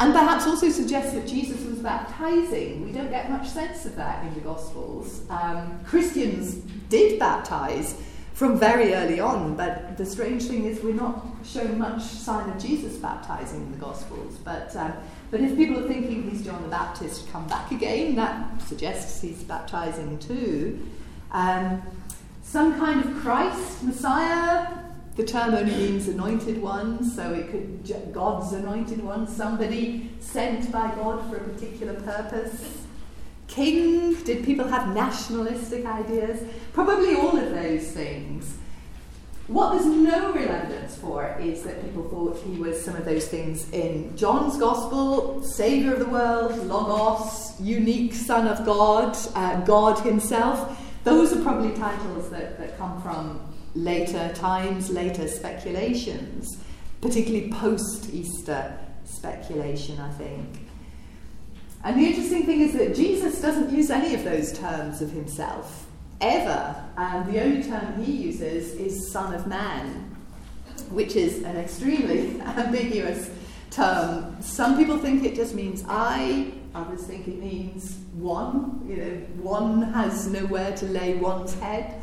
And 0.00 0.12
perhaps 0.12 0.46
also 0.46 0.70
suggests 0.70 1.12
that 1.14 1.26
Jesus 1.26 1.64
was 1.64 1.78
baptizing. 1.80 2.84
We 2.84 2.92
don't 2.92 3.10
get 3.10 3.30
much 3.30 3.48
sense 3.48 3.84
of 3.84 3.96
that 3.96 4.24
in 4.24 4.34
the 4.34 4.40
Gospels. 4.40 5.22
Um, 5.28 5.80
Christians 5.84 6.54
did 6.88 7.18
baptize 7.18 8.00
from 8.32 8.56
very 8.56 8.94
early 8.94 9.18
on, 9.18 9.56
but 9.56 9.96
the 9.96 10.06
strange 10.06 10.44
thing 10.44 10.66
is 10.66 10.80
we're 10.84 10.94
not 10.94 11.26
shown 11.44 11.76
much 11.76 12.00
sign 12.02 12.48
of 12.48 12.62
Jesus 12.62 12.96
baptizing 12.96 13.60
in 13.60 13.72
the 13.72 13.78
Gospels. 13.78 14.36
But, 14.44 14.74
um, 14.76 14.92
but 15.32 15.40
if 15.40 15.56
people 15.56 15.84
are 15.84 15.88
thinking 15.88 16.30
he's 16.30 16.44
John 16.44 16.62
the 16.62 16.68
Baptist 16.68 17.28
come 17.32 17.48
back 17.48 17.72
again, 17.72 18.14
that 18.14 18.62
suggests 18.62 19.20
he's 19.20 19.42
baptizing 19.42 20.20
too. 20.20 20.86
Um, 21.32 21.82
some 22.44 22.78
kind 22.78 23.04
of 23.04 23.16
Christ, 23.16 23.82
Messiah, 23.82 24.68
the 25.18 25.24
term 25.24 25.52
only 25.52 25.74
means 25.74 26.06
anointed 26.06 26.62
one, 26.62 27.02
so 27.02 27.34
it 27.34 27.50
could 27.50 28.12
God's 28.12 28.52
anointed 28.52 29.02
one, 29.02 29.26
somebody 29.26 30.12
sent 30.20 30.70
by 30.70 30.94
God 30.94 31.28
for 31.28 31.38
a 31.38 31.40
particular 31.40 31.94
purpose. 31.94 32.84
King, 33.48 34.14
did 34.22 34.44
people 34.44 34.68
have 34.68 34.94
nationalistic 34.94 35.84
ideas? 35.84 36.40
Probably 36.72 37.16
all 37.16 37.36
of 37.36 37.50
those 37.50 37.90
things. 37.90 38.58
What 39.48 39.72
there's 39.72 39.86
no 39.86 40.32
real 40.32 40.50
evidence 40.50 40.96
for 40.96 41.36
is 41.40 41.64
that 41.64 41.82
people 41.82 42.08
thought 42.08 42.40
he 42.44 42.52
was 42.52 42.80
some 42.80 42.94
of 42.94 43.04
those 43.04 43.26
things 43.26 43.68
in 43.70 44.16
John's 44.16 44.56
Gospel 44.56 45.42
Saviour 45.42 45.94
of 45.94 45.98
the 45.98 46.06
world, 46.06 46.56
Logos, 46.66 47.60
unique 47.60 48.14
Son 48.14 48.46
of 48.46 48.64
God, 48.64 49.16
uh, 49.34 49.62
God 49.62 49.98
Himself. 49.98 50.78
Those 51.02 51.32
are 51.32 51.42
probably 51.42 51.74
titles 51.76 52.30
that, 52.30 52.56
that 52.58 52.78
come 52.78 53.02
from 53.02 53.47
later 53.74 54.32
times, 54.34 54.90
later 54.90 55.28
speculations, 55.28 56.58
particularly 57.00 57.50
post 57.50 58.12
Easter 58.12 58.78
speculation, 59.04 59.98
I 60.00 60.10
think. 60.12 60.68
And 61.84 61.98
the 61.98 62.06
interesting 62.06 62.44
thing 62.44 62.60
is 62.60 62.72
that 62.74 62.94
Jesus 62.94 63.40
doesn't 63.40 63.70
use 63.70 63.90
any 63.90 64.14
of 64.14 64.24
those 64.24 64.52
terms 64.52 65.00
of 65.00 65.10
himself, 65.10 65.86
ever. 66.20 66.74
And 66.96 67.32
the 67.32 67.40
only 67.42 67.62
term 67.62 68.02
he 68.02 68.12
uses 68.12 68.74
is 68.74 69.12
Son 69.12 69.32
of 69.32 69.46
Man, 69.46 70.16
which 70.90 71.14
is 71.14 71.42
an 71.44 71.56
extremely 71.56 72.40
ambiguous 72.40 73.30
term. 73.70 74.36
Some 74.42 74.76
people 74.76 74.98
think 74.98 75.24
it 75.24 75.36
just 75.36 75.54
means 75.54 75.84
I, 75.88 76.52
others 76.74 77.06
think 77.06 77.28
it 77.28 77.38
means 77.38 77.96
one. 78.14 78.84
You 78.88 78.96
know, 78.96 79.14
one 79.40 79.82
has 79.92 80.26
nowhere 80.26 80.76
to 80.76 80.86
lay 80.86 81.14
one's 81.14 81.54
head. 81.54 82.00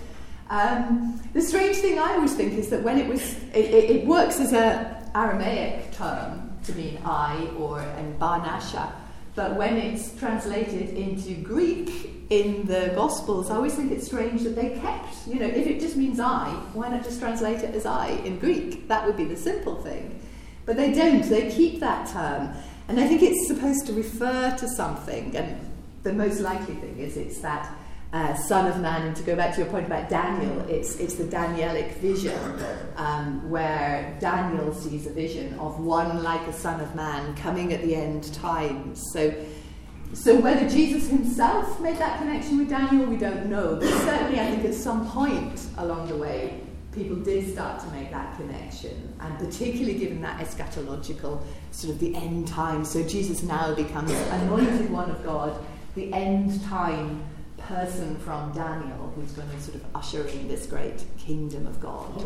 Um, 0.50 1.20
the 1.34 1.41
strange 1.41 1.78
thing 1.78 1.98
I 1.98 2.14
always 2.14 2.36
think 2.36 2.54
is 2.54 2.70
that 2.70 2.84
when 2.84 2.98
it 2.98 3.08
was, 3.08 3.22
it, 3.54 3.66
it, 3.66 3.89
it 3.89 4.06
works 4.06 4.39
as 4.39 4.54
an 4.54 4.96
Aramaic 5.16 5.91
term 5.93 6.58
to 6.66 6.74
mean 6.74 7.00
I 7.04 7.48
or 7.58 7.80
and 7.80 8.20
Barnasha, 8.20 8.91
but 9.34 9.56
when 9.56 9.76
it's 9.78 10.16
translated 10.18 10.89
into 10.96 11.36
Greek 11.41 12.12
in 12.30 12.66
the 12.66 12.91
Gospels, 12.96 13.50
I 13.50 13.56
always 13.56 13.76
think 13.76 13.91
it's 13.91 14.06
strange 14.06 14.43
that 14.43 14.56
they 14.56 14.70
kept, 14.80 15.28
you 15.28 15.39
know, 15.39 15.48
if 15.48 15.68
it 15.68 15.80
just 15.80 15.96
means 15.96 16.20
I, 16.20 16.50
why 16.74 16.89
not 16.89 17.04
just 17.04 17.20
translate 17.20 17.60
it 17.60 17.76
as 17.76 17.86
I 17.86 18.10
in 18.10 18.39
Greek? 18.39 18.88
That 18.88 19.06
would 19.06 19.18
be 19.18 19.26
the 19.26 19.36
simple 19.36 19.76
thing. 19.76 20.20
But 20.66 20.78
they 20.78 20.93
don't, 20.93 21.24
they 21.24 21.52
keep 21.52 21.80
that 21.82 22.08
term. 22.08 22.54
And 22.88 23.00
I 23.00 23.08
think 23.08 23.24
it's 23.24 23.48
supposed 23.48 23.88
to 23.88 23.93
refer 23.93 24.56
to 24.58 24.68
something, 24.70 25.36
and 25.36 25.60
the 26.04 26.14
most 26.14 26.39
likely 26.39 26.76
thing 26.76 26.98
is 27.00 27.18
it's 27.18 27.39
that 27.39 27.70
uh, 28.16 28.34
Son 28.34 28.66
of 28.72 28.80
Man, 28.80 29.07
and 29.07 29.16
to 29.18 29.24
go 29.24 29.36
back 29.36 29.53
to 29.55 29.59
your 29.59 29.70
point 29.70 29.88
about 29.88 30.07
Daniel, 30.07 30.61
it's, 30.70 30.95
it's 31.01 31.16
the 31.16 31.26
Danielic 31.26 31.97
vision, 31.97 32.39
um, 32.95 33.49
where 33.49 34.18
Daniel 34.22 34.74
sees 34.74 35.05
a 35.05 35.09
vision 35.09 35.53
of 35.59 35.82
one 35.82 36.24
like 36.24 36.39
a 36.47 36.53
Son 36.53 36.80
of 36.80 36.95
Man 36.95 37.36
coming 37.36 37.74
at 37.74 37.82
the 37.82 37.93
end 37.93 38.34
times. 38.34 39.03
So, 39.11 39.36
so 40.13 40.39
whether 40.39 40.70
Jesus 40.70 41.09
himself 41.09 41.82
made 41.82 41.97
that 41.97 42.20
connection 42.20 42.59
with 42.59 42.70
Daniel, 42.70 43.05
we 43.05 43.18
don't 43.18 43.47
know. 43.47 43.76
But 43.76 43.89
certainly, 43.89 44.39
I 44.39 44.49
think 44.49 44.63
at 44.63 44.76
some 44.76 45.09
point 45.09 45.68
along 45.78 46.07
the 46.07 46.16
way, 46.16 46.61
people 46.93 47.18
did 47.18 47.51
start 47.51 47.82
to 47.82 47.88
make 47.88 48.11
that 48.11 48.38
connection, 48.38 49.13
and 49.20 49.38
particularly 49.38 49.99
given 49.99 50.22
that 50.22 50.39
eschatological 50.39 51.43
sort 51.72 51.93
of 51.93 51.99
the 51.99 52.16
end 52.16 52.47
time. 52.47 52.86
So 52.86 53.03
Jesus 53.05 53.43
now 53.43 53.76
becomes 53.76 54.11
anointed 54.11 54.89
one 54.89 55.11
of 55.11 55.22
God, 55.22 55.61
the 55.95 56.13
end 56.13 56.63
time 56.63 57.22
person 57.68 58.16
from 58.18 58.51
Daniel 58.53 59.11
who's 59.16 59.32
going 59.32 59.49
to 59.49 59.59
sort 59.61 59.76
of 59.76 59.86
usher 59.95 60.28
in 60.28 60.47
this 60.47 60.68
great 60.68 61.03
kingdom 61.18 61.66
of 61.66 61.80
God. 61.82 62.22